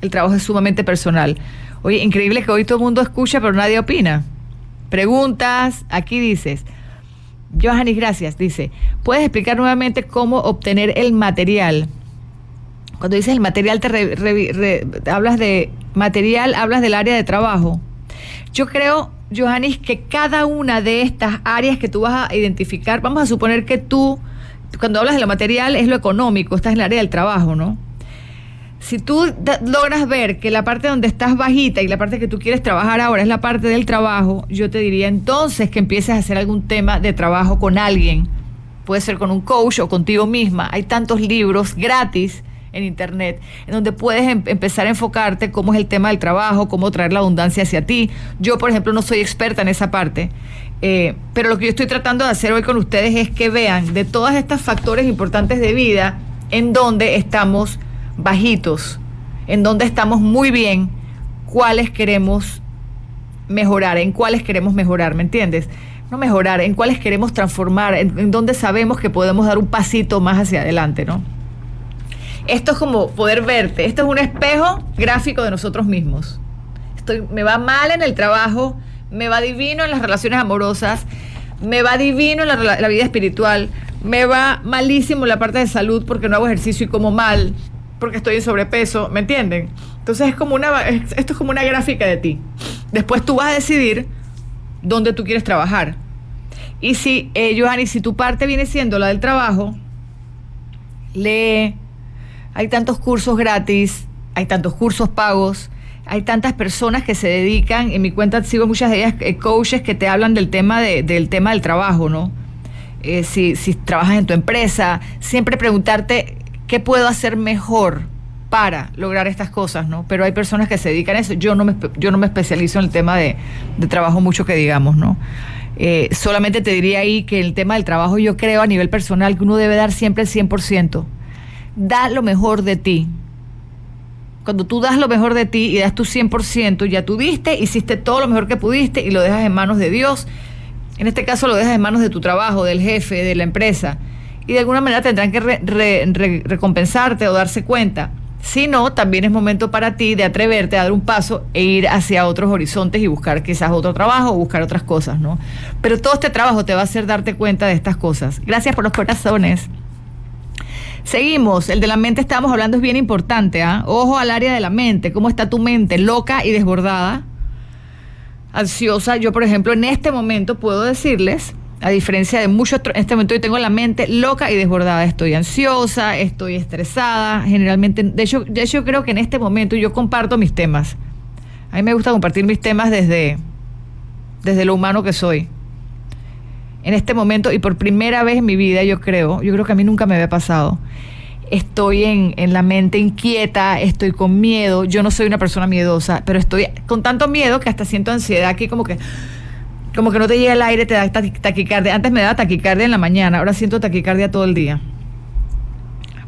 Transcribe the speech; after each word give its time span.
el 0.00 0.08
trabajo 0.08 0.34
es 0.34 0.42
sumamente 0.42 0.82
personal. 0.82 1.36
Oye, 1.82 2.02
increíble 2.02 2.42
que 2.42 2.50
hoy 2.50 2.64
todo 2.64 2.78
el 2.78 2.84
mundo 2.84 3.02
escucha 3.02 3.38
pero 3.38 3.52
nadie 3.52 3.78
opina. 3.78 4.24
Preguntas, 4.92 5.86
aquí 5.88 6.20
dices. 6.20 6.66
Johanny, 7.58 7.94
gracias. 7.94 8.36
Dice, 8.36 8.70
¿puedes 9.02 9.24
explicar 9.24 9.56
nuevamente 9.56 10.02
cómo 10.02 10.40
obtener 10.40 10.92
el 10.98 11.14
material? 11.14 11.88
Cuando 12.98 13.16
dices 13.16 13.32
el 13.32 13.40
material, 13.40 13.80
te 13.80 15.10
hablas 15.10 15.38
de 15.38 15.70
material, 15.94 16.54
hablas 16.54 16.82
del 16.82 16.92
área 16.92 17.16
de 17.16 17.24
trabajo. 17.24 17.80
Yo 18.52 18.66
creo, 18.66 19.10
Johanny, 19.34 19.76
que 19.76 20.02
cada 20.02 20.44
una 20.44 20.82
de 20.82 21.00
estas 21.00 21.40
áreas 21.44 21.78
que 21.78 21.88
tú 21.88 22.02
vas 22.02 22.30
a 22.30 22.36
identificar, 22.36 23.00
vamos 23.00 23.22
a 23.22 23.26
suponer 23.26 23.64
que 23.64 23.78
tú, 23.78 24.18
cuando 24.78 24.98
hablas 24.98 25.14
de 25.14 25.22
lo 25.22 25.26
material, 25.26 25.74
es 25.74 25.88
lo 25.88 25.96
económico, 25.96 26.54
estás 26.54 26.74
en 26.74 26.80
el 26.80 26.84
área 26.84 26.98
del 26.98 27.08
trabajo, 27.08 27.56
¿no? 27.56 27.78
Si 28.82 28.98
tú 28.98 29.32
logras 29.64 30.08
ver 30.08 30.40
que 30.40 30.50
la 30.50 30.64
parte 30.64 30.88
donde 30.88 31.06
estás 31.06 31.36
bajita 31.36 31.82
y 31.82 31.88
la 31.88 31.98
parte 31.98 32.18
que 32.18 32.26
tú 32.26 32.40
quieres 32.40 32.62
trabajar 32.64 33.00
ahora 33.00 33.22
es 33.22 33.28
la 33.28 33.40
parte 33.40 33.68
del 33.68 33.86
trabajo, 33.86 34.44
yo 34.48 34.70
te 34.70 34.78
diría 34.78 35.06
entonces 35.06 35.70
que 35.70 35.78
empieces 35.78 36.16
a 36.16 36.18
hacer 36.18 36.36
algún 36.36 36.66
tema 36.66 36.98
de 36.98 37.12
trabajo 37.12 37.60
con 37.60 37.78
alguien. 37.78 38.26
Puede 38.84 39.00
ser 39.00 39.18
con 39.18 39.30
un 39.30 39.40
coach 39.40 39.78
o 39.78 39.88
contigo 39.88 40.26
misma. 40.26 40.68
Hay 40.72 40.82
tantos 40.82 41.20
libros 41.20 41.76
gratis 41.76 42.42
en 42.72 42.82
internet 42.82 43.40
en 43.68 43.74
donde 43.74 43.92
puedes 43.92 44.24
em-, 44.24 44.42
empezar 44.46 44.88
a 44.88 44.90
enfocarte 44.90 45.52
cómo 45.52 45.72
es 45.72 45.78
el 45.78 45.86
tema 45.86 46.08
del 46.08 46.18
trabajo, 46.18 46.68
cómo 46.68 46.90
traer 46.90 47.12
la 47.12 47.20
abundancia 47.20 47.62
hacia 47.62 47.86
ti. 47.86 48.10
Yo, 48.40 48.58
por 48.58 48.70
ejemplo, 48.70 48.92
no 48.92 49.02
soy 49.02 49.20
experta 49.20 49.62
en 49.62 49.68
esa 49.68 49.92
parte. 49.92 50.30
Eh, 50.80 51.14
pero 51.34 51.48
lo 51.48 51.56
que 51.56 51.66
yo 51.66 51.70
estoy 51.70 51.86
tratando 51.86 52.24
de 52.24 52.32
hacer 52.32 52.52
hoy 52.52 52.62
con 52.62 52.76
ustedes 52.76 53.14
es 53.14 53.30
que 53.30 53.48
vean 53.48 53.94
de 53.94 54.04
todos 54.04 54.32
estos 54.32 54.60
factores 54.60 55.06
importantes 55.06 55.60
de 55.60 55.72
vida 55.72 56.18
en 56.50 56.72
donde 56.72 57.14
estamos 57.14 57.78
bajitos, 58.22 58.98
en 59.46 59.62
donde 59.62 59.84
estamos 59.84 60.20
muy 60.20 60.50
bien, 60.50 60.90
cuáles 61.46 61.90
queremos 61.90 62.62
mejorar, 63.48 63.98
en 63.98 64.12
cuáles 64.12 64.42
queremos 64.42 64.72
mejorar, 64.72 65.14
¿me 65.14 65.22
entiendes? 65.22 65.68
No 66.10 66.18
mejorar, 66.18 66.60
en 66.60 66.74
cuáles 66.74 66.98
queremos 66.98 67.32
transformar, 67.32 67.94
en, 67.94 68.30
donde 68.30 68.54
sabemos 68.54 68.98
que 68.98 69.10
podemos 69.10 69.46
dar 69.46 69.58
un 69.58 69.66
pasito 69.66 70.20
más 70.20 70.38
hacia 70.38 70.62
adelante, 70.62 71.04
¿no? 71.04 71.22
Esto 72.46 72.72
es 72.72 72.78
como 72.78 73.10
poder 73.10 73.42
verte, 73.42 73.84
esto 73.84 74.02
es 74.02 74.08
un 74.08 74.18
espejo 74.18 74.82
gráfico 74.96 75.42
de 75.42 75.50
nosotros 75.50 75.86
mismos. 75.86 76.40
Me 77.30 77.42
va 77.42 77.58
mal 77.58 77.90
en 77.90 78.02
el 78.02 78.14
trabajo, 78.14 78.76
me 79.10 79.28
va 79.28 79.40
divino 79.40 79.84
en 79.84 79.90
las 79.90 80.00
relaciones 80.00 80.38
amorosas, 80.40 81.04
me 81.60 81.82
va 81.82 81.96
divino 81.98 82.42
en 82.42 82.48
la, 82.48 82.56
la 82.56 82.88
vida 82.88 83.04
espiritual, 83.04 83.68
me 84.02 84.24
va 84.24 84.60
malísimo 84.64 85.24
en 85.24 85.28
la 85.28 85.38
parte 85.38 85.58
de 85.58 85.66
salud 85.66 86.04
porque 86.06 86.28
no 86.28 86.36
hago 86.36 86.46
ejercicio 86.46 86.86
y 86.86 86.88
como 86.88 87.10
mal, 87.10 87.54
porque 88.02 88.16
estoy 88.16 88.34
en 88.34 88.42
sobrepeso, 88.42 89.08
¿me 89.10 89.20
entienden? 89.20 89.68
Entonces 90.00 90.30
es 90.30 90.34
como 90.34 90.56
una, 90.56 90.88
esto 90.88 91.34
es 91.34 91.38
como 91.38 91.52
una 91.52 91.62
gráfica 91.62 92.04
de 92.04 92.16
ti. 92.16 92.40
Después 92.90 93.24
tú 93.24 93.36
vas 93.36 93.52
a 93.52 93.54
decidir 93.54 94.08
dónde 94.82 95.12
tú 95.12 95.22
quieres 95.22 95.44
trabajar. 95.44 95.94
Y 96.80 96.96
si, 96.96 97.30
eh, 97.34 97.56
Johanny, 97.56 97.86
si 97.86 98.00
tu 98.00 98.16
parte 98.16 98.46
viene 98.46 98.66
siendo 98.66 98.98
la 98.98 99.06
del 99.06 99.20
trabajo, 99.20 99.76
lee, 101.14 101.76
hay 102.54 102.68
tantos 102.68 102.98
cursos 102.98 103.36
gratis, 103.36 104.08
hay 104.34 104.46
tantos 104.46 104.74
cursos 104.74 105.08
pagos, 105.08 105.70
hay 106.04 106.22
tantas 106.22 106.54
personas 106.54 107.04
que 107.04 107.14
se 107.14 107.28
dedican, 107.28 107.92
en 107.92 108.02
mi 108.02 108.10
cuenta 108.10 108.42
sigo 108.42 108.66
muchas 108.66 108.90
de 108.90 108.96
ellas, 108.96 109.14
eh, 109.20 109.36
coaches 109.36 109.80
que 109.82 109.94
te 109.94 110.08
hablan 110.08 110.34
del 110.34 110.50
tema, 110.50 110.80
del 110.80 111.28
tema 111.28 111.50
del 111.50 111.60
trabajo, 111.60 112.08
¿no? 112.08 112.32
Eh, 113.04 113.22
si, 113.22 113.54
si 113.54 113.74
trabajas 113.74 114.18
en 114.18 114.26
tu 114.26 114.34
empresa, 114.34 115.00
siempre 115.20 115.56
preguntarte 115.56 116.41
¿qué 116.66 116.80
puedo 116.80 117.08
hacer 117.08 117.36
mejor 117.36 118.02
para 118.52 118.90
lograr 118.96 119.28
estas 119.28 119.48
cosas, 119.48 119.88
¿no? 119.88 120.04
Pero 120.06 120.26
hay 120.26 120.32
personas 120.32 120.68
que 120.68 120.76
se 120.76 120.90
dedican 120.90 121.16
a 121.16 121.20
eso. 121.20 121.32
Yo 121.32 121.54
no 121.54 121.64
me, 121.64 121.74
yo 121.96 122.10
no 122.10 122.18
me 122.18 122.26
especializo 122.26 122.78
en 122.80 122.84
el 122.84 122.90
tema 122.90 123.16
de, 123.16 123.36
trabajo 123.88 124.20
mucho 124.20 124.44
que 124.44 124.54
digamos, 124.54 124.94
¿no? 124.94 125.16
Eh, 125.78 126.10
solamente 126.12 126.60
te 126.60 126.70
diría 126.72 126.98
ahí 126.98 127.22
que 127.22 127.40
el 127.40 127.54
tema 127.54 127.74
del 127.74 127.84
trabajo 127.84 128.18
yo 128.18 128.36
creo 128.36 128.60
a 128.60 128.66
nivel 128.66 128.90
personal 128.90 129.38
que 129.38 129.44
uno 129.44 129.56
debe 129.56 129.74
dar 129.76 129.90
siempre 129.90 130.24
el 130.24 130.28
100%. 130.28 131.06
Da 131.76 132.10
lo 132.10 132.20
mejor 132.20 132.60
de 132.62 132.76
ti. 132.76 133.08
Cuando 134.44 134.66
tú 134.66 134.82
das 134.82 134.98
lo 134.98 135.08
mejor 135.08 135.32
de 135.32 135.46
ti 135.46 135.74
y 135.74 135.78
das 135.78 135.94
tu 135.94 136.04
100%, 136.04 136.84
ya 136.90 137.06
tú 137.06 137.16
diste, 137.16 137.58
hiciste 137.58 137.96
todo 137.96 138.20
lo 138.20 138.28
mejor 138.28 138.48
que 138.48 138.58
pudiste 138.58 139.00
y 139.00 139.10
lo 139.12 139.22
dejas 139.22 139.46
en 139.46 139.54
manos 139.54 139.78
de 139.78 139.88
Dios. 139.88 140.28
En 140.98 141.06
este 141.06 141.24
caso 141.24 141.48
lo 141.48 141.54
dejas 141.54 141.74
en 141.74 141.80
manos 141.80 142.02
de 142.02 142.10
tu 142.10 142.20
trabajo, 142.20 142.64
del 142.64 142.82
jefe, 142.82 143.24
de 143.24 143.34
la 143.34 143.44
empresa. 143.44 143.96
Y 144.46 144.54
de 144.54 144.58
alguna 144.58 144.80
manera 144.80 145.02
tendrán 145.02 145.30
que 145.30 146.42
recompensarte 146.44 147.28
o 147.28 147.32
darse 147.32 147.64
cuenta. 147.64 148.10
Si 148.42 148.66
no, 148.66 148.92
también 148.92 149.22
es 149.24 149.30
momento 149.30 149.70
para 149.70 149.96
ti 149.96 150.16
de 150.16 150.24
atreverte 150.24 150.76
a 150.76 150.82
dar 150.82 150.92
un 150.92 151.00
paso 151.00 151.46
e 151.54 151.62
ir 151.62 151.86
hacia 151.86 152.26
otros 152.26 152.50
horizontes 152.50 153.00
y 153.00 153.06
buscar 153.06 153.44
quizás 153.44 153.70
otro 153.70 153.94
trabajo 153.94 154.32
o 154.32 154.34
buscar 154.34 154.62
otras 154.62 154.82
cosas, 154.82 155.20
¿no? 155.20 155.38
Pero 155.80 156.00
todo 156.00 156.14
este 156.14 156.28
trabajo 156.28 156.64
te 156.64 156.74
va 156.74 156.80
a 156.80 156.84
hacer 156.84 157.06
darte 157.06 157.34
cuenta 157.34 157.66
de 157.66 157.74
estas 157.74 157.96
cosas. 157.96 158.40
Gracias 158.44 158.74
por 158.74 158.82
los 158.82 158.92
corazones. 158.92 159.70
Seguimos, 161.04 161.68
el 161.68 161.80
de 161.80 161.86
la 161.86 161.96
mente 161.96 162.20
estábamos 162.20 162.50
hablando 162.50 162.76
es 162.78 162.82
bien 162.82 162.96
importante, 162.96 163.62
¿ah? 163.62 163.84
Ojo 163.86 164.18
al 164.18 164.30
área 164.30 164.52
de 164.52 164.60
la 164.60 164.70
mente, 164.70 165.12
cómo 165.12 165.28
está 165.28 165.48
tu 165.48 165.58
mente, 165.58 165.98
loca 165.98 166.44
y 166.44 166.50
desbordada, 166.50 167.22
ansiosa. 168.52 169.16
Yo, 169.16 169.30
por 169.32 169.44
ejemplo, 169.44 169.72
en 169.72 169.84
este 169.84 170.10
momento 170.10 170.58
puedo 170.58 170.82
decirles, 170.82 171.54
a 171.82 171.90
diferencia 171.90 172.40
de 172.40 172.48
muchos, 172.48 172.80
en 172.84 172.96
este 172.96 173.14
momento 173.14 173.34
yo 173.34 173.40
tengo 173.40 173.58
la 173.58 173.70
mente 173.70 174.06
loca 174.08 174.50
y 174.50 174.56
desbordada, 174.56 175.04
estoy 175.04 175.34
ansiosa, 175.34 176.16
estoy 176.16 176.54
estresada, 176.54 177.42
generalmente, 177.42 178.02
de 178.02 178.22
hecho, 178.22 178.44
de 178.44 178.62
hecho 178.62 178.84
creo 178.84 179.02
que 179.02 179.10
en 179.10 179.18
este 179.18 179.38
momento 179.38 179.76
yo 179.76 179.92
comparto 179.92 180.38
mis 180.38 180.54
temas. 180.54 180.96
A 181.70 181.76
mí 181.76 181.82
me 181.82 181.94
gusta 181.94 182.12
compartir 182.12 182.44
mis 182.44 182.60
temas 182.60 182.90
desde, 182.90 183.38
desde 184.42 184.64
lo 184.64 184.74
humano 184.74 185.02
que 185.02 185.12
soy 185.12 185.48
en 186.84 186.94
este 186.94 187.14
momento 187.14 187.52
y 187.52 187.58
por 187.58 187.76
primera 187.76 188.22
vez 188.24 188.38
en 188.38 188.44
mi 188.44 188.56
vida, 188.56 188.82
yo 188.82 189.00
creo, 189.00 189.42
yo 189.42 189.52
creo 189.52 189.64
que 189.64 189.72
a 189.72 189.74
mí 189.74 189.84
nunca 189.84 190.06
me 190.06 190.14
había 190.14 190.28
pasado. 190.28 190.78
Estoy 191.50 192.04
en, 192.04 192.34
en 192.38 192.52
la 192.52 192.62
mente 192.62 192.98
inquieta, 192.98 193.80
estoy 193.80 194.12
con 194.12 194.40
miedo. 194.40 194.84
Yo 194.84 195.02
no 195.02 195.10
soy 195.10 195.26
una 195.26 195.38
persona 195.38 195.66
miedosa, 195.66 196.22
pero 196.24 196.38
estoy 196.38 196.68
con 196.86 197.02
tanto 197.02 197.28
miedo 197.28 197.60
que 197.60 197.68
hasta 197.68 197.84
siento 197.84 198.10
ansiedad 198.10 198.48
aquí, 198.48 198.68
como 198.68 198.84
que 198.84 198.98
como 199.94 200.10
que 200.10 200.18
no 200.18 200.26
te 200.26 200.38
llega 200.38 200.52
el 200.52 200.62
aire, 200.62 200.86
te 200.86 200.94
da 200.94 201.10
taquicardia. 201.10 201.94
Antes 201.94 202.12
me 202.12 202.22
daba 202.22 202.36
taquicardia 202.36 202.84
en 202.84 202.90
la 202.90 202.98
mañana, 202.98 203.38
ahora 203.38 203.52
siento 203.52 203.80
taquicardia 203.80 204.30
todo 204.30 204.44
el 204.44 204.54
día. 204.54 204.80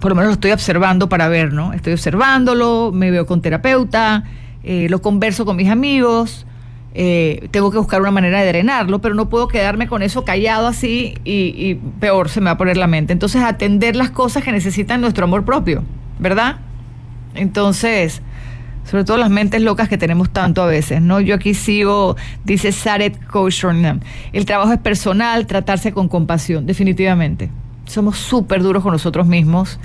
Por 0.01 0.11
lo 0.11 0.17
menos 0.17 0.29
lo 0.29 0.35
estoy 0.35 0.53
observando 0.53 1.09
para 1.09 1.29
ver, 1.29 1.53
¿no? 1.53 1.73
Estoy 1.73 1.95
observándolo, 1.95 2.93
me 2.93 3.11
veo 3.11 3.25
con 3.25 3.41
terapeuta, 3.41 4.25
eh, 4.63 4.87
lo 4.91 5.01
converso 5.01 5.47
con 5.47 5.57
mis 5.57 5.71
amigos, 5.71 6.47
eh, 6.97 7.49
tengo 7.51 7.73
que 7.73 7.79
buscar 7.79 8.01
una 8.01 8.13
manera 8.13 8.41
de 8.41 8.49
drenarlo, 8.49 9.01
pero 9.01 9.15
no 9.15 9.29
puedo 9.29 9.49
quedarme 9.49 9.89
con 9.89 10.03
eso 10.03 10.25
callado 10.25 10.69
así 10.69 11.15
y, 11.25 11.75
peor 11.99 12.29
se 12.29 12.41
me 12.41 12.47
va 12.47 12.53
a 12.53 12.57
poner 12.57 12.77
la 12.77 12.87
mente. 12.87 13.13
Entonces, 13.13 13.43
atender 13.43 13.97
las 13.97 14.11
cosas 14.11 14.45
que 14.45 14.53
necesitan 14.53 15.01
nuestro 15.01 15.25
amor 15.25 15.45
propio, 15.45 15.83
¿verdad? 16.21 16.59
Entonces, 17.35 18.23
sobre 18.85 19.05
todo 19.05 19.17
las 19.17 19.31
mentes 19.31 19.63
locas 19.63 19.89
que 19.89 19.99
tenemos 19.99 20.31
tanto 20.31 20.63
a 20.63 20.67
veces, 20.67 21.01
¿no? 21.01 21.21
Yo 21.21 21.35
aquí 21.35 21.55
sigo, 21.55 22.17
dice 22.45 22.73
Saret 22.73 23.25
Koshornam, 23.27 24.01
el 24.33 24.45
trabajo 24.45 24.73
es 24.73 24.79
personal, 24.79 25.47
tratarse 25.47 25.93
con 25.93 26.09
compasión, 26.09 26.67
definitivamente. 26.67 27.51
Somos 27.87 28.19
súper 28.19 28.63
duros 28.63 28.83
con 28.83 28.93
nosotros 28.93 29.27
mismos 29.27 29.79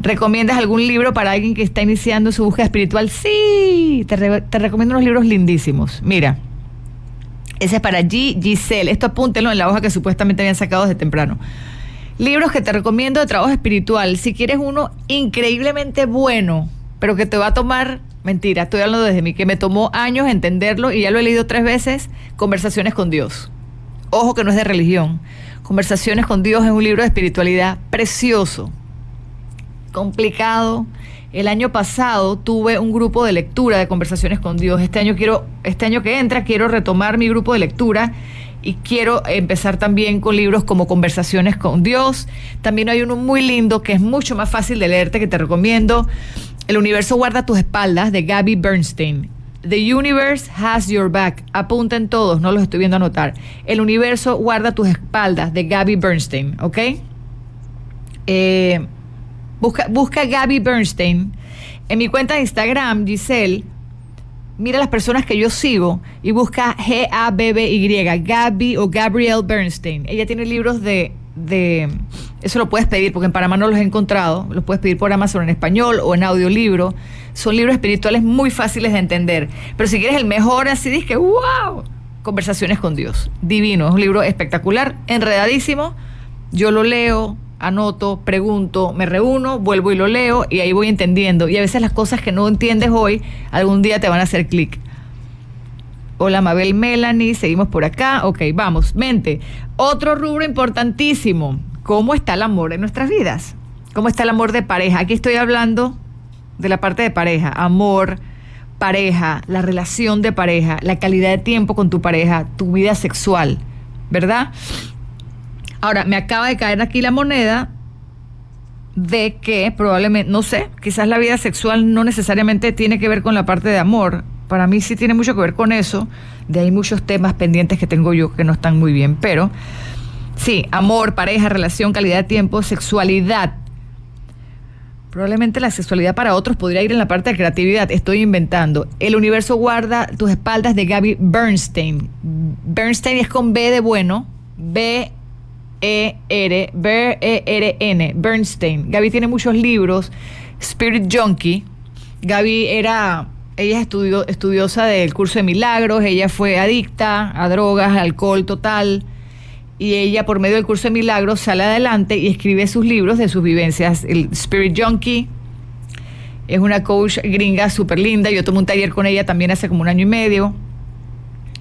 ¿Recomiendas 0.00 0.58
algún 0.58 0.86
libro 0.86 1.12
para 1.12 1.30
alguien 1.30 1.54
que 1.54 1.62
está 1.62 1.82
iniciando 1.82 2.32
su 2.32 2.44
búsqueda 2.44 2.64
espiritual? 2.64 3.08
Sí, 3.08 4.04
te, 4.08 4.16
recomiendo 4.58 4.94
unos 4.94 5.04
libros 5.04 5.24
lindísimos. 5.24 6.02
Mira, 6.02 6.38
ese 7.60 7.76
es 7.76 7.82
para 7.82 8.00
G. 8.00 8.42
Giselle. 8.42 8.90
Esto 8.90 9.06
apúntelo 9.06 9.52
en 9.52 9.58
la 9.58 9.68
hoja 9.68 9.80
que 9.80 9.90
supuestamente 9.90 10.42
habían 10.42 10.56
sacado 10.56 10.82
desde 10.82 10.96
temprano. 10.96 11.38
Libros 12.18 12.50
que 12.50 12.60
te 12.60 12.72
recomiendo 12.72 13.20
de 13.20 13.26
trabajo 13.26 13.52
espiritual. 13.52 14.16
Si 14.16 14.34
quieres 14.34 14.58
uno 14.58 14.90
increíblemente 15.06 16.06
bueno, 16.06 16.68
pero 17.02 17.16
que 17.16 17.26
te 17.26 17.36
va 17.36 17.48
a 17.48 17.52
tomar, 17.52 17.98
mentira, 18.22 18.62
estoy 18.62 18.80
hablando 18.80 19.04
desde 19.04 19.22
mí, 19.22 19.34
que 19.34 19.44
me 19.44 19.56
tomó 19.56 19.90
años 19.92 20.28
entenderlo 20.28 20.92
y 20.92 21.02
ya 21.02 21.10
lo 21.10 21.18
he 21.18 21.24
leído 21.24 21.46
tres 21.46 21.64
veces, 21.64 22.08
Conversaciones 22.36 22.94
con 22.94 23.10
Dios. 23.10 23.50
Ojo 24.10 24.34
que 24.34 24.44
no 24.44 24.50
es 24.50 24.56
de 24.56 24.62
religión. 24.62 25.18
Conversaciones 25.64 26.26
con 26.26 26.44
Dios 26.44 26.64
es 26.64 26.70
un 26.70 26.84
libro 26.84 27.02
de 27.02 27.08
espiritualidad 27.08 27.78
precioso 27.90 28.70
complicado. 29.90 30.86
El 31.32 31.48
año 31.48 31.72
pasado 31.72 32.38
tuve 32.38 32.78
un 32.78 32.92
grupo 32.92 33.24
de 33.24 33.32
lectura 33.32 33.78
de 33.78 33.88
conversaciones 33.88 34.38
con 34.38 34.56
Dios. 34.56 34.80
Este 34.80 35.00
año 35.00 35.16
quiero, 35.16 35.44
este 35.64 35.86
año 35.86 36.04
que 36.04 36.20
entra, 36.20 36.44
quiero 36.44 36.68
retomar 36.68 37.18
mi 37.18 37.28
grupo 37.28 37.52
de 37.52 37.58
lectura 37.58 38.12
y 38.62 38.74
quiero 38.74 39.26
empezar 39.26 39.76
también 39.76 40.20
con 40.20 40.36
libros 40.36 40.62
como 40.62 40.86
Conversaciones 40.86 41.56
con 41.56 41.82
Dios. 41.82 42.28
También 42.60 42.88
hay 42.88 43.02
uno 43.02 43.16
muy 43.16 43.42
lindo 43.42 43.82
que 43.82 43.92
es 43.92 44.00
mucho 44.00 44.36
más 44.36 44.48
fácil 44.50 44.78
de 44.78 44.86
leerte 44.86 45.18
que 45.18 45.26
te 45.26 45.36
recomiendo. 45.36 46.06
El 46.72 46.78
universo 46.78 47.16
guarda 47.16 47.44
tus 47.44 47.58
espaldas 47.58 48.12
de 48.12 48.22
Gabby 48.22 48.56
Bernstein. 48.56 49.28
The 49.60 49.94
universe 49.94 50.50
has 50.56 50.88
your 50.88 51.10
back. 51.10 51.44
Apunten 51.52 52.08
todos, 52.08 52.40
no 52.40 52.50
los 52.50 52.62
estoy 52.62 52.78
viendo 52.78 52.96
anotar. 52.96 53.34
El 53.66 53.78
universo 53.82 54.38
guarda 54.38 54.72
tus 54.72 54.88
espaldas 54.88 55.52
de 55.52 55.64
Gabby 55.64 55.96
Bernstein, 55.96 56.56
¿ok? 56.62 56.78
Eh, 58.26 58.86
Busca, 59.60 59.86
busca 59.88 60.24
Gaby 60.24 60.60
Bernstein. 60.60 61.34
En 61.90 61.98
mi 61.98 62.08
cuenta 62.08 62.36
de 62.36 62.40
Instagram, 62.40 63.06
Giselle, 63.06 63.64
mira 64.56 64.78
las 64.78 64.88
personas 64.88 65.26
que 65.26 65.36
yo 65.36 65.50
sigo 65.50 66.00
y 66.22 66.30
busca 66.30 66.74
G-A-B-B-Y, 66.78 68.22
Gaby 68.22 68.78
o 68.78 68.88
Gabrielle 68.88 69.42
Bernstein. 69.44 70.06
Ella 70.08 70.24
tiene 70.24 70.46
libros 70.46 70.80
de, 70.80 71.12
de, 71.34 71.88
Eso 72.42 72.58
lo 72.58 72.68
puedes 72.68 72.86
pedir, 72.86 73.12
porque 73.12 73.26
en 73.26 73.32
Panamá 73.32 73.56
no 73.56 73.68
los 73.68 73.78
he 73.78 73.82
encontrado. 73.82 74.46
Los 74.50 74.64
puedes 74.64 74.80
pedir 74.80 74.98
por 74.98 75.12
Amazon 75.12 75.42
en 75.42 75.48
español 75.48 76.00
o 76.02 76.14
en 76.14 76.22
audiolibro. 76.22 76.94
Son 77.32 77.56
libros 77.56 77.74
espirituales 77.74 78.22
muy 78.22 78.50
fáciles 78.50 78.92
de 78.92 78.98
entender. 78.98 79.48
Pero 79.76 79.88
si 79.88 79.98
quieres 79.98 80.16
el 80.18 80.26
mejor, 80.26 80.68
así 80.68 80.90
dices 80.90 81.16
¡wow! 81.16 81.84
Conversaciones 82.22 82.78
con 82.78 82.94
Dios. 82.94 83.30
Divino. 83.40 83.88
Es 83.88 83.94
un 83.94 84.00
libro 84.00 84.22
espectacular, 84.22 84.96
enredadísimo. 85.06 85.94
Yo 86.52 86.70
lo 86.70 86.82
leo, 86.82 87.36
anoto, 87.58 88.20
pregunto, 88.24 88.92
me 88.92 89.06
reúno, 89.06 89.58
vuelvo 89.58 89.92
y 89.92 89.94
lo 89.94 90.06
leo 90.06 90.44
y 90.50 90.60
ahí 90.60 90.72
voy 90.72 90.88
entendiendo. 90.88 91.48
Y 91.48 91.56
a 91.56 91.60
veces 91.60 91.80
las 91.80 91.92
cosas 91.92 92.20
que 92.20 92.32
no 92.32 92.46
entiendes 92.46 92.90
hoy, 92.90 93.22
algún 93.50 93.82
día 93.82 94.00
te 94.00 94.08
van 94.08 94.20
a 94.20 94.24
hacer 94.24 94.46
clic. 94.46 94.78
Hola 96.24 96.40
Mabel 96.40 96.72
Melanie, 96.72 97.34
seguimos 97.34 97.66
por 97.66 97.84
acá. 97.84 98.24
Ok, 98.28 98.42
vamos. 98.54 98.94
Mente, 98.94 99.40
otro 99.74 100.14
rubro 100.14 100.44
importantísimo. 100.44 101.58
¿Cómo 101.82 102.14
está 102.14 102.34
el 102.34 102.42
amor 102.42 102.72
en 102.72 102.78
nuestras 102.78 103.10
vidas? 103.10 103.56
¿Cómo 103.92 104.06
está 104.06 104.22
el 104.22 104.28
amor 104.28 104.52
de 104.52 104.62
pareja? 104.62 105.00
Aquí 105.00 105.14
estoy 105.14 105.34
hablando 105.34 105.98
de 106.58 106.68
la 106.68 106.78
parte 106.78 107.02
de 107.02 107.10
pareja. 107.10 107.48
Amor, 107.48 108.20
pareja, 108.78 109.42
la 109.48 109.62
relación 109.62 110.22
de 110.22 110.30
pareja, 110.30 110.76
la 110.82 111.00
calidad 111.00 111.30
de 111.30 111.38
tiempo 111.38 111.74
con 111.74 111.90
tu 111.90 112.00
pareja, 112.00 112.46
tu 112.54 112.70
vida 112.70 112.94
sexual, 112.94 113.58
¿verdad? 114.08 114.52
Ahora, 115.80 116.04
me 116.04 116.14
acaba 116.14 116.46
de 116.46 116.56
caer 116.56 116.80
aquí 116.82 117.02
la 117.02 117.10
moneda 117.10 117.72
de 118.94 119.38
que 119.42 119.74
probablemente, 119.76 120.30
no 120.30 120.42
sé, 120.42 120.70
quizás 120.80 121.08
la 121.08 121.18
vida 121.18 121.36
sexual 121.36 121.92
no 121.92 122.04
necesariamente 122.04 122.70
tiene 122.70 123.00
que 123.00 123.08
ver 123.08 123.22
con 123.22 123.34
la 123.34 123.44
parte 123.44 123.70
de 123.70 123.80
amor. 123.80 124.22
Para 124.48 124.66
mí 124.66 124.80
sí 124.80 124.96
tiene 124.96 125.14
mucho 125.14 125.34
que 125.34 125.40
ver 125.40 125.54
con 125.54 125.72
eso. 125.72 126.08
De 126.48 126.60
ahí 126.60 126.70
muchos 126.70 127.02
temas 127.02 127.34
pendientes 127.34 127.78
que 127.78 127.86
tengo 127.86 128.12
yo 128.12 128.34
que 128.34 128.44
no 128.44 128.52
están 128.52 128.78
muy 128.78 128.92
bien. 128.92 129.16
Pero 129.16 129.50
sí, 130.36 130.66
amor, 130.70 131.14
pareja, 131.14 131.48
relación, 131.48 131.92
calidad 131.92 132.16
de 132.16 132.24
tiempo, 132.24 132.62
sexualidad. 132.62 133.54
Probablemente 135.10 135.60
la 135.60 135.70
sexualidad 135.70 136.14
para 136.14 136.34
otros 136.34 136.56
podría 136.56 136.82
ir 136.82 136.90
en 136.90 136.98
la 136.98 137.06
parte 137.06 137.30
de 137.30 137.36
creatividad. 137.36 137.90
Estoy 137.92 138.22
inventando. 138.22 138.88
El 138.98 139.14
universo 139.14 139.56
guarda 139.56 140.06
tus 140.06 140.30
espaldas 140.30 140.74
de 140.74 140.86
Gaby 140.86 141.16
Bernstein. 141.20 142.08
Bernstein 142.22 143.18
es 143.18 143.28
con 143.28 143.52
B 143.52 143.70
de 143.70 143.80
bueno. 143.80 144.26
B 144.56 145.12
e-R, 145.82 146.70
B-E-R-N, 146.72 148.12
Bernstein. 148.14 148.90
Gaby 148.90 149.10
tiene 149.10 149.26
muchos 149.26 149.54
libros. 149.54 150.10
Spirit 150.60 151.12
Junkie. 151.12 151.64
Gaby 152.22 152.68
era, 152.68 153.26
ella 153.56 153.80
es 153.80 153.88
estudiosa 154.28 154.86
del 154.86 155.12
curso 155.14 155.38
de 155.38 155.42
milagros, 155.42 156.02
ella 156.04 156.28
fue 156.28 156.58
adicta 156.58 157.32
a 157.34 157.48
drogas, 157.48 157.96
alcohol 157.96 158.46
total. 158.46 159.04
Y 159.78 159.94
ella, 159.94 160.24
por 160.24 160.38
medio 160.38 160.56
del 160.56 160.64
curso 160.64 160.84
de 160.84 160.92
milagros, 160.92 161.40
sale 161.40 161.64
adelante 161.64 162.16
y 162.16 162.28
escribe 162.28 162.66
sus 162.66 162.84
libros 162.84 163.18
de 163.18 163.28
sus 163.28 163.42
vivencias. 163.42 164.04
El 164.04 164.28
Spirit 164.32 164.78
Junkie 164.80 165.28
es 166.46 166.60
una 166.60 166.84
coach 166.84 167.18
gringa 167.22 167.68
súper 167.68 167.98
linda. 167.98 168.30
Yo 168.30 168.44
tomé 168.44 168.58
un 168.58 168.66
taller 168.66 168.90
con 168.90 169.06
ella 169.06 169.26
también 169.26 169.50
hace 169.50 169.68
como 169.68 169.82
un 169.82 169.88
año 169.88 170.02
y 170.02 170.06
medio. 170.06 170.54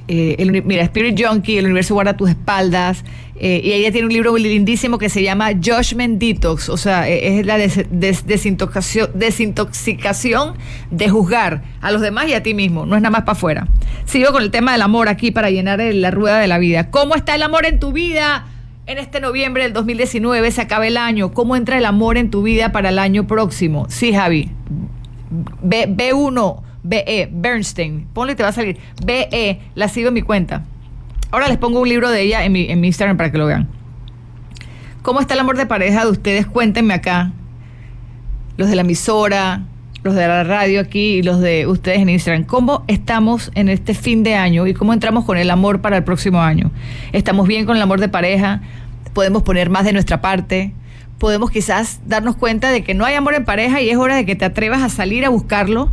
Eh, 0.08 0.64
mira, 0.66 0.84
Spirit 0.84 1.20
Junkie, 1.22 1.58
El 1.58 1.66
universo 1.66 1.94
guarda 1.94 2.18
tus 2.18 2.30
espaldas. 2.30 3.04
Eh, 3.44 3.60
y 3.64 3.72
ella 3.72 3.92
tiene 3.92 4.06
un 4.06 4.14
libro 4.14 4.38
lindísimo 4.38 5.00
que 5.00 5.10
se 5.10 5.24
llama 5.24 5.50
Judgment 5.54 6.20
Detox, 6.20 6.70
o 6.70 6.78
sea, 6.78 7.10
e, 7.10 7.40
es 7.40 7.46
la 7.48 7.58
desintoxicación, 7.58 9.10
desintoxicación 9.16 10.54
de 10.92 11.10
juzgar 11.10 11.64
a 11.82 11.90
los 11.90 12.02
demás 12.02 12.28
y 12.28 12.36
a 12.36 12.44
ti 12.44 12.54
mismo, 12.54 12.86
no 12.86 12.96
es 12.96 13.02
nada 13.02 13.10
más 13.10 13.22
para 13.22 13.32
afuera. 13.32 13.68
Sigo 14.06 14.32
con 14.32 14.44
el 14.44 14.52
tema 14.52 14.74
del 14.74 14.84
amor 14.84 15.10
aquí 15.10 15.32
para 15.32 15.50
llenar 15.50 15.80
la 15.80 16.12
rueda 16.12 16.38
de 16.38 16.48
la 16.48 16.60
vida. 16.60 16.92
¿Cómo 16.92 17.16
está 17.16 17.34
el 17.34 17.42
amor 17.42 17.66
en 17.66 17.80
tu 17.80 17.92
vida? 17.92 18.46
En 18.86 19.00
este 19.00 19.20
noviembre 19.20 19.64
del 19.64 19.74
2019 19.74 20.52
se 20.52 20.62
acaba 20.62 20.86
el 20.86 20.98
año. 20.98 21.34
¿Cómo 21.34 21.56
entra 21.56 21.80
el 21.80 21.86
amor 21.86 22.18
en 22.18 22.30
tu 22.30 22.44
vida 22.44 22.72
para 22.72 22.90
el 22.90 23.00
año 23.00 23.26
próximo? 23.26 23.88
Sí, 23.90 24.14
Javi. 24.14 24.52
B, 25.64 25.88
B1, 25.88 26.62
BE, 26.84 27.30
Bernstein. 27.32 28.08
Ponle 28.14 28.34
y 28.34 28.36
te 28.36 28.44
va 28.44 28.50
a 28.50 28.54
salir. 28.54 28.78
BE, 29.06 29.60
la 29.76 29.88
sigo 29.88 30.10
en 30.10 30.14
mi 30.14 30.22
cuenta. 30.22 30.64
Ahora 31.32 31.48
les 31.48 31.58
pongo 31.58 31.80
un 31.80 31.88
libro 31.88 32.10
de 32.10 32.22
ella 32.22 32.44
en 32.44 32.52
mi, 32.52 32.70
en 32.70 32.82
mi 32.82 32.88
Instagram 32.88 33.18
para 33.18 33.32
que 33.32 33.38
lo 33.38 33.46
vean. 33.46 33.68
¿Cómo 35.02 35.20
está 35.20 35.34
el 35.34 35.40
amor 35.40 35.58
de 35.58 35.66
pareja 35.66 36.06
de 36.06 36.12
ustedes? 36.12 36.46
Cuéntenme 36.46 36.94
acá. 36.94 37.32
Los 38.58 38.70
de 38.70 38.76
la 38.76 38.82
emisora, 38.82 39.64
los 40.04 40.16
de 40.16 40.28
la 40.28 40.44
radio 40.44 40.82
aquí 40.82 41.16
y 41.16 41.22
los 41.22 41.40
de 41.40 41.68
ustedes 41.68 42.00
en 42.00 42.10
Instagram. 42.10 42.44
¿Cómo 42.44 42.84
estamos 42.88 43.52
en 43.56 43.70
este 43.70 43.94
fin 43.94 44.24
de 44.24 44.36
año 44.36 44.68
y 44.68 44.74
cómo 44.74 44.94
entramos 44.94 45.26
con 45.26 45.38
el 45.38 45.50
amor 45.50 45.82
para 45.82 45.98
el 45.98 46.04
próximo 46.04 46.42
año? 46.42 46.72
¿Estamos 47.14 47.48
bien 47.48 47.66
con 47.66 47.76
el 47.76 47.82
amor 47.82 48.00
de 48.00 48.10
pareja? 48.10 48.62
¿Podemos 49.14 49.44
poner 49.44 49.70
más 49.70 49.86
de 49.86 49.94
nuestra 49.94 50.22
parte? 50.22 50.74
¿Podemos 51.18 51.52
quizás 51.52 52.02
darnos 52.08 52.36
cuenta 52.36 52.72
de 52.72 52.84
que 52.84 52.94
no 52.94 53.06
hay 53.06 53.14
amor 53.14 53.36
en 53.36 53.46
pareja 53.46 53.82
y 53.82 53.90
es 53.90 53.98
hora 53.98 54.16
de 54.16 54.26
que 54.26 54.36
te 54.36 54.46
atrevas 54.46 54.82
a 54.82 54.90
salir 54.90 55.24
a 55.24 55.30
buscarlo? 55.30 55.92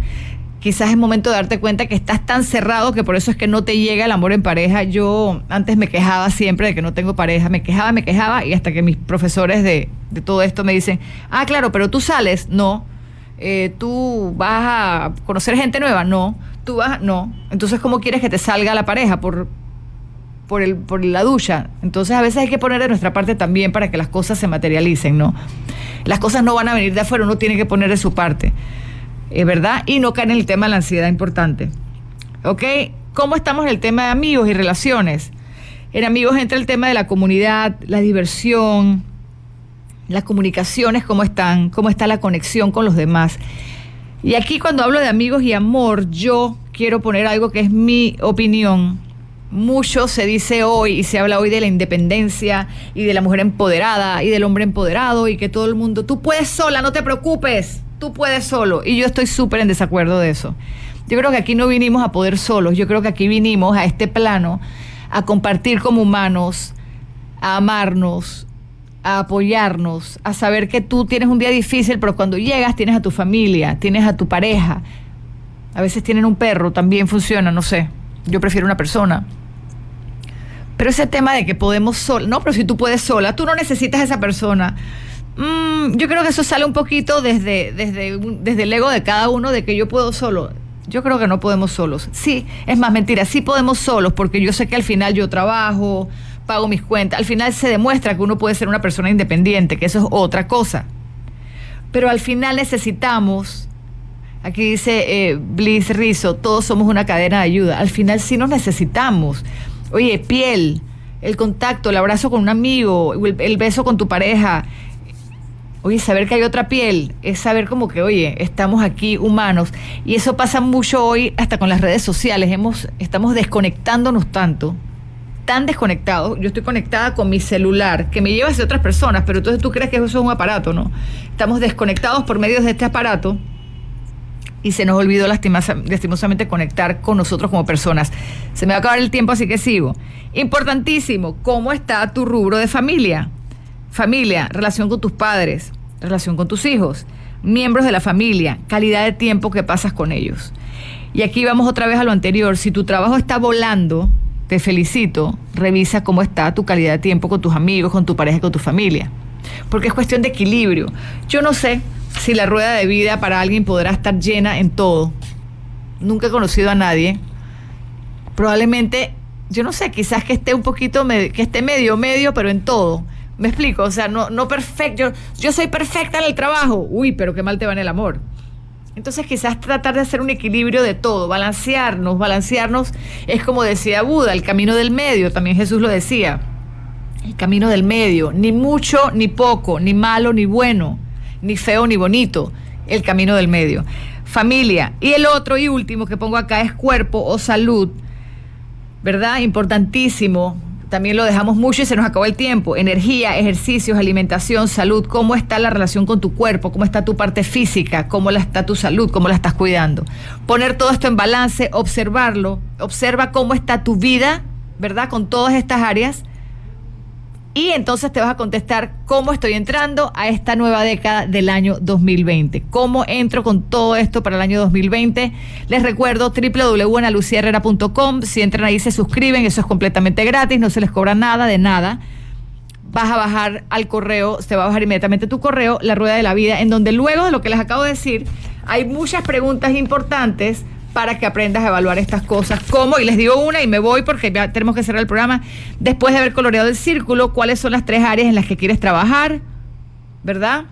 Quizás 0.61 0.91
es 0.91 0.97
momento 0.97 1.31
de 1.31 1.37
darte 1.37 1.61
cuenta 1.61 1.87
que 1.87 1.95
estás 1.95 2.27
tan 2.27 2.43
cerrado 2.43 2.93
que 2.93 3.05
por 3.05 3.15
eso 3.15 3.31
es 3.31 3.37
que 3.37 3.47
no 3.47 3.63
te 3.63 3.79
llega 3.79 4.05
el 4.05 4.13
amor 4.13 4.33
en 4.33 4.43
pareja. 4.43 4.83
Yo 4.83 5.43
antes 5.49 5.77
me 5.77 5.87
quejaba 5.87 6.31
siempre 6.31 6.69
de 6.69 6.75
que 6.75 6.83
no 6.83 6.95
tengo 6.95 7.15
pareja, 7.15 7.49
me 7.49 7.63
quejaba, 7.63 7.93
me 7.93 8.05
quejaba 8.05 8.45
y 8.45 8.55
hasta 8.55 8.73
que 8.73 8.83
mis 8.83 8.97
profesores 8.97 9.63
de, 9.63 9.89
de 10.11 10.21
todo 10.21 10.43
esto 10.43 10.65
me 10.65 10.73
dicen, 10.73 10.99
ah, 11.31 11.47
claro, 11.47 11.71
pero 11.71 11.91
tú 11.91 12.01
sales, 12.01 12.49
no 12.49 12.85
eh, 13.41 13.73
tú 13.79 14.35
vas 14.37 14.65
a 14.65 15.13
conocer 15.25 15.57
gente 15.57 15.79
nueva, 15.79 16.03
no, 16.05 16.37
tú 16.65 16.77
vas, 16.77 17.01
no. 17.01 17.33
Entonces, 17.51 17.79
¿cómo 17.81 18.01
quieres 18.01 18.21
que 18.21 18.29
te 18.29 18.39
salga 18.39 18.75
la 18.75 18.85
pareja? 18.85 19.21
Por, 19.21 19.47
por, 20.49 20.63
el, 20.63 20.77
por 20.77 21.05
la 21.05 21.23
ducha. 21.23 21.69
Entonces, 21.83 22.17
a 22.17 22.21
veces 22.21 22.39
hay 22.39 22.49
que 22.49 22.59
poner 22.59 22.81
de 22.81 22.89
nuestra 22.89 23.13
parte 23.13 23.37
también 23.37 23.71
para 23.71 23.91
que 23.91 23.97
las 23.97 24.09
cosas 24.09 24.39
se 24.39 24.49
materialicen, 24.49 25.17
¿no? 25.17 25.35
Las 26.05 26.19
cosas 26.19 26.43
no 26.43 26.55
van 26.55 26.69
a 26.69 26.75
venir 26.75 26.95
de 26.95 27.01
afuera, 27.01 27.25
uno 27.25 27.39
tiene 27.39 27.57
que 27.57 27.67
poner 27.67 27.89
de 27.91 27.97
su 27.97 28.13
parte, 28.13 28.49
¿es 28.49 28.53
verdad? 29.31 29.83
Y 29.87 30.01
no 30.01 30.12
caer 30.12 30.31
en 30.31 30.37
el 30.37 30.47
tema 30.47 30.66
de 30.66 30.70
la 30.70 30.76
ansiedad 30.76 31.09
importante. 31.09 31.70
¿Ok? 32.45 32.62
¿Cómo 33.14 33.37
estamos 33.37 33.64
en 33.64 33.70
el 33.70 33.81
tema 33.81 34.05
de 34.05 34.11
amigos 34.11 34.49
y 34.49 34.55
relaciones? 34.55 35.33
En 35.93 36.05
amigos 36.05 36.37
entra 36.37 36.59
el 36.59 36.66
tema 36.66 36.89
de 36.89 36.95
la 36.95 37.07
comunidad, 37.07 37.76
la 37.87 38.01
diversión, 38.01 39.03
las 40.09 40.24
comunicaciones, 40.24 41.05
cómo 41.05 41.22
están, 41.22 41.70
cómo 41.70 41.89
está 41.89 42.07
la 42.07 42.20
conexión 42.20 42.70
con 42.70 42.85
los 42.85 42.97
demás. 42.97 43.39
Y 44.22 44.35
aquí 44.35 44.59
cuando 44.59 44.83
hablo 44.83 45.01
de 45.01 45.09
amigos 45.09 45.43
y 45.43 45.53
amor, 45.53 46.11
yo 46.11 46.59
quiero 46.72 47.01
poner 47.01 47.26
algo 47.26 47.51
que 47.51 47.61
es 47.61 47.70
mi 47.70 48.16
opinión. 48.20 48.99
Mucho 49.51 50.09
se 50.09 50.26
dice 50.26 50.64
hoy 50.64 51.01
y 51.01 51.05
se 51.05 51.18
habla 51.18 51.39
hoy 51.39 51.51
de 51.51 51.61
la 51.61 51.66
independencia 51.66 52.68
y 52.95 53.05
de 53.05 53.14
la 53.14 53.22
mujer 53.22 53.41
empoderada 53.41 54.22
y 54.22 54.29
del 54.29 54.45
hombre 54.45 54.64
empoderado 54.64 55.26
y 55.29 55.37
que 55.37 55.49
todo 55.49 55.66
el 55.66 55.74
mundo, 55.74 56.05
tú 56.05 56.20
puedes 56.20 56.49
sola, 56.49 56.83
no 56.83 56.93
te 56.93 57.03
preocupes, 57.03 57.83
tú 57.99 58.13
puedes 58.13 58.45
solo. 58.45 58.83
Y 58.85 58.97
yo 58.97 59.07
estoy 59.07 59.27
súper 59.27 59.61
en 59.61 59.69
desacuerdo 59.69 60.19
de 60.19 60.31
eso. 60.31 60.55
Yo 61.09 61.19
creo 61.19 61.31
que 61.31 61.39
aquí 61.39 61.55
no 61.55 61.67
vinimos 61.67 62.03
a 62.03 62.13
poder 62.13 62.37
solos, 62.37 62.77
yo 62.77 62.87
creo 62.87 63.01
que 63.01 63.09
aquí 63.09 63.29
vinimos 63.29 63.77
a 63.77 63.85
este 63.85 64.09
plano 64.09 64.61
a 65.11 65.23
compartir 65.23 65.81
como 65.81 66.03
humanos, 66.03 66.75
a 67.41 67.57
amarnos, 67.57 68.47
a 69.03 69.21
apoyarnos, 69.21 70.21
a 70.23 70.35
saber 70.35 70.69
que 70.69 70.83
tú 70.83 71.07
tienes 71.07 71.29
un 71.29 71.39
día 71.39 71.49
difícil, 71.49 71.99
pero 71.99 72.15
cuando 72.15 72.37
llegas 72.37 72.77
tienes 72.77 72.95
a 72.95 73.01
tu 73.01 73.11
familia, 73.11 73.79
tienes 73.79 74.07
a 74.07 74.19
tu 74.19 74.29
pareja. 74.29 74.83
A 75.75 75.81
veces 75.81 76.03
tienen 76.03 76.27
un 76.27 76.37
perro, 76.37 76.73
también 76.73 77.09
funciona, 77.09 77.51
no 77.51 77.63
sé. 77.63 77.89
Yo 78.27 78.41
prefiero 78.41 78.67
una 78.67 78.77
persona. 78.77 79.27
Pero 80.77 80.91
ese 80.91 81.07
tema 81.07 81.33
de 81.35 81.47
que 81.47 81.55
podemos 81.55 81.97
sola, 81.97 82.29
no, 82.29 82.41
pero 82.41 82.53
si 82.53 82.65
tú 82.65 82.77
puedes 82.77 83.01
sola, 83.01 83.35
tú 83.35 83.47
no 83.47 83.55
necesitas 83.55 84.01
a 84.03 84.05
esa 84.05 84.21
persona. 84.21 84.77
Mm, 85.39 85.97
yo 85.97 86.09
creo 86.09 86.24
que 86.24 86.30
eso 86.30 86.43
sale 86.43 86.64
un 86.64 86.72
poquito 86.72 87.22
desde, 87.22 87.72
desde, 87.72 88.18
desde 88.18 88.62
el 88.64 88.72
ego 88.72 88.91
de 88.91 89.05
cada 89.05 89.28
uno, 89.28 89.53
de 89.53 89.64
que 89.64 89.76
yo 89.76 89.86
puedo 89.86 90.12
solo. 90.12 90.51
Yo 90.89 91.03
creo 91.03 91.18
que 91.18 91.28
no 91.28 91.39
podemos 91.39 91.70
solos. 91.70 92.09
Sí, 92.12 92.47
es 92.66 92.76
más 92.76 92.91
mentira, 92.91 93.24
sí 93.24 93.41
podemos 93.41 93.78
solos, 93.78 94.12
porque 94.14 94.41
yo 94.41 94.53
sé 94.53 94.66
que 94.66 94.74
al 94.74 94.82
final 94.82 95.14
yo 95.14 95.28
trabajo, 95.28 96.09
pago 96.47 96.66
mis 96.66 96.82
cuentas. 96.82 97.20
Al 97.20 97.24
final 97.24 97.53
se 97.53 97.68
demuestra 97.68 98.16
que 98.16 98.22
uno 98.22 98.36
puede 98.36 98.57
ser 98.57 98.68
una 98.68 98.80
persona 98.80 99.11
independiente, 99.11 99.76
que 99.78 99.86
eso 99.86 100.01
es 100.01 100.07
otra 100.11 100.49
cosa. 100.49 100.86
Pero 101.93 102.11
al 102.11 102.18
final 102.18 102.57
necesitamos, 102.57 103.68
aquí 104.43 104.70
dice 104.70 105.30
eh, 105.30 105.36
Bliss 105.36 105.91
Rizzo, 105.91 106.34
todos 106.34 106.64
somos 106.64 106.89
una 106.89 107.07
cadena 107.07 107.39
de 107.39 107.45
ayuda. 107.45 107.78
Al 107.78 107.91
final 107.91 108.18
sí 108.18 108.36
nos 108.36 108.49
necesitamos. 108.49 109.45
Oye, 109.93 110.18
piel, 110.18 110.82
el 111.20 111.36
contacto, 111.36 111.91
el 111.91 111.97
abrazo 111.97 112.30
con 112.30 112.41
un 112.41 112.49
amigo, 112.49 113.14
el, 113.14 113.57
beso 113.57 113.84
con 113.84 113.97
tu 113.97 114.09
pareja. 114.09 114.64
Oye, 115.83 115.99
saber 115.99 116.29
que 116.29 116.35
hay 116.35 116.43
otra 116.43 116.68
piel, 116.68 117.14
es 117.22 117.39
saber 117.39 117.68
como 117.68 117.89
que, 117.89 118.03
oye, 118.03 118.35
estamos 118.43 118.83
aquí 118.83 119.16
humanos. 119.16 119.72
Y 120.05 120.16
eso 120.16 120.37
pasa 120.37 120.61
mucho 120.61 121.05
hoy 121.05 121.35
hasta 121.37 121.59
con 121.59 121.68
las 121.68 121.81
redes 121.81 122.03
sociales. 122.03 122.51
Hemos, 122.51 122.89
estamos 122.99 123.35
desconectándonos 123.35 124.26
tanto 124.26 124.74
tan 125.49 125.64
desconectado, 125.64 126.37
Yo 126.37 126.49
estoy 126.49 126.62
conectada 126.62 127.14
con 127.14 127.31
mi 127.31 127.41
celular, 127.41 128.11
que 128.11 128.20
me 128.20 128.35
lleva 128.35 128.51
hacia 128.51 128.64
otras 128.64 128.83
personas, 128.83 129.22
pero 129.24 129.39
entonces 129.39 129.62
tú 129.62 129.70
crees 129.70 129.89
que 129.89 129.97
eso 129.97 130.05
es 130.05 130.14
un 130.14 130.31
aparato, 130.31 130.74
¿no? 130.74 130.93
Estamos 131.31 131.59
desconectados 131.59 132.24
por 132.24 132.39
medio 132.39 132.61
de 132.61 132.70
este 132.70 132.85
aparato 132.85 133.39
y 134.62 134.72
se 134.72 134.85
nos 134.85 134.99
olvidó 134.99 135.26
lastimosamente 135.26 136.49
conectar 136.49 137.01
con 137.01 137.16
nosotros 137.16 137.51
como 137.51 137.64
personas. 137.64 138.12
Se 138.53 138.66
me 138.66 138.72
va 138.72 138.76
a 138.76 138.79
acabar 138.81 138.99
el 138.99 139.11
tiempo, 139.11 139.33
así 139.33 139.49
que 139.49 139.57
sigo. 139.57 139.95
Importantísimo, 140.35 141.39
¿cómo 141.43 141.72
está 141.72 142.12
tu 142.12 142.26
rubro 142.26 142.59
de 142.59 142.68
familia? 142.68 143.31
Familia, 143.99 144.49
relación 144.53 144.89
con 144.89 145.01
tus 145.01 145.11
padres, 145.11 145.73
relación 146.01 146.37
con 146.37 146.47
tus 146.47 146.65
hijos, 146.67 147.05
miembros 147.43 147.85
de 147.85 147.91
la 147.91 147.99
familia, 147.99 148.61
calidad 148.69 149.05
de 149.05 149.11
tiempo 149.11 149.51
que 149.51 149.65
pasas 149.65 149.93
con 149.93 150.13
ellos. 150.13 150.53
Y 151.13 151.23
aquí 151.23 151.45
vamos 151.45 151.67
otra 151.67 151.89
vez 151.89 151.99
a 151.99 152.05
lo 152.05 152.13
anterior. 152.13 152.57
Si 152.57 152.71
tu 152.71 152.85
trabajo 152.85 153.17
está 153.17 153.39
volando, 153.39 154.09
te 154.47 154.61
felicito, 154.61 155.37
revisa 155.53 156.05
cómo 156.05 156.23
está 156.23 156.55
tu 156.55 156.65
calidad 156.65 156.93
de 156.93 156.99
tiempo 157.01 157.29
con 157.29 157.41
tus 157.41 157.57
amigos, 157.57 157.91
con 157.91 158.07
tu 158.07 158.15
pareja, 158.15 158.39
con 158.39 158.53
tu 158.53 158.61
familia. 158.61 159.11
Porque 159.69 159.89
es 159.89 159.95
cuestión 159.95 160.23
de 160.23 160.29
equilibrio. 160.29 160.87
Yo 161.29 161.43
no 161.43 161.53
sé 161.53 161.81
si 162.21 162.35
la 162.35 162.47
rueda 162.47 162.75
de 162.75 162.87
vida 162.87 163.19
para 163.19 163.41
alguien 163.41 163.65
podrá 163.65 163.91
estar 163.91 164.17
llena 164.21 164.61
en 164.61 164.71
todo. 164.71 165.13
Nunca 165.99 166.29
he 166.29 166.31
conocido 166.31 166.71
a 166.71 166.77
nadie. 166.77 167.19
Probablemente, 168.37 169.13
yo 169.51 169.65
no 169.65 169.73
sé, 169.73 169.91
quizás 169.91 170.23
que 170.23 170.35
esté 170.35 170.55
un 170.55 170.63
poquito, 170.63 171.05
que 171.09 171.43
esté 171.43 171.63
medio, 171.63 171.97
medio, 171.97 172.33
pero 172.33 172.49
en 172.49 172.61
todo. 172.61 173.03
Me 173.39 173.49
explico, 173.49 173.84
o 173.84 173.91
sea, 173.91 174.09
no, 174.09 174.30
no 174.30 174.49
perfecto. 174.49 174.97
Yo, 174.97 175.12
yo 175.39 175.53
soy 175.53 175.68
perfecta 175.68 176.18
en 176.18 176.24
el 176.24 176.34
trabajo. 176.34 176.86
Uy, 176.91 177.12
pero 177.12 177.34
qué 177.34 177.43
mal 177.43 177.59
te 177.59 177.66
va 177.66 177.72
en 177.72 177.78
el 177.78 177.89
amor. 177.89 178.20
Entonces 178.99 179.26
quizás 179.26 179.61
tratar 179.61 179.95
de 179.95 180.01
hacer 180.01 180.20
un 180.20 180.28
equilibrio 180.28 180.82
de 180.82 180.93
todo, 180.93 181.28
balancearnos, 181.28 182.18
balancearnos 182.18 182.91
es 183.28 183.45
como 183.45 183.62
decía 183.62 184.03
Buda, 184.03 184.32
el 184.32 184.43
camino 184.43 184.74
del 184.74 184.91
medio, 184.91 185.30
también 185.30 185.55
Jesús 185.55 185.80
lo 185.80 185.86
decía, 185.86 186.41
el 187.24 187.36
camino 187.36 187.68
del 187.68 187.84
medio, 187.84 188.32
ni 188.32 188.51
mucho 188.51 189.12
ni 189.12 189.28
poco, 189.28 189.78
ni 189.78 189.95
malo 189.95 190.32
ni 190.32 190.47
bueno, 190.47 190.99
ni 191.43 191.57
feo 191.57 191.86
ni 191.86 191.95
bonito, 191.95 192.53
el 192.89 193.03
camino 193.03 193.36
del 193.36 193.47
medio. 193.47 193.84
Familia. 194.24 194.95
Y 195.01 195.12
el 195.12 195.26
otro 195.26 195.57
y 195.59 195.68
último 195.68 196.05
que 196.05 196.16
pongo 196.16 196.36
acá 196.36 196.61
es 196.62 196.72
cuerpo 196.72 197.22
o 197.24 197.39
salud, 197.39 197.91
¿verdad? 199.05 199.39
Importantísimo 199.39 200.61
también 200.89 201.16
lo 201.16 201.24
dejamos 201.24 201.57
mucho 201.57 201.82
y 201.82 201.86
se 201.86 201.97
nos 201.97 202.07
acabó 202.07 202.24
el 202.24 202.34
tiempo. 202.34 202.76
Energía, 202.76 203.36
ejercicios, 203.39 203.99
alimentación, 203.99 204.68
salud. 204.68 205.07
¿Cómo 205.07 205.34
está 205.34 205.59
la 205.59 205.70
relación 205.70 206.07
con 206.07 206.20
tu 206.20 206.34
cuerpo? 206.34 206.72
¿Cómo 206.72 206.84
está 206.84 207.05
tu 207.05 207.16
parte 207.16 207.45
física? 207.45 208.09
¿Cómo 208.09 208.30
está 208.30 208.64
tu 208.64 208.74
salud? 208.74 209.11
¿Cómo 209.11 209.28
la 209.28 209.34
estás 209.34 209.55
cuidando? 209.55 210.05
Poner 210.47 210.76
todo 210.76 210.91
esto 210.91 211.07
en 211.07 211.16
balance, 211.16 211.70
observarlo. 211.72 212.61
Observa 212.78 213.32
cómo 213.32 213.55
está 213.55 213.84
tu 213.84 213.97
vida, 213.97 214.43
¿verdad? 214.78 215.09
Con 215.09 215.28
todas 215.28 215.55
estas 215.55 215.82
áreas 215.82 216.24
y 217.59 217.73
entonces 217.73 218.13
te 218.13 218.21
vas 218.21 218.31
a 218.31 218.37
contestar 218.37 218.93
cómo 219.05 219.33
estoy 219.33 219.55
entrando 219.55 220.13
a 220.15 220.29
esta 220.29 220.55
nueva 220.55 220.85
década 220.85 221.27
del 221.27 221.49
año 221.49 221.79
2020. 221.81 222.63
¿Cómo 222.71 223.05
entro 223.09 223.43
con 223.43 223.63
todo 223.63 223.97
esto 223.97 224.23
para 224.23 224.37
el 224.37 224.43
año 224.43 224.61
2020? 224.61 225.33
Les 225.67 225.83
recuerdo 225.83 226.31
www.analucierrera.com. 226.31 228.23
Si 228.23 228.43
entran 228.43 228.65
ahí 228.65 228.79
se 228.79 228.93
suscriben, 228.93 229.45
eso 229.45 229.61
es 229.61 229.67
completamente 229.67 230.25
gratis, 230.25 230.61
no 230.61 230.71
se 230.71 230.81
les 230.81 230.93
cobra 230.93 231.17
nada 231.17 231.47
de 231.47 231.59
nada. 231.59 231.99
Vas 232.93 233.11
a 233.11 233.17
bajar 233.17 233.65
al 233.71 233.89
correo, 233.89 234.41
se 234.41 234.55
va 234.55 234.63
a 234.63 234.67
bajar 234.69 234.85
inmediatamente 234.85 235.27
tu 235.27 235.41
correo, 235.41 235.81
la 235.83 235.97
rueda 235.97 236.15
de 236.15 236.23
la 236.23 236.35
vida, 236.35 236.61
en 236.61 236.71
donde 236.71 236.93
luego 236.93 237.25
de 237.25 237.33
lo 237.33 237.41
que 237.41 237.49
les 237.49 237.59
acabo 237.59 237.83
de 237.83 237.91
decir, 237.91 238.25
hay 238.67 238.85
muchas 238.85 239.23
preguntas 239.23 239.75
importantes 239.75 240.65
para 240.93 241.18
que 241.18 241.26
aprendas 241.26 241.64
a 241.64 241.68
evaluar 241.68 241.99
estas 241.99 242.22
cosas. 242.22 242.61
¿Cómo? 242.70 242.99
Y 242.99 243.05
les 243.05 243.16
digo 243.16 243.36
una 243.36 243.62
y 243.62 243.66
me 243.66 243.78
voy 243.78 244.03
porque 244.03 244.32
ya 244.32 244.53
tenemos 244.53 244.74
que 244.74 244.82
cerrar 244.82 245.01
el 245.01 245.07
programa. 245.07 245.43
Después 245.80 246.12
de 246.14 246.20
haber 246.20 246.32
coloreado 246.32 246.68
el 246.68 246.76
círculo, 246.76 247.32
¿cuáles 247.32 247.61
son 247.61 247.72
las 247.72 247.84
tres 247.84 248.05
áreas 248.05 248.28
en 248.28 248.34
las 248.34 248.47
que 248.47 248.57
quieres 248.57 248.80
trabajar? 248.80 249.41
¿Verdad? 250.22 250.64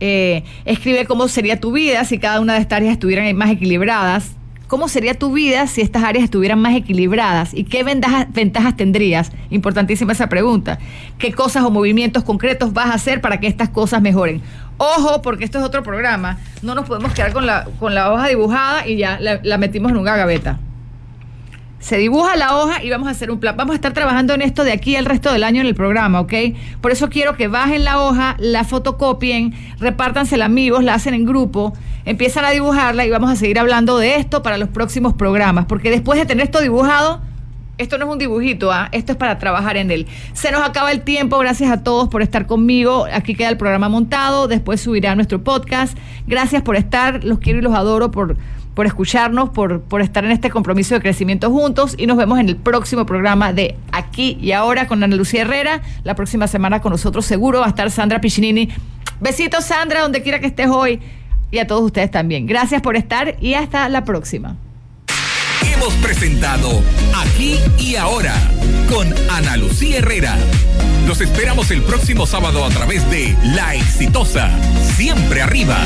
Eh, 0.00 0.44
escribe 0.64 1.06
cómo 1.06 1.28
sería 1.28 1.58
tu 1.58 1.72
vida 1.72 2.04
si 2.04 2.18
cada 2.18 2.40
una 2.40 2.54
de 2.54 2.60
estas 2.60 2.78
áreas 2.78 2.92
estuvieran 2.92 3.34
más 3.36 3.50
equilibradas. 3.50 4.32
¿Cómo 4.66 4.88
sería 4.88 5.14
tu 5.14 5.32
vida 5.32 5.68
si 5.68 5.80
estas 5.80 6.02
áreas 6.02 6.24
estuvieran 6.24 6.60
más 6.60 6.74
equilibradas? 6.74 7.54
¿Y 7.54 7.64
qué 7.64 7.84
ventajas, 7.84 8.26
ventajas 8.32 8.76
tendrías? 8.76 9.30
Importantísima 9.48 10.12
esa 10.12 10.28
pregunta. 10.28 10.80
¿Qué 11.18 11.32
cosas 11.32 11.62
o 11.62 11.70
movimientos 11.70 12.24
concretos 12.24 12.72
vas 12.72 12.86
a 12.86 12.94
hacer 12.94 13.20
para 13.20 13.38
que 13.38 13.46
estas 13.46 13.68
cosas 13.68 14.02
mejoren? 14.02 14.42
Ojo, 14.78 15.22
porque 15.22 15.44
esto 15.44 15.58
es 15.58 15.64
otro 15.64 15.82
programa. 15.82 16.38
No 16.62 16.74
nos 16.74 16.86
podemos 16.86 17.12
quedar 17.12 17.32
con 17.32 17.46
la, 17.46 17.66
con 17.78 17.94
la 17.94 18.12
hoja 18.12 18.28
dibujada 18.28 18.86
y 18.86 18.96
ya 18.96 19.18
la, 19.20 19.58
metimos 19.58 19.90
en 19.90 19.98
una 19.98 20.16
gaveta. 20.16 20.58
Se 21.78 21.98
dibuja 21.98 22.36
la 22.36 22.56
hoja 22.56 22.82
y 22.82 22.90
vamos 22.90 23.06
a 23.06 23.12
hacer 23.12 23.30
un 23.30 23.38
plan. 23.38 23.56
Vamos 23.56 23.72
a 23.72 23.76
estar 23.76 23.92
trabajando 23.92 24.34
en 24.34 24.42
esto 24.42 24.64
de 24.64 24.72
aquí 24.72 24.96
el 24.96 25.04
resto 25.04 25.32
del 25.32 25.44
año 25.44 25.60
en 25.60 25.66
el 25.66 25.74
programa, 25.74 26.20
¿ok? 26.20 26.32
Por 26.80 26.90
eso 26.90 27.08
quiero 27.08 27.36
que 27.36 27.48
bajen 27.48 27.84
la 27.84 28.02
hoja, 28.02 28.36
la 28.38 28.64
fotocopien, 28.64 29.54
repártansela 29.78 30.46
amigos, 30.46 30.82
la 30.82 30.94
hacen 30.94 31.14
en 31.14 31.24
grupo, 31.24 31.74
empiezan 32.04 32.44
a 32.44 32.50
dibujarla 32.50 33.06
y 33.06 33.10
vamos 33.10 33.30
a 33.30 33.36
seguir 33.36 33.58
hablando 33.58 33.98
de 33.98 34.16
esto 34.16 34.42
para 34.42 34.58
los 34.58 34.68
próximos 34.68 35.14
programas. 35.14 35.66
Porque 35.66 35.90
después 35.90 36.18
de 36.18 36.26
tener 36.26 36.46
esto 36.46 36.60
dibujado, 36.60 37.20
esto 37.78 37.98
no 37.98 38.06
es 38.06 38.12
un 38.12 38.18
dibujito, 38.18 38.72
¿ah? 38.72 38.88
esto 38.92 39.12
es 39.12 39.18
para 39.18 39.38
trabajar 39.38 39.76
en 39.76 39.90
él. 39.90 40.06
Se 40.32 40.50
nos 40.50 40.62
acaba 40.62 40.92
el 40.92 41.02
tiempo, 41.02 41.38
gracias 41.38 41.70
a 41.70 41.82
todos 41.82 42.08
por 42.08 42.22
estar 42.22 42.46
conmigo. 42.46 43.06
Aquí 43.12 43.34
queda 43.34 43.48
el 43.48 43.56
programa 43.56 43.88
montado, 43.88 44.48
después 44.48 44.80
subirá 44.80 45.14
nuestro 45.14 45.42
podcast. 45.42 45.96
Gracias 46.26 46.62
por 46.62 46.76
estar, 46.76 47.24
los 47.24 47.38
quiero 47.38 47.58
y 47.58 47.62
los 47.62 47.74
adoro 47.74 48.10
por 48.10 48.36
por 48.76 48.84
escucharnos, 48.84 49.48
por, 49.48 49.80
por 49.80 50.02
estar 50.02 50.22
en 50.26 50.32
este 50.32 50.50
compromiso 50.50 50.94
de 50.94 51.00
crecimiento 51.00 51.50
juntos 51.50 51.94
y 51.96 52.06
nos 52.06 52.18
vemos 52.18 52.38
en 52.38 52.50
el 52.50 52.56
próximo 52.56 53.06
programa 53.06 53.54
de 53.54 53.74
Aquí 53.90 54.36
y 54.38 54.52
Ahora 54.52 54.86
con 54.86 55.02
Ana 55.02 55.16
Lucía 55.16 55.42
Herrera. 55.42 55.80
La 56.04 56.14
próxima 56.14 56.46
semana 56.46 56.82
con 56.82 56.92
nosotros 56.92 57.24
seguro 57.24 57.60
va 57.60 57.66
a 57.66 57.68
estar 57.70 57.90
Sandra 57.90 58.20
Piccinini. 58.20 58.68
Besitos 59.18 59.64
Sandra, 59.64 60.02
donde 60.02 60.22
quiera 60.22 60.40
que 60.40 60.46
estés 60.46 60.68
hoy 60.68 61.00
y 61.50 61.58
a 61.58 61.66
todos 61.66 61.84
ustedes 61.84 62.10
también. 62.10 62.44
Gracias 62.44 62.82
por 62.82 62.96
estar 62.96 63.36
y 63.40 63.54
hasta 63.54 63.88
la 63.88 64.04
próxima. 64.04 64.56
Presentado 65.94 66.82
Aquí 67.14 67.58
y 67.78 67.94
Ahora 67.94 68.34
con 68.88 69.14
Ana 69.30 69.56
Lucía 69.56 69.98
Herrera. 69.98 70.36
Los 71.06 71.20
esperamos 71.20 71.70
el 71.70 71.82
próximo 71.82 72.26
sábado 72.26 72.64
a 72.64 72.70
través 72.70 73.08
de 73.10 73.36
La 73.54 73.74
Exitosa, 73.74 74.50
siempre 74.96 75.42
arriba. 75.42 75.78